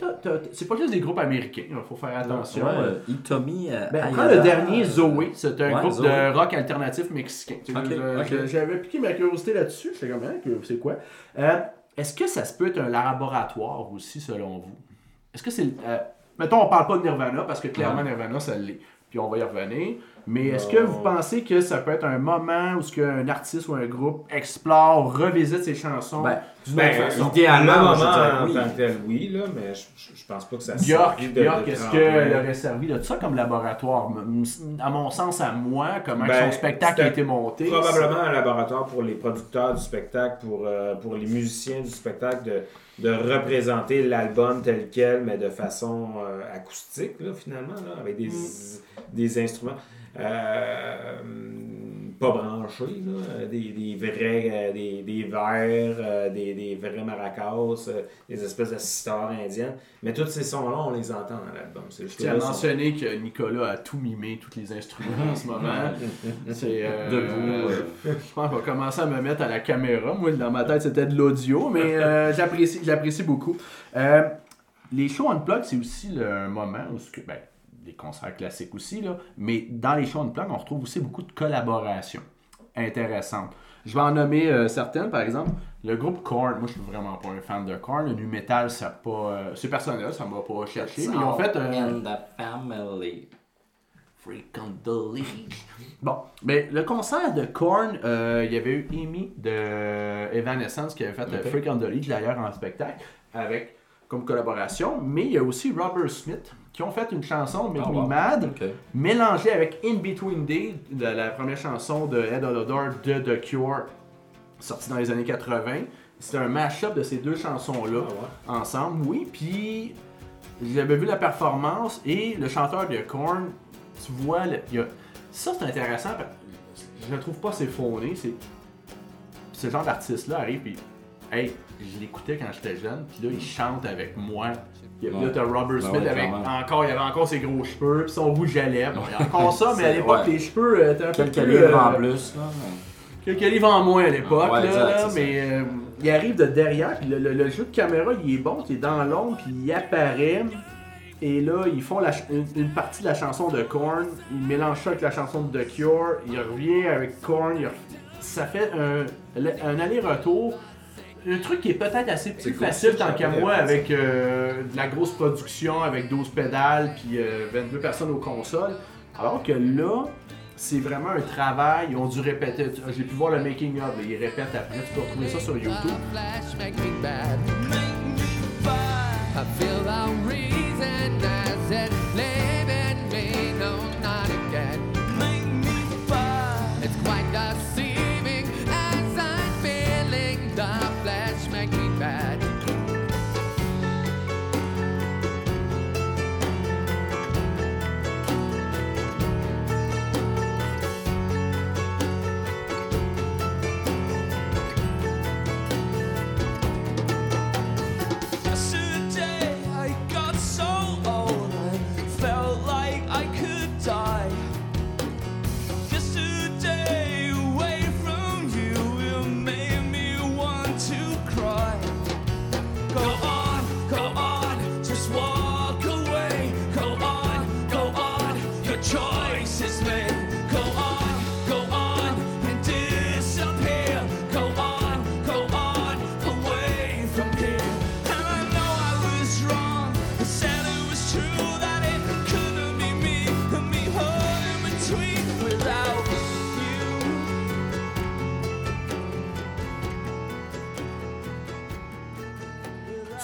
c'est 0.51 0.67
pas 0.67 0.75
juste 0.75 0.91
des 0.91 0.99
groupes 0.99 1.19
américains, 1.19 1.63
il 1.69 1.75
faut 1.87 1.95
faire 1.95 2.17
attention. 2.17 2.65
Ouais, 2.65 2.71
Euh, 2.77 2.95
Itomi. 3.07 3.69
euh, 3.71 3.87
Ben, 3.91 4.11
prends 4.13 4.25
le 4.27 4.41
dernier 4.41 4.83
Zoé, 4.83 5.31
c'est 5.33 5.59
un 5.61 5.73
Ouais, 5.73 5.79
groupe 5.79 5.93
Zoé. 5.93 6.07
de 6.09 6.37
rock 6.37 6.53
alternatif 6.53 7.09
mexicain. 7.11 7.55
J'avais 8.45 8.77
piqué 8.81 8.99
ma 8.99 9.13
curiosité 9.13 9.53
là-dessus, 9.53 9.91
j'étais 9.93 10.09
comme, 10.11 10.23
hein, 10.23 10.35
c'est 10.63 10.77
quoi? 10.79 10.97
Euh, 11.39 11.59
Est-ce 11.97 12.13
que 12.13 12.27
ça 12.27 12.43
se 12.45 12.57
peut 12.57 12.67
être 12.67 12.79
un 12.79 12.89
laboratoire 12.89 13.91
aussi, 13.93 14.19
selon 14.21 14.59
vous? 14.59 14.75
Est-ce 15.33 15.43
que 15.43 15.51
c'est... 15.51 15.63
euh, 15.85 15.97
mettons, 16.37 16.61
on 16.63 16.67
parle 16.67 16.87
pas 16.87 16.97
de 16.97 17.03
Nirvana, 17.03 17.43
parce 17.43 17.59
que 17.61 17.67
clairement, 17.69 18.03
Nirvana, 18.03 18.39
ça 18.39 18.55
l'est. 18.57 18.79
Puis 19.09 19.19
on 19.19 19.29
va 19.29 19.37
y 19.39 19.43
revenir. 19.43 19.95
Mais 20.27 20.47
est-ce 20.49 20.67
que 20.67 20.77
vous 20.77 20.99
pensez 21.01 21.43
que 21.43 21.61
ça 21.61 21.77
peut 21.77 21.91
être 21.91 22.05
un 22.05 22.19
moment 22.19 22.73
où 22.77 22.81
ce 22.81 22.93
qu'un 22.93 23.27
artiste 23.27 23.67
ou 23.67 23.73
un 23.73 23.87
groupe 23.87 24.25
explore, 24.29 25.17
revisite 25.17 25.63
ses 25.63 25.73
chansons 25.75 26.21
Ben, 26.21 26.39
d'une 26.65 26.75
Ben, 26.75 26.89
autre 26.91 27.03
façon? 27.11 27.29
idéalement, 27.31 27.93
je 27.95 27.99
dirais 27.99 28.31
en 28.39 28.45
oui. 28.45 28.53
tant 28.53 28.69
que 28.69 28.77
tel, 28.77 28.97
oui, 29.07 29.29
là, 29.29 29.43
mais 29.55 29.73
je, 29.73 29.81
je, 30.15 30.25
pense 30.25 30.45
pas 30.45 30.57
que 30.57 30.63
ça 30.63 30.75
Björk, 30.75 31.19
serve 31.19 31.33
de- 31.33 31.39
de 31.41 31.71
est-ce 31.71 31.91
qu'elle 31.91 32.35
aurait 32.37 32.53
servi 32.53 32.87
de 32.87 33.01
ça 33.01 33.15
comme 33.15 33.35
laboratoire? 33.35 34.11
À 34.79 34.89
mon 34.89 35.09
sens, 35.09 35.41
à 35.41 35.51
moi, 35.51 35.87
comment 36.05 36.25
Ben, 36.25 36.45
son 36.45 36.51
spectacle 36.57 37.01
a 37.01 37.07
été 37.07 37.23
monté? 37.23 37.65
Probablement 37.65 38.21
un 38.21 38.31
laboratoire 38.31 38.85
pour 38.85 39.01
les 39.01 39.15
producteurs 39.15 39.73
du 39.73 39.81
spectacle, 39.81 40.45
pour, 40.45 40.63
euh, 40.65 40.95
pour 40.95 41.15
les 41.15 41.25
musiciens 41.25 41.81
du 41.81 41.89
spectacle, 41.89 42.43
de, 42.43 42.61
de 42.99 43.11
représenter 43.11 44.03
l'album 44.03 44.61
tel 44.61 44.89
quel, 44.91 45.23
mais 45.23 45.37
de 45.37 45.49
façon 45.49 46.09
euh, 46.23 46.41
acoustique, 46.55 47.13
là, 47.19 47.33
finalement, 47.33 47.73
là, 47.73 47.99
avec 47.99 48.17
des, 48.17 48.29
des 49.11 49.43
instruments. 49.43 49.71
Euh, 50.19 51.15
pas 52.19 52.29
branchés, 52.31 53.01
là, 53.03 53.45
des, 53.47 53.69
des 53.71 53.95
vrais 53.95 54.49
euh, 54.69 54.73
des, 54.73 55.01
des 55.01 55.23
verres, 55.23 55.95
euh, 55.99 56.29
des, 56.29 56.53
des 56.53 56.75
vrais 56.75 57.03
maracas, 57.03 57.51
euh, 57.87 58.01
des 58.29 58.43
espèces 58.43 58.69
de 58.71 58.77
stars 58.77 59.31
indiennes. 59.31 59.73
Mais 60.03 60.13
tous 60.13 60.27
ces 60.27 60.43
sons-là, 60.43 60.77
on 60.87 60.91
les 60.91 61.11
entend 61.11 61.35
dans 61.47 61.53
l'album. 61.55 61.83
C'est 61.89 62.03
Je 62.03 62.07
juste 62.09 62.19
tiens 62.19 62.31
à 62.31 62.33
là, 62.35 62.39
sont- 62.41 62.47
mentionner 62.49 62.93
que 62.93 63.15
Nicolas 63.15 63.69
a 63.71 63.77
tout 63.77 63.97
mimé, 63.97 64.39
tous 64.39 64.59
les 64.59 64.71
instruments 64.71 65.31
en 65.31 65.35
ce 65.35 65.47
moment. 65.47 65.91
C'est 66.51 66.81
euh, 66.85 67.09
Debout, 67.09 67.69
euh, 67.71 67.81
je 68.05 68.33
pense 68.35 68.49
qu'on 68.51 68.55
va 68.57 68.61
commencer 68.61 69.01
à 69.01 69.05
me 69.07 69.19
mettre 69.19 69.41
à 69.41 69.47
la 69.47 69.59
caméra. 69.59 70.13
Moi, 70.13 70.31
dans 70.33 70.51
ma 70.51 70.63
tête, 70.63 70.83
c'était 70.83 71.07
de 71.07 71.15
l'audio, 71.15 71.69
mais 71.69 71.95
euh, 71.95 72.31
j'apprécie, 72.37 72.81
j'apprécie 72.83 73.23
beaucoup. 73.23 73.57
Euh, 73.95 74.21
les 74.93 75.07
shows 75.09 75.29
unplugged, 75.31 75.63
c'est 75.65 75.77
aussi 75.77 76.09
le- 76.09 76.27
un 76.31 76.49
moment 76.49 76.83
où, 76.93 76.99
ce 76.99 77.09
que, 77.09 77.21
ben, 77.21 77.37
des 77.81 77.93
concerts 77.93 78.35
classiques 78.35 78.73
aussi, 78.75 79.01
là, 79.01 79.17
mais 79.37 79.67
dans 79.69 79.95
les 79.95 80.05
shows 80.05 80.21
unplugged, 80.21 80.51
on 80.51 80.57
retrouve 80.57 80.83
aussi 80.83 80.99
beaucoup 80.99 81.23
de 81.23 81.31
collaborations 81.31 82.21
intéressantes. 82.75 83.51
Je 83.85 83.93
vais 83.93 84.01
en 84.01 84.11
nommer 84.11 84.47
euh, 84.51 84.67
certaines, 84.67 85.09
par 85.09 85.21
exemple, 85.21 85.51
le 85.83 85.95
groupe 85.95 86.21
Korn. 86.23 86.59
Moi, 86.59 86.67
je 86.67 86.73
suis 86.73 86.81
vraiment 86.81 87.15
pas 87.15 87.29
un 87.29 87.41
fan 87.41 87.65
de 87.65 87.75
Korn. 87.75 88.05
Le 88.05 88.13
nu 88.13 88.27
metal, 88.27 88.69
ça 88.69 88.89
pas, 88.89 89.09
euh, 89.09 89.55
c'est 89.55 89.69
personnel, 89.69 90.13
ça 90.13 90.25
m'a 90.25 90.41
pas 90.41 90.65
cherché, 90.67 91.07
mais 91.07 91.15
ils 91.15 91.23
ont 91.23 91.33
fait 91.33 91.55
un, 91.55 91.71
In 91.71 92.01
the 92.01 92.19
family. 92.37 93.27
Freak 94.21 94.55
on 94.59 94.71
the 94.83 95.15
League. 95.15 95.53
Bon, 96.01 96.17
mais 96.43 96.67
le 96.71 96.83
concert 96.83 97.33
de 97.33 97.45
Korn, 97.45 97.99
euh, 98.03 98.43
il 98.45 98.53
y 98.53 98.57
avait 98.57 98.71
eu 98.71 98.87
Amy 98.91 99.33
de 99.37 100.33
Evanescence 100.33 100.95
qui 100.95 101.03
avait 101.03 101.13
fait 101.13 101.31
euh, 101.31 101.43
Freak 101.43 101.67
on 101.67 101.77
the 101.77 101.83
League 101.83 102.07
d'ailleurs 102.07 102.39
en 102.39 102.51
spectacle 102.51 103.03
avec 103.33 103.77
comme 104.07 104.25
collaboration, 104.25 104.99
mais 104.99 105.25
il 105.25 105.31
y 105.31 105.37
a 105.37 105.43
aussi 105.43 105.71
Robert 105.71 106.09
Smith 106.09 106.53
qui 106.73 106.83
ont 106.83 106.91
fait 106.91 107.11
une 107.11 107.21
chanson 107.23 107.69
Make 107.69 107.83
Ah, 107.85 107.89
Me 107.89 107.95
wow. 107.95 108.07
Mad 108.07 108.53
mélangée 108.93 109.51
avec 109.51 109.79
In 109.85 109.95
Between 109.95 110.45
Days, 110.45 110.75
de 110.89 111.05
la 111.05 111.29
première 111.29 111.57
chanson 111.57 112.05
de 112.05 112.21
Head 112.21 112.43
of 112.43 112.63
the 112.63 112.67
Door 112.67 112.89
de 113.03 113.19
The 113.19 113.41
Cure, 113.41 113.85
sortie 114.59 114.89
dans 114.89 114.95
les 114.97 115.11
années 115.11 115.23
80. 115.25 115.81
C'était 116.19 116.37
un 116.37 116.47
mash-up 116.47 116.93
de 116.95 117.03
ces 117.03 117.17
deux 117.17 117.35
chansons-là 117.35 118.03
Ah 118.47 118.53
ensemble, 118.59 119.05
oui. 119.07 119.27
Puis 119.31 119.95
j'avais 120.63 120.95
vu 120.95 121.05
la 121.05 121.17
performance 121.17 121.99
et 122.05 122.35
le 122.39 122.47
chanteur 122.47 122.87
de 122.87 122.97
Korn, 122.97 123.49
tu 124.05 124.11
vois, 124.13 124.45
le- 124.45 124.59
il 124.71 124.77
y 124.77 124.79
a... 124.81 124.85
ça 125.31 125.51
c'est 125.57 125.65
intéressant. 125.65 126.09
Je 127.09 127.13
ne 127.15 127.19
trouve 127.19 127.35
pas 127.39 127.51
c'est 127.51 127.65
fauné. 127.67 128.13
C'est 128.15 128.33
ce 129.53 129.69
genre 129.69 129.83
d'artiste-là 129.83 130.39
arrive 130.39 130.59
puis 130.61 130.75
hey, 131.31 131.51
je 131.79 131.99
l'écoutais 131.99 132.37
quand 132.37 132.51
j'étais 132.53 132.77
jeune, 132.77 133.05
puis 133.07 133.27
là 133.27 133.33
il 133.33 133.41
chante 133.41 133.85
avec 133.85 134.15
moi. 134.15 134.51
Ouais. 135.09 135.31
t'as 135.33 135.43
Robert 135.43 135.67
Ben 135.67 135.81
Smith 135.81 136.01
ouais, 136.03 136.09
avec 136.09 136.29
encore, 136.63 136.85
il 136.85 136.91
avait 136.91 136.99
encore 136.99 137.27
ses 137.27 137.39
gros 137.39 137.63
cheveux, 137.63 138.03
puis 138.05 138.11
son 138.13 138.33
rouge 138.33 138.55
à 138.57 138.67
lèvres. 138.69 139.01
Il 139.09 139.11
y 139.11 139.15
a 139.15 139.25
encore 139.25 139.51
ça, 139.53 139.73
mais 139.77 139.83
à 139.85 139.93
l'époque, 139.93 140.19
les 140.27 140.39
cheveux 140.39 140.79
euh, 140.79 140.93
étaient 140.93 141.03
un 141.05 141.07
peu 141.07 141.13
Quelques 141.23 141.41
plus, 141.43 141.51
livres 141.51 141.75
euh, 141.75 141.89
en 141.89 141.93
plus. 141.93 142.33
Là. 142.35 142.41
Quelques 143.25 143.41
livres 143.51 143.67
en 143.69 143.83
moins 143.83 144.03
à 144.05 144.09
l'époque, 144.09 144.49
là, 144.51 144.65
exact, 144.65 145.11
mais 145.15 145.41
euh, 145.41 145.63
il 146.03 146.09
arrive 146.09 146.35
de 146.35 146.45
derrière, 146.45 146.97
puis 146.99 147.07
le, 147.09 147.19
le- 147.19 147.33
le 147.33 147.49
jeu 147.49 147.65
de 147.69 147.75
caméra, 147.75 148.11
il 148.23 148.35
est 148.35 148.37
bon, 148.39 148.63
il 148.69 148.75
est 148.75 148.79
dans 148.79 149.03
l'ombre, 149.03 149.37
puis 149.43 149.53
il 149.63 149.71
apparaît. 149.73 150.45
Et 151.23 151.39
là, 151.41 151.65
ils 151.71 151.83
font 151.83 151.99
la 151.99 152.09
une, 152.31 152.45
une 152.55 152.69
partie 152.69 153.03
de 153.03 153.07
la 153.07 153.13
chanson 153.13 153.49
de 153.49 153.61
Korn, 153.61 154.07
ils 154.31 154.47
mélangent 154.47 154.79
ça 154.81 154.89
avec 154.89 155.01
la 155.01 155.11
chanson 155.11 155.41
de 155.43 155.61
The 155.61 155.67
Cure, 155.75 156.15
il 156.27 156.39
revient 156.39 156.87
avec 156.87 157.21
Korn, 157.21 157.57
il 157.59 157.67
re- 157.67 157.69
ça 158.19 158.45
fait 158.47 158.71
un, 158.73 159.05
un 159.67 159.79
aller-retour. 159.79 160.55
Un 161.27 161.37
truc 161.37 161.61
qui 161.61 161.69
est 161.69 161.75
peut-être 161.75 162.09
assez 162.09 162.31
plus 162.31 162.53
facile 162.53 162.95
tant 162.95 163.13
qu'à 163.13 163.29
moi 163.29 163.53
avec 163.53 163.91
euh, 163.91 164.63
de 164.63 164.75
la 164.75 164.87
grosse 164.87 165.11
production, 165.11 165.81
avec 165.81 166.09
12 166.09 166.29
pédales, 166.29 166.95
puis 166.95 167.19
euh, 167.19 167.47
22 167.53 167.79
personnes 167.79 168.09
aux 168.09 168.17
consoles. 168.17 168.75
Alors 169.17 169.43
que 169.43 169.51
là, 169.51 170.05
c'est 170.55 170.79
vraiment 170.79 171.09
un 171.09 171.21
travail, 171.21 171.89
ils 171.91 171.97
ont 171.97 172.07
dû 172.07 172.21
répéter. 172.21 172.71
J'ai 172.95 173.03
pu 173.03 173.13
voir 173.13 173.31
le 173.31 173.43
making 173.43 173.79
of, 173.79 173.93
ils 174.03 174.15
répètent 174.15 174.55
après, 174.55 174.79
tu 174.79 174.93
peux 174.95 175.01
retrouver 175.01 175.27
ça 175.27 175.39
sur 175.39 175.57
YouTube. 175.57 175.91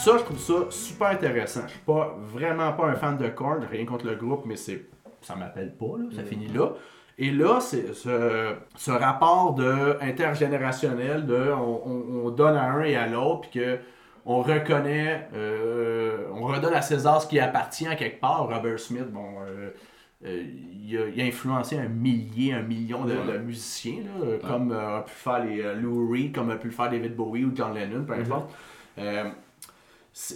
Ça, 0.08 0.18
je 0.20 0.24
trouve 0.24 0.40
ça 0.40 0.54
super 0.70 1.08
intéressant. 1.08 1.62
Je 1.66 1.72
suis 1.72 1.80
pas 1.80 2.16
vraiment 2.34 2.72
pas 2.74 2.86
un 2.88 2.96
fan 2.96 3.18
de 3.18 3.28
Korn, 3.28 3.62
rien 3.70 3.86
contre 3.86 4.06
le 4.06 4.16
groupe, 4.16 4.44
mais 4.46 4.56
c'est 4.56 4.86
ça 5.22 5.36
m'appelle 5.36 5.74
pas, 5.76 5.98
là, 6.00 6.06
ça 6.16 6.24
finit 6.24 6.48
là. 6.48 6.70
Et 7.18 7.32
là, 7.32 7.60
c'est 7.60 7.94
ce, 7.94 8.54
ce 8.76 8.92
rapport 8.92 9.54
de 9.56 9.98
intergénérationnel 10.00 11.26
de 11.26 11.50
on, 11.52 11.82
on- 11.86 12.26
on 12.26 12.30
donne 12.30 12.56
à 12.56 12.64
un 12.72 12.84
et 12.84 12.96
à 12.96 13.08
l'autre, 13.08 13.42
puis 13.50 13.60
que 13.60 13.80
on 14.26 14.42
reconnaît, 14.42 15.28
euh, 15.36 16.28
on 16.34 16.46
redonne 16.46 16.74
à 16.74 16.82
César 16.82 17.22
ce 17.22 17.28
qui 17.28 17.40
appartient 17.40 17.88
à 17.88 17.96
quelque 17.96 18.20
part. 18.22 18.48
Robert 18.48 18.80
Smith, 18.80 19.12
bon, 19.12 19.26
euh, 19.46 19.72
euh, 20.26 20.44
il, 20.86 20.98
a, 20.98 21.08
il 21.08 21.22
a 21.22 21.26
influencé 21.26 21.78
un 21.78 21.88
millier, 21.90 22.54
un 22.54 22.62
million 22.62 23.04
de, 23.04 23.14
de 23.34 23.38
musiciens, 23.40 24.04
là, 24.22 24.38
comme 24.48 24.72
a 24.72 25.02
pu 25.02 25.12
faire 25.14 25.44
les 25.44 25.76
Lou 25.76 26.10
Reed, 26.12 26.34
comme 26.34 26.50
a 26.52 26.56
pu 26.56 26.68
le 26.68 26.74
faire 26.74 26.90
David 26.90 27.16
Bowie 27.16 27.44
ou 27.46 27.52
John 27.56 27.74
Lennon, 27.74 28.04
peu 28.06 28.14
importe. 28.14 28.54
Euh, 29.00 29.24
c'est- 29.24 29.47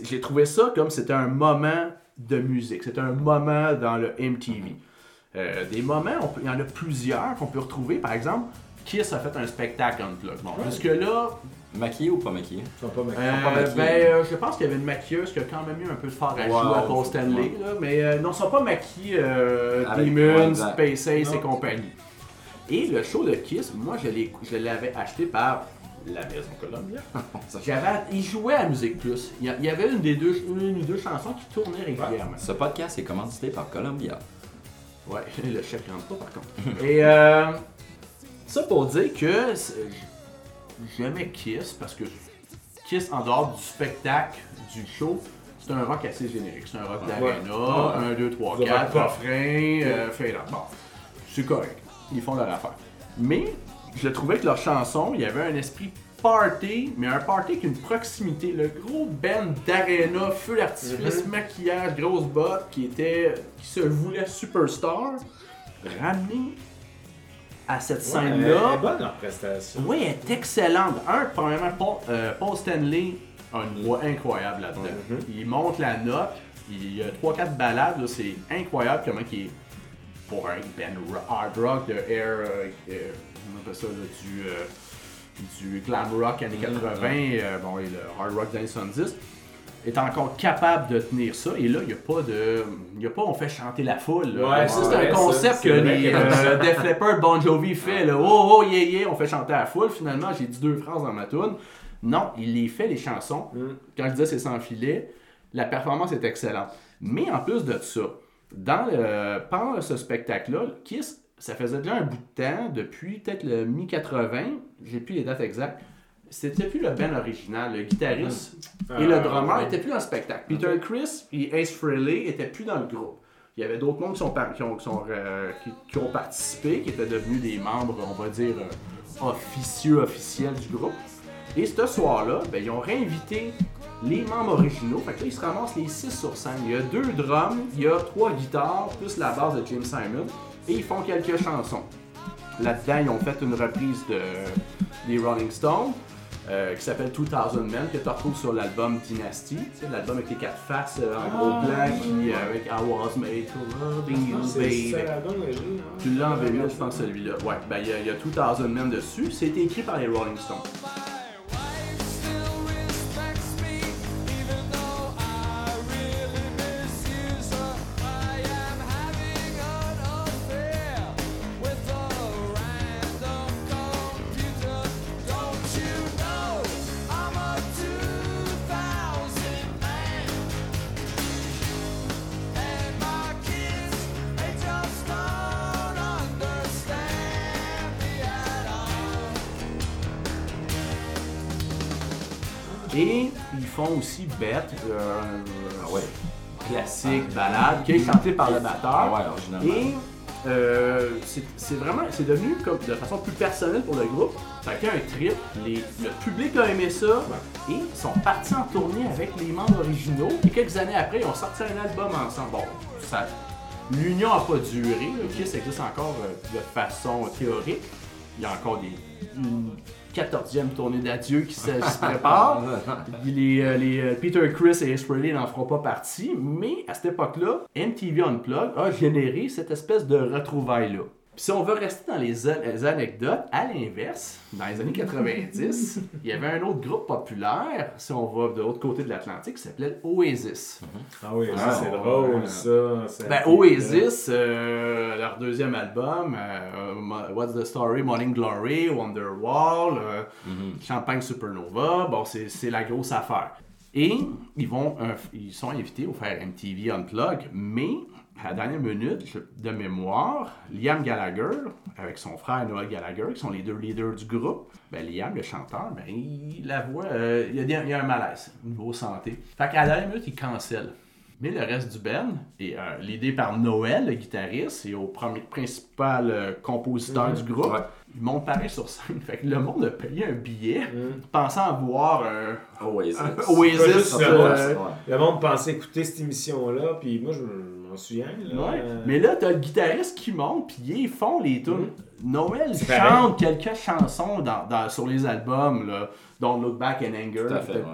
j'ai 0.04 0.22
trouvé 0.22 0.46
ça 0.46 0.72
comme 0.76 0.90
c'était 0.90 1.14
un 1.14 1.28
moment 1.28 1.88
de 2.18 2.38
musique. 2.40 2.84
C'était 2.84 3.02
un 3.02 3.14
moment 3.14 3.74
dans 3.74 3.98
le 3.98 4.14
MTV. 4.20 4.76
Euh, 5.36 5.64
des 5.72 5.82
moments, 5.82 6.12
on 6.22 6.28
peut- 6.28 6.42
il 6.44 6.48
y 6.48 6.50
en 6.50 6.60
a 6.60 6.64
plusieurs 6.64 7.36
qu'on 7.36 7.46
peut 7.48 7.60
retrouver. 7.60 7.96
Par 7.96 8.12
exemple, 8.14 8.48
Kiss 8.86 9.14
a 9.14 9.20
fait 9.20 9.36
un 9.38 9.48
spectacle 9.48 10.02
unplugged. 10.04 10.42
Bon, 10.44 10.52
jusque-là, 10.66 11.30
Maquillé 11.74 12.10
ou 12.10 12.18
pas 12.18 12.32
maquillé 12.32 12.64
Ils 12.66 12.82
sont 12.82 12.90
pas 12.90 13.02
mal. 13.02 13.16
euh, 13.18 13.44
pas 13.44 13.52
maquillés. 13.62 13.76
ben, 13.78 14.02
euh, 14.08 14.24
je 14.30 14.36
pense 14.36 14.58
qu'il 14.58 14.66
y 14.66 14.70
avait 14.70 14.78
une 14.78 14.84
maquilleuse 14.84 15.32
qui 15.32 15.40
a 15.40 15.44
quand 15.44 15.66
même 15.66 15.80
eu 15.82 15.90
un 15.90 15.96
peu 15.96 16.08
de 16.08 16.12
fort 16.12 16.32
à 16.32 16.36
Ouais, 16.36 16.50
jouer 16.50 16.58
à 16.58 16.82
ouais, 16.82 16.88
Paul 16.88 17.06
Stanley. 17.06 17.52
là, 17.62 17.68
mais 17.80 18.04
euh, 18.04 18.20
non, 18.20 18.32
ils 18.32 18.36
sont 18.36 18.50
pas 18.50 18.60
maquillés 18.62 19.16
euh, 19.20 19.86
ouais, 19.96 20.48
exact. 20.50 20.74
Space 20.74 21.08
Ace 21.08 21.34
et 21.34 21.40
compagnie. 21.40 21.94
Et 22.70 22.88
le 22.88 23.02
show 23.04 23.24
de 23.24 23.32
Kiss, 23.36 23.74
moi, 23.74 23.96
je 24.04 24.10
l'ai- 24.10 24.34
je 24.44 24.58
l'avais 24.58 24.94
acheté 24.98 25.26
par 25.26 25.66
la 26.08 26.26
Maison 26.26 26.49
Columbia. 26.60 27.02
J'avais, 27.66 27.88
il 28.12 28.24
jouait 28.24 28.56
à 28.56 28.68
Musique 28.68 28.97
Plus. 28.99 29.32
Il 29.41 29.47
y 29.47 29.70
avait 29.70 29.89
une 29.89 29.99
des 29.99 30.16
deux, 30.16 30.36
une 30.47 30.78
ou 30.78 30.86
deux 30.86 30.97
chansons 30.97 31.34
qui 31.34 31.45
tournaient 31.54 31.84
régulièrement. 31.84 32.38
Ce 32.38 32.52
podcast 32.52 32.97
est 32.99 33.04
commandité 33.04 33.49
par 33.49 33.70
Columbia. 33.70 34.18
Ouais, 35.08 35.22
le 35.43 35.62
chèque 35.62 35.84
rentre 35.91 36.06
pas 36.06 36.16
par 36.16 36.34
contre. 36.34 36.84
Et 36.84 37.04
euh, 37.04 37.52
ça 38.47 38.64
pour 38.64 38.86
dire 38.88 39.14
que 39.14 39.54
j'aimais 40.97 41.30
Kiss 41.30 41.74
parce 41.74 41.95
que 41.95 42.04
Kiss, 42.88 43.12
en 43.12 43.24
dehors 43.24 43.56
du 43.56 43.62
spectacle, 43.62 44.39
du 44.74 44.86
show, 44.86 45.22
c'est 45.60 45.72
un 45.74 45.84
rock 45.84 46.06
assez 46.06 46.28
générique. 46.28 46.66
C'est 46.72 46.78
un 46.78 46.86
rock 46.86 47.06
d'arena, 47.08 48.10
1, 48.10 48.14
2, 48.14 48.30
3, 48.32 48.58
Du 48.58 48.64
4, 48.66 48.80
rock 48.80 48.91
pop. 48.91 49.04
refrain, 49.04 49.82
euh, 49.84 50.10
fade 50.12 50.36
out. 50.36 50.52
Bon, 50.52 50.58
c'est 51.30 51.45
correct. 51.45 51.78
Ils 52.14 52.22
font 52.22 52.36
leur 52.36 52.49
affaire. 52.49 52.74
Mais 53.18 53.54
je 53.96 54.10
trouvais 54.10 54.38
que 54.39 54.46
leur 54.46 54.58
chanson, 54.58 55.12
il 55.14 55.22
y 55.22 55.26
avait 55.26 55.42
un 55.44 55.56
esprit 55.56 55.92
party, 56.22 56.94
mais 56.98 57.08
un 57.08 57.20
party 57.20 57.54
avec 57.54 57.64
une 57.64 57.76
proximité. 57.78 58.52
Le 58.52 58.68
gros 58.68 59.06
band 59.06 59.54
d'arena, 59.66 60.32
feu 60.32 60.58
d'artifice, 60.58 61.26
maquillage, 61.26 61.96
grosse 61.96 62.26
botte, 62.26 62.68
qui 62.72 62.86
était, 62.86 63.34
qui 63.58 63.66
se 63.68 63.80
voulait 63.82 64.28
superstar, 64.28 65.14
ramené 66.00 66.56
à 67.68 67.80
cette 67.80 68.00
Ouais, 68.00 68.04
elle 68.24 68.42
scène-là. 68.44 68.74
est 68.74 68.78
bonne 68.78 69.00
leur 69.00 69.14
prestation. 69.14 69.82
Oui, 69.86 69.98
elle 70.04 70.32
est 70.32 70.38
excellente. 70.38 70.96
Un, 71.08 71.26
premièrement, 71.34 71.72
Paul, 71.78 71.96
euh, 72.10 72.34
Paul 72.39 72.56
Stanley 72.58 73.14
a 73.54 73.64
une 73.64 73.84
voix 73.84 74.02
incroyable 74.04 74.62
là-dedans. 74.62 74.82
Mhm. 75.10 75.18
Il 75.36 75.46
monte 75.48 75.80
la 75.80 75.98
note, 75.98 76.30
il 76.70 76.98
y 76.98 77.02
a 77.02 77.08
3-4 77.22 77.56
balades, 77.58 78.06
c'est 78.08 78.36
incroyable 78.52 79.04
comment 79.06 79.22
il 79.32 79.46
est 79.46 79.50
pour 80.30 80.48
un 80.48 80.58
band 80.78 81.18
hard 81.30 81.58
rock 81.58 81.88
de 81.88 81.94
air, 81.94 82.26
euh, 82.39 82.68
euh, 82.89 83.12
on 83.54 83.60
appelle 83.62 83.76
ça 83.76 83.88
là, 83.88 83.94
du, 84.24 84.48
euh, 84.48 84.66
du 85.60 85.80
glam 85.80 86.08
rock 86.14 86.42
années 86.44 86.58
80, 86.58 87.08
euh, 87.12 87.58
bon, 87.60 87.80
et 87.80 87.84
le 87.84 88.00
hard 88.20 88.34
rock 88.36 88.52
des 88.52 88.58
années 88.60 88.68
70. 88.68 89.16
est 89.86 89.98
encore 89.98 90.36
capable 90.38 90.94
de 90.94 91.00
tenir 91.00 91.34
ça. 91.34 91.52
Et 91.58 91.68
là, 91.68 91.80
il 91.82 91.88
n'y 91.88 91.94
a 91.94 91.96
pas 91.96 92.22
de. 92.22 92.64
Il 93.00 93.08
a 93.08 93.10
pas 93.10 93.24
on 93.24 93.34
fait 93.34 93.50
chanter 93.50 93.82
la 93.84 93.98
foule. 93.98 94.36
là. 94.36 94.50
Ouais, 94.62 94.68
ça, 94.68 94.84
c'est 94.84 94.96
un 95.10 95.14
concept 95.14 95.64
que 95.64 95.70
les 95.70 96.12
que- 96.12 96.16
euh, 96.16 96.58
Def 96.58 96.84
Leppard, 96.84 97.20
Bon 97.20 97.42
Jovi 97.42 97.74
fait. 97.74 98.06
Là. 98.06 98.16
Oh, 98.20 98.58
oh, 98.60 98.64
yeah, 98.64 98.84
yeah, 98.84 99.10
on 99.10 99.16
fait 99.16 99.28
chanter 99.28 99.54
la 99.54 99.66
foule. 99.66 99.89
Finalement, 99.89 100.30
j'ai 100.38 100.46
dit 100.46 100.60
deux 100.60 100.76
phrases 100.78 101.02
dans 101.04 101.12
ma 101.14 101.26
tune. 101.26 101.56
Non, 102.04 102.32
il 102.38 102.54
les 102.54 102.68
fait, 102.68 102.88
les 102.88 102.98
chansons. 102.98 103.48
Mm. 103.54 103.60
Quand 103.98 104.06
je 104.06 104.12
disais 104.12 104.26
c'est 104.26 104.39
sans 104.39 104.60
filet, 104.60 105.12
la 105.54 105.66
performance 105.66 106.12
est 106.12 106.24
excellente. 106.24 106.70
Mais 107.00 107.30
en 107.32 107.39
plus 107.39 107.64
de 107.66 107.78
ça, 107.80 108.02
dans 108.56 108.86
le, 108.92 109.39
pendant 109.50 109.82
ce 109.82 109.98
spectacle-là, 109.98 110.62
Kiss, 110.84 111.21
ça 111.42 111.56
faisait 111.56 111.80
déjà 111.80 111.96
un 111.96 112.04
bout 112.04 112.18
de 112.18 112.44
temps, 112.44 112.70
depuis 112.74 113.20
peut-être 113.20 113.44
le 113.44 113.66
mi-80, 113.66 114.44
j'ai 114.86 115.00
plus 115.00 115.16
les 115.16 115.24
dates 115.24 115.42
exactes, 115.42 115.82
c'était 116.30 116.66
plus 116.66 116.80
le 116.82 116.92
band 116.92 117.14
original, 117.18 117.76
le 117.76 117.84
guitariste 117.84 118.70
et 118.98 119.06
le 119.06 119.16
Ah, 119.16 119.20
drummer 119.20 119.62
n'étaient 119.64 119.80
plus 119.80 119.89
dans 119.89 119.96
le 119.96 120.02
spectacle. 120.02 120.46
Peter 120.48 120.80
Chris 120.80 121.26
et 121.34 121.60
Ace 121.60 121.72
Frehley 121.74 122.28
étaient 122.28 122.48
plus 122.48 122.64
dans 122.64 122.80
le 122.80 122.86
groupe. 122.88 123.18
Il 123.58 123.62
y 123.62 123.64
avait 123.66 123.78
d'autres 123.78 124.00
mondes 124.00 124.14
qui, 124.14 124.20
sont 124.20 124.34
qui, 124.56 124.64
ont, 124.64 124.76
qui, 124.78 124.84
sont, 124.86 125.04
euh, 125.10 125.52
qui- 125.64 125.72
qui 125.92 125.98
ont 125.98 126.10
participé, 126.10 126.82
qui 126.82 126.89
étaient 126.89 127.06
devenus 127.06 127.42
des 127.42 127.58
membres, 127.58 127.98
on 128.10 128.14
va 128.14 128.30
dire, 128.30 128.56
euh, 128.58 129.26
officieux, 129.28 129.98
officiels 130.02 130.54
du 130.54 130.70
groupe. 130.70 130.94
Et 131.58 131.66
ce 131.66 131.86
soir-là, 131.86 132.39
ben, 132.50 132.64
ils 132.64 132.70
ont 132.70 132.80
réinvité 132.80 133.52
les 134.04 134.22
membres 134.22 134.54
originaux. 134.54 135.00
Fait 135.00 135.14
que 135.14 135.20
là, 135.20 135.26
ils 135.26 135.34
se 135.34 135.42
ramassent 135.42 135.76
les 135.76 135.88
6 135.89 136.18
sur 136.18 136.38
scène. 136.38 136.54
Il 136.66 136.72
y 136.72 136.76
a 136.76 136.82
deux 136.82 137.04
drums, 137.12 137.60
il 137.76 137.82
y 137.84 137.88
a 137.88 137.98
trois 137.98 138.32
guitares, 138.32 138.88
plus 139.00 139.18
la 139.18 139.32
base 139.34 139.56
de 139.62 139.66
James 139.68 139.84
Simon. 139.84 140.26
Et 140.68 140.74
ils 140.76 140.84
font 140.84 141.01
quelques 141.01 141.38
chansons. 141.41 141.84
Là-dedans, 142.59 142.97
ils 143.03 143.09
ont 143.09 143.20
fait 143.20 143.38
une 143.41 143.53
reprise 143.55 143.99
de, 144.09 144.20
des 145.07 145.18
Rolling 145.18 145.49
Stones. 145.51 145.93
euh, 146.49 146.76
qui 146.76 146.82
s'appelle 146.82 147.12
2000 147.12 147.62
Men, 147.72 147.88
que 147.93 147.97
tu 147.99 148.09
retrouves 148.09 148.36
sur 148.36 148.51
l'album 148.51 148.99
Dynasty, 149.07 149.59
l'album 149.91 150.18
avec 150.18 150.30
les 150.32 150.36
quatre 150.38 150.57
faces 150.57 150.99
euh, 151.01 151.16
en 151.16 151.30
gros 151.38 151.51
blanc, 151.62 151.86
qui, 152.01 152.32
euh, 152.32 152.49
avec 152.49 152.66
I 152.66 152.84
was 152.84 153.16
made 153.16 153.45
to 153.45 153.59
loving 153.80 154.28
you, 154.28 154.38
Ah, 154.41 154.57
baby. 154.57 154.95
Tu 156.01 156.09
l'as 156.16 156.32
en 156.32 156.36
vinyle, 156.36 156.64
je 156.68 156.76
pense, 156.76 156.95
celui-là. 156.97 157.34
Ouais, 157.45 157.55
ben 157.70 157.78
il 157.82 157.88
y, 157.89 157.93
a- 157.93 157.99
il 157.99 158.07
y 158.07 158.09
a 158.09 158.14
2000 158.16 158.68
Men 158.74 158.89
dessus. 158.89 159.32
C'était 159.32 159.62
écrit 159.62 159.84
par 159.84 159.97
les 159.99 160.07
Rolling 160.07 160.36
Stones. 160.36 160.57
Euh, 194.46 195.22
Ah 195.86 195.92
ouais. 195.92 196.02
classique 196.70 197.34
balade, 197.34 197.84
qui 197.86 197.94
est 197.94 198.06
chantée 198.06 198.32
par 198.32 198.52
le 198.52 198.60
batteur. 198.60 198.92
Ah 199.16 199.34
ouais. 199.64 199.68
Et 199.70 199.94
euh, 200.48 201.10
c'est 201.58 201.78
vraiment, 201.78 202.02
c'est 202.10 202.26
devenu 202.28 202.56
comme 202.64 202.80
de 202.88 202.96
façon 202.96 203.18
plus 203.18 203.32
personnelle 203.34 203.84
pour 203.84 203.96
le 203.96 204.06
groupe. 204.06 204.36
Ça 204.64 204.72
a 204.72 204.74
été 204.76 204.88
un 204.88 205.00
trip. 205.16 205.34
Les- 205.66 205.84
le 206.04 206.10
public 206.24 206.56
a 206.58 206.68
aimé 206.70 206.89
ça. 206.89 207.24
Et 207.70 207.74
ils 207.74 207.96
sont 207.96 208.14
partis 208.24 208.56
en 208.56 208.64
tournée 208.64 209.06
avec 209.14 209.32
les 209.39 209.48
membres 209.52 209.80
originaux. 209.80 210.30
Et 210.44 210.50
quelques 210.50 210.78
années 210.78 210.96
après, 210.96 211.20
ils 211.20 211.26
ont 211.26 211.34
sorti 211.36 211.64
un 211.64 211.88
album 211.88 212.08
ensemble. 212.16 212.52
Bon, 212.52 212.64
ça, 213.02 213.28
l'union 213.92 214.30
n'a 214.30 214.39
pas 214.42 214.58
duré. 214.58 214.89
là. 215.18 215.26
Kiss 215.38 215.54
existe 215.54 215.80
encore 215.80 216.16
euh, 216.24 216.34
de 216.56 216.60
façon 216.74 217.30
théorique. 217.38 217.82
Il 218.39 218.44
y 218.44 218.46
a 218.46 218.54
encore 218.54 218.80
des, 218.80 218.92
une 219.36 219.72
14e 220.12 220.70
tournée 220.76 220.99
d'adieu 220.99 221.41
qui 221.41 221.53
se, 221.53 221.72
qui 221.72 221.89
se 221.89 221.97
prépare. 221.97 222.62
Les, 223.26 223.62
euh, 223.62 223.78
les, 223.78 223.99
euh, 224.01 224.14
Peter 224.20 224.51
Chris 224.53 224.78
et 224.82 224.91
Ace 224.93 225.03
Frehley 225.03 225.34
n'en 225.34 225.47
feront 225.47 225.66
pas 225.66 225.80
partie, 225.80 226.32
mais 226.38 226.86
à 226.88 226.93
cette 226.93 227.14
époque-là, 227.14 227.62
MTV 227.76 228.22
Unplugged 228.22 228.72
a 228.78 228.91
généré 228.91 229.49
cette 229.49 229.72
espèce 229.72 230.07
de 230.07 230.18
retrouvaille-là. 230.18 231.03
Puis 231.34 231.46
si 231.46 231.52
on 231.52 231.64
veut 231.64 231.76
rester 231.76 232.12
dans 232.12 232.18
les, 232.18 232.86
anecdotes, 232.86 233.46
à 233.54 233.66
l'inverse, 233.66 234.40
dans 234.52 234.66
les 234.66 234.82
années 234.82 234.92
90, 234.92 236.02
il 236.24 236.30
y 236.30 236.34
avait 236.34 236.48
un 236.48 236.62
autre 236.64 236.82
groupe 236.82 237.08
populaire, 237.08 237.94
si 237.96 238.12
on 238.12 238.26
va 238.26 238.54
de 238.54 238.62
l'autre 238.62 238.80
côté 238.80 239.04
de 239.04 239.10
l'Atlantique, 239.10 239.56
qui 239.56 239.62
s'appelait 239.62 239.98
Oasis. 240.04 240.82
Ah 241.24 241.30
oui, 241.34 241.48
Ah, 241.56 241.72
c'est 241.72 241.90
drôle, 241.90 242.46
ça. 242.48 243.08
ça 243.08 243.24
Ben, 243.30 243.42
Oasis, 243.46 244.28
euh, 244.30 245.16
leur 245.16 245.38
deuxième 245.40 245.74
album, 245.74 246.36
euh, 246.38 247.32
What's 247.34 247.54
the 247.54 247.64
Story, 247.64 248.04
Morning 248.04 248.34
Glory, 248.34 248.90
Wonderwall, 248.90 250.00
euh, 250.00 250.24
Champagne 250.82 251.22
Supernova, 251.22 252.08
bon, 252.12 252.26
c'est 252.26 252.50
c'est 252.50 252.70
la 252.70 252.84
grosse 252.84 253.12
affaire. 253.14 253.52
Et 253.94 254.18
ils, 254.56 254.68
vont, 254.68 254.96
euh, 255.02 255.16
ils 255.34 255.54
sont 255.54 255.70
invités 255.70 256.06
au 256.06 256.14
faire 256.14 256.40
MTV 256.46 256.92
Unplug, 256.92 257.50
mais 257.52 257.92
à 258.44 258.50
la 258.50 258.54
dernière 258.54 258.80
minute, 258.80 259.38
de 259.62 259.70
mémoire, 259.70 260.56
Liam 260.74 261.04
Gallagher, 261.04 261.58
avec 261.98 262.18
son 262.18 262.38
frère 262.38 262.68
Noel 262.68 262.89
Gallagher, 262.89 263.34
qui 263.34 263.39
sont 263.39 263.52
les 263.52 263.62
deux 263.62 263.76
leaders 263.78 264.16
du 264.16 264.26
groupe, 264.26 264.72
ben 264.92 265.06
Liam, 265.06 265.36
le 265.36 265.42
chanteur, 265.42 265.92
ben, 265.96 266.04
il, 266.08 266.66
la 266.66 266.82
voix, 266.82 267.06
euh, 267.06 267.48
il, 267.50 267.56
y 267.56 267.76
a, 267.76 267.84
il 267.84 267.89
y 267.89 267.94
a 267.94 268.04
un 268.04 268.08
malaise, 268.08 268.54
niveau 268.64 268.94
santé. 268.94 269.39
Fait 269.58 269.70
qu'à 269.70 269.82
la 269.82 269.86
dernière 269.88 270.10
minute, 270.10 270.24
il 270.28 270.36
cancelle. 270.36 270.89
Mais 271.39 271.50
le 271.50 271.62
reste 271.62 271.92
du 271.92 271.98
band 271.98 272.34
est 272.60 272.76
euh, 272.78 272.98
l'idée 273.02 273.32
par 273.32 273.58
Noël, 273.58 274.06
le 274.06 274.14
guitariste, 274.14 274.86
et 274.86 274.94
au 274.94 275.08
premier, 275.08 275.39
principal 275.39 276.30
euh, 276.30 276.52
compositeur 276.62 277.34
du 277.34 277.42
groupe. 277.44 277.74
Ouais. 277.74 277.80
Ils 278.14 278.22
montent 278.22 278.46
pareil 278.46 278.70
sur 278.70 278.88
scène. 278.88 279.20
Fait 279.26 279.38
que 279.38 279.48
le 279.48 279.58
monde 279.60 279.84
a 279.86 279.89
payé 279.89 280.26
un 280.26 280.34
billet, 280.34 280.82
Mm. 280.82 281.22
pensant 281.32 281.78
voir 281.82 282.26
un, 282.26 282.86
Oasis. 282.86 283.20
un 283.20 283.54
Oasis. 283.54 283.94
juste 283.94 284.20
le 284.20 284.26
euh, 284.28 284.76
monde. 284.76 284.88
Le 285.08 285.18
monde 285.18 285.42
pensait 285.42 285.72
écouter 285.72 286.04
cette 286.04 286.20
émission-là, 286.20 286.98
puis 287.00 287.20
moi 287.20 287.34
je 287.34 287.39
m'en 287.92 287.98
souviens. 287.98 288.26
Là, 288.54 288.72
ouais. 288.72 288.82
Mais 289.06 289.20
là, 289.20 289.36
t'as 289.36 289.52
le 289.52 289.58
guitariste 289.60 290.18
qui 290.18 290.32
monte, 290.32 290.68
puis 290.68 290.78
ils 291.02 291.08
font 291.10 291.42
les 291.42 291.62
tunes. 291.62 291.89
Noël 292.24 292.70
C'est 292.74 292.96
chante 292.98 293.39
quelques 293.39 293.76
chansons 293.76 294.39
dans, 294.39 294.68
dans- 294.70 294.89
sur 294.89 295.08
les 295.08 295.26
albums, 295.26 295.88
là. 295.88 296.10
Don't 296.39 296.60
Look 296.62 296.80
Back 296.80 297.04
in 297.04 297.14
Anger, 297.14 297.48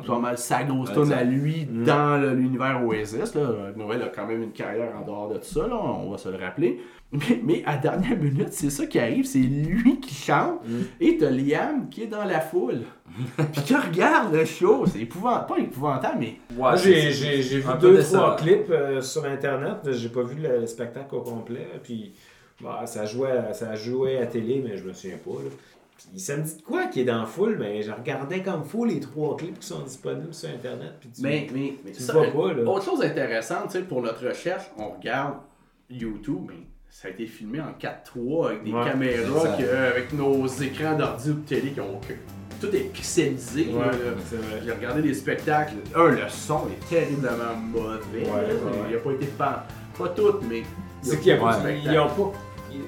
pas 0.08 0.20
mal 0.20 0.38
sa 0.38 0.64
grosse 0.64 0.94
tune 0.94 1.12
à 1.12 1.24
lui 1.24 1.66
Mm. 1.70 1.84
dans 1.84 2.34
l'univers 2.34 2.82
Oasis. 2.86 3.36
Là. 3.36 3.42
Noël 3.76 4.02
a 4.04 4.08
quand 4.08 4.26
même 4.26 4.42
une 4.44 4.52
carrière 4.54 4.94
en 5.02 5.06
dehors 5.06 5.28
de 5.30 5.36
tout 5.36 5.44
ça, 5.46 5.68
là, 5.68 5.76
on 5.76 6.10
va 6.12 6.18
se 6.18 6.30
le 6.30 6.38
rappeler. 6.38 6.80
Mais, 7.12 7.40
mais 7.42 7.64
à 7.66 7.74
la 7.74 7.78
dernière 7.78 8.18
minute, 8.18 8.52
c'est 8.52 8.70
ça 8.70 8.86
qui 8.86 9.00
arrive, 9.00 9.26
c'est 9.26 9.40
lui 9.40 10.00
qui 10.02 10.14
chante, 10.14 10.60
Mm. 10.68 10.82
et 11.00 11.18
t'as 11.18 11.30
Liam 11.30 11.88
qui 11.90 12.04
est 12.04 12.08
dans 12.08 12.26
la 12.26 12.42
foule. 12.42 12.82
puis 13.54 13.62
qui 13.64 13.76
regarde 13.76 14.34
le 14.34 14.44
show, 14.44 14.86
c'est 14.86 15.00
épouvantable, 15.00 15.48
pas 15.48 15.58
épouvantable, 15.60 16.18
mais 16.20 16.36
Ouais, 16.58 16.78
j'ai, 16.78 17.12
j'ai, 17.14 17.42
j'ai 17.42 17.60
vu 17.60 17.70
deux, 17.80 18.04
trois 18.04 18.36
clips 18.36 18.70
euh, 18.70 19.02
sur 19.02 19.24
Internet. 19.24 19.78
J'ai 19.92 20.10
pas 20.10 20.24
vu 20.24 20.42
le, 20.42 20.60
le 20.60 20.68
spectacle 20.68 21.16
au 21.16 21.22
complet. 21.22 21.68
Puis, 21.82 22.14
bah, 22.62 22.82
ça, 22.86 23.06
jouait, 23.06 23.54
ça 23.54 23.74
jouait 23.76 24.18
à 24.18 24.26
télé, 24.26 24.62
mais 24.64 24.76
je 24.76 24.84
me 24.84 24.92
souviens 24.92 25.18
pas. 25.18 25.32
Là. 25.32 25.50
Puis, 26.12 26.20
ça 26.20 26.36
me 26.36 26.44
dit 26.44 26.58
de 26.58 26.62
quoi 26.62 26.88
qui 26.88 27.00
est 27.02 27.06
dans 27.06 27.20
la 27.22 27.26
foule, 27.26 27.56
mais 27.58 27.82
je 27.84 27.92
regardais 27.94 28.44
comme 28.44 28.66
fou 28.66 28.84
les 28.84 29.00
trois 29.00 29.38
clips 29.38 29.60
qui 29.60 29.66
sont 29.68 29.80
disponibles 29.80 30.34
sur 30.34 30.50
Internet. 30.50 30.92
Puis 31.00 31.10
tu- 31.10 31.22
Mais, 31.22 31.48
mais, 31.54 31.76
mais 31.86 31.92
Tu 31.94 32.02
ça, 32.02 32.12
vois 32.14 32.28
pas, 32.28 32.54
là. 32.54 32.64
autre 32.70 32.84
chose 32.84 33.02
intéressante, 33.02 33.68
tu 33.68 33.78
sais, 33.78 33.84
pour 33.84 34.02
notre 34.02 34.28
recherche, 34.28 34.66
on 34.78 34.90
regarde 34.90 35.36
YouTube, 35.90 36.42
mais 36.50 36.68
ça 36.90 37.08
a 37.08 37.12
été 37.12 37.26
filmé 37.28 37.60
en 37.62 37.74
4.3 37.80 38.48
avec 38.50 38.64
des 38.64 38.72
Ouais, 38.72 38.84
caméras, 38.86 39.58
que- 39.58 39.76
avec 39.76 40.14
nos 40.14 40.48
écrans 40.48 40.96
d'ordi 40.98 41.30
ou 41.30 41.34
de 41.34 41.40
télé 41.48 41.72
qui 41.72 41.80
ont 41.82 42.00
que 42.00 42.14
tout 42.60 42.76
est 42.76 42.92
pixelisé. 42.92 43.68
Ouais. 43.72 43.86
J'ai 44.66 44.72
regardé 44.72 45.02
des 45.04 45.14
spectacles. 45.14 45.76
Un, 45.96 46.08
le 46.10 46.28
son 46.30 46.68
est 46.70 46.90
terriblement 46.90 47.56
mauvais. 47.56 47.94
Ouais, 48.14 48.26
là. 48.26 48.54
ouais, 48.54 48.72
Il 48.90 48.96
n'a 48.96 49.02
pas 49.02 49.12
été 49.12 49.26
pas, 49.28 49.68
pas 49.98 50.10
tout, 50.10 50.40
mais. 50.50 50.60
y 50.60 50.62
a 50.62 50.66
C'est 51.04 51.18
qu'il 51.20 51.28
y 51.28 51.32
a 51.34 51.38
pas 51.38 51.58
ils 51.70 51.82
spectacle. 51.82 52.00
ont 52.00 52.32
pas. 52.32 52.38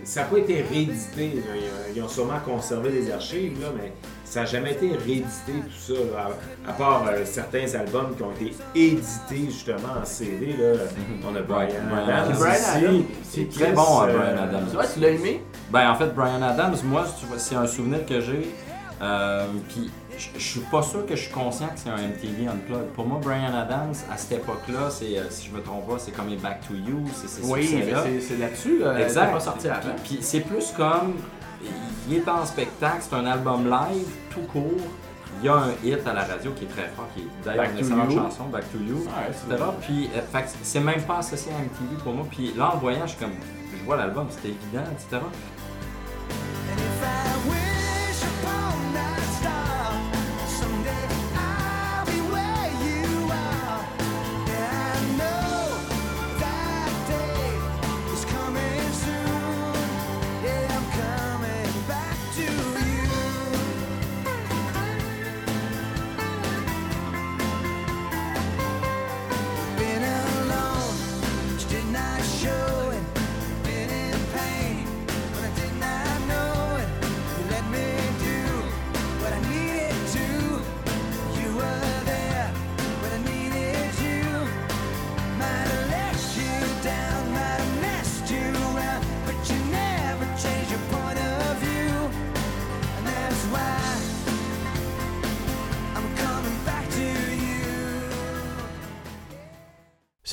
Ça 0.04 0.22
n'a 0.22 0.28
pas 0.28 0.38
été 0.40 0.62
réédité. 0.62 1.28
là. 1.36 1.42
Ils 1.96 2.02
ont 2.02 2.08
sûrement 2.08 2.40
conservé 2.46 2.90
les 2.92 3.12
archives, 3.12 3.62
là, 3.62 3.68
mais 3.76 3.92
ça 4.30 4.42
n'a 4.42 4.46
jamais 4.46 4.72
été 4.74 4.90
réédité, 4.92 5.54
tout 5.54 5.94
ça. 5.94 5.94
là. 5.94 6.28
À, 6.68 6.70
à 6.70 6.74
part 6.74 7.06
euh, 7.08 7.26
certains 7.26 7.66
albums 7.76 8.16
qui 8.16 8.24
ont 8.24 8.32
été 8.32 8.54
édités 8.76 9.46
justement 9.52 9.94
en 10.02 10.06
CD. 10.06 10.56
Là. 10.58 10.74
On 11.30 11.36
a 11.36 11.42
Brian 11.42 11.68
Brian 11.90 12.04
Adams. 12.04 12.20
Adams. 12.26 12.38
Brian 12.38 12.54
ici. 12.54 12.70
Adams, 12.86 13.04
C'est 13.24 13.50
très 13.50 13.72
bon, 13.72 14.02
hein, 14.02 14.08
euh, 14.10 14.18
Brian 14.18 14.44
Adams. 14.44 14.66
Tu 14.70 14.76
vois, 14.76 14.88
tu 14.88 15.00
l'as 15.00 15.10
aimé? 15.10 15.44
Ben 15.72 15.90
en 15.92 15.96
fait, 15.96 16.14
Brian 16.16 16.42
Adams, 16.42 16.76
moi, 16.84 17.06
tu 17.20 17.26
vois, 17.26 17.40
c'est 17.40 17.56
un 17.56 17.68
souvenir 17.68 18.06
que 18.06 18.20
j'ai. 18.22 18.50
Euh, 19.02 19.46
puis 19.70 19.90
je 20.38 20.40
suis 20.44 20.60
pas 20.70 20.82
sûr 20.84 21.06
que 21.06 21.16
je 21.16 21.22
suis 21.24 21.32
conscient 21.32 21.68
que 21.68 21.78
c'est 21.78 21.90
un 21.90 21.96
MTV 21.96 22.48
Unplugged. 22.48 22.88
Pour 22.94 23.06
moi, 23.08 23.20
Brian 23.24 23.54
Adams, 23.56 23.94
à 24.12 24.18
cette 24.18 24.34
époque-là, 24.34 24.90
c'est, 24.90 25.18
euh, 25.18 25.24
si 25.30 25.48
je 25.48 25.56
me 25.56 25.62
trompe 25.62 25.88
pas, 25.88 25.98
c'est 25.98 26.12
comme 26.12 26.28
les 26.28 26.36
Back 26.36 26.60
to 26.68 26.74
You, 26.76 27.06
c'est 27.16 27.30
ces 27.30 27.42
Oui, 27.50 27.62
mais 27.74 27.80
succès-là. 27.84 28.04
c'est- 28.04 28.22
c'est 28.22 28.38
là-dessus. 28.38 28.80
là. 28.80 29.00
Exact. 29.00 29.22
Elle 29.24 29.30
est 29.30 29.34
pas 29.34 29.40
sorti 29.40 29.68
puis 30.04 30.18
c'est 30.22 30.42
plus 30.42 30.74
comme, 30.76 31.14
il 32.08 32.16
est 32.16 32.28
en 32.28 32.46
spectacle, 32.46 32.98
c'est 33.02 33.16
un 33.16 33.26
album 33.26 33.70
live, 33.70 34.08
tout 34.30 34.42
court, 34.52 34.82
il 35.42 35.46
y 35.46 35.50
a 35.50 35.56
un 35.56 35.72
hit 35.84 36.06
à 36.06 36.14
la 36.14 36.24
radio 36.26 36.52
qui 36.52 36.66
est 36.66 36.68
très 36.68 36.88
fort, 36.90 37.08
qui 37.16 37.22
est 37.22 37.28
d'ailleurs 37.46 37.72
une 37.72 37.78
excellente 37.78 38.12
chanson, 38.12 38.46
Back 38.46 38.66
to 38.72 38.80
You, 38.80 38.98
Ouais, 38.98 39.32
c'est 39.32 39.54
etc. 39.54 39.72
Puis, 39.82 40.10
euh, 40.16 40.42
c'est 40.64 40.80
même 40.82 41.02
pas 41.04 41.20
associé 41.20 41.52
à 41.54 41.60
MTV 41.60 42.04
pour 42.04 42.14
moi. 42.14 42.26
Puis 42.30 42.54
là, 42.58 42.74
en 42.76 42.78
voyant, 42.78 43.06
je 43.06 43.12
suis 43.12 43.20
comme, 43.20 43.36
je 43.78 43.86
vois 43.86 43.96
l'album, 43.96 44.28
c'était 44.30 44.50
évident, 44.50 44.84
etc. 44.92 45.20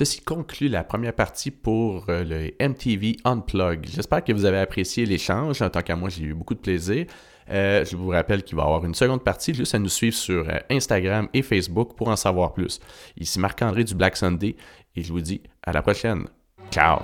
Ceci 0.07 0.21
conclut 0.21 0.69
la 0.69 0.85
première 0.85 1.13
partie 1.13 1.51
pour 1.51 2.09
euh, 2.11 2.23
le 2.23 2.53
MTV 2.65 3.17
Unplug. 3.25 3.89
J'espère 3.93 4.23
que 4.23 4.33
vous 4.33 4.45
avez 4.45 4.59
apprécié 4.59 5.05
l'échange. 5.05 5.61
En 5.63 5.69
tant 5.69 5.83
qu'à 5.83 5.97
moi, 5.97 6.11
j'ai 6.11 6.23
eu 6.23 6.33
beaucoup 6.33 6.55
de 6.55 6.61
plaisir. 6.61 7.07
Euh, 7.51 7.85
je 7.85 7.97
vous 7.97 8.11
rappelle 8.11 8.45
qu'il 8.45 8.57
va 8.57 8.63
y 8.63 8.67
avoir 8.67 8.85
une 8.85 8.95
seconde 8.95 9.25
partie, 9.25 9.53
juste 9.53 9.75
à 9.75 9.81
nous 9.81 9.89
suivre 9.89 10.15
sur 10.15 10.49
euh, 10.49 10.59
Instagram 10.71 11.29
et 11.35 11.43
Facebook 11.43 11.97
pour 11.97 12.07
en 12.07 12.15
savoir 12.15 12.53
plus. 12.53 12.79
Ici 13.19 13.41
Marc-André 13.41 13.83
du 13.83 13.97
Black 13.97 14.17
Sunday 14.17 14.55
et 14.95 15.03
je 15.03 15.13
vous 15.13 15.21
dis 15.21 15.43
à 15.65 15.73
la 15.73 15.83
prochaine. 15.83 16.29
Ciao! 16.71 17.01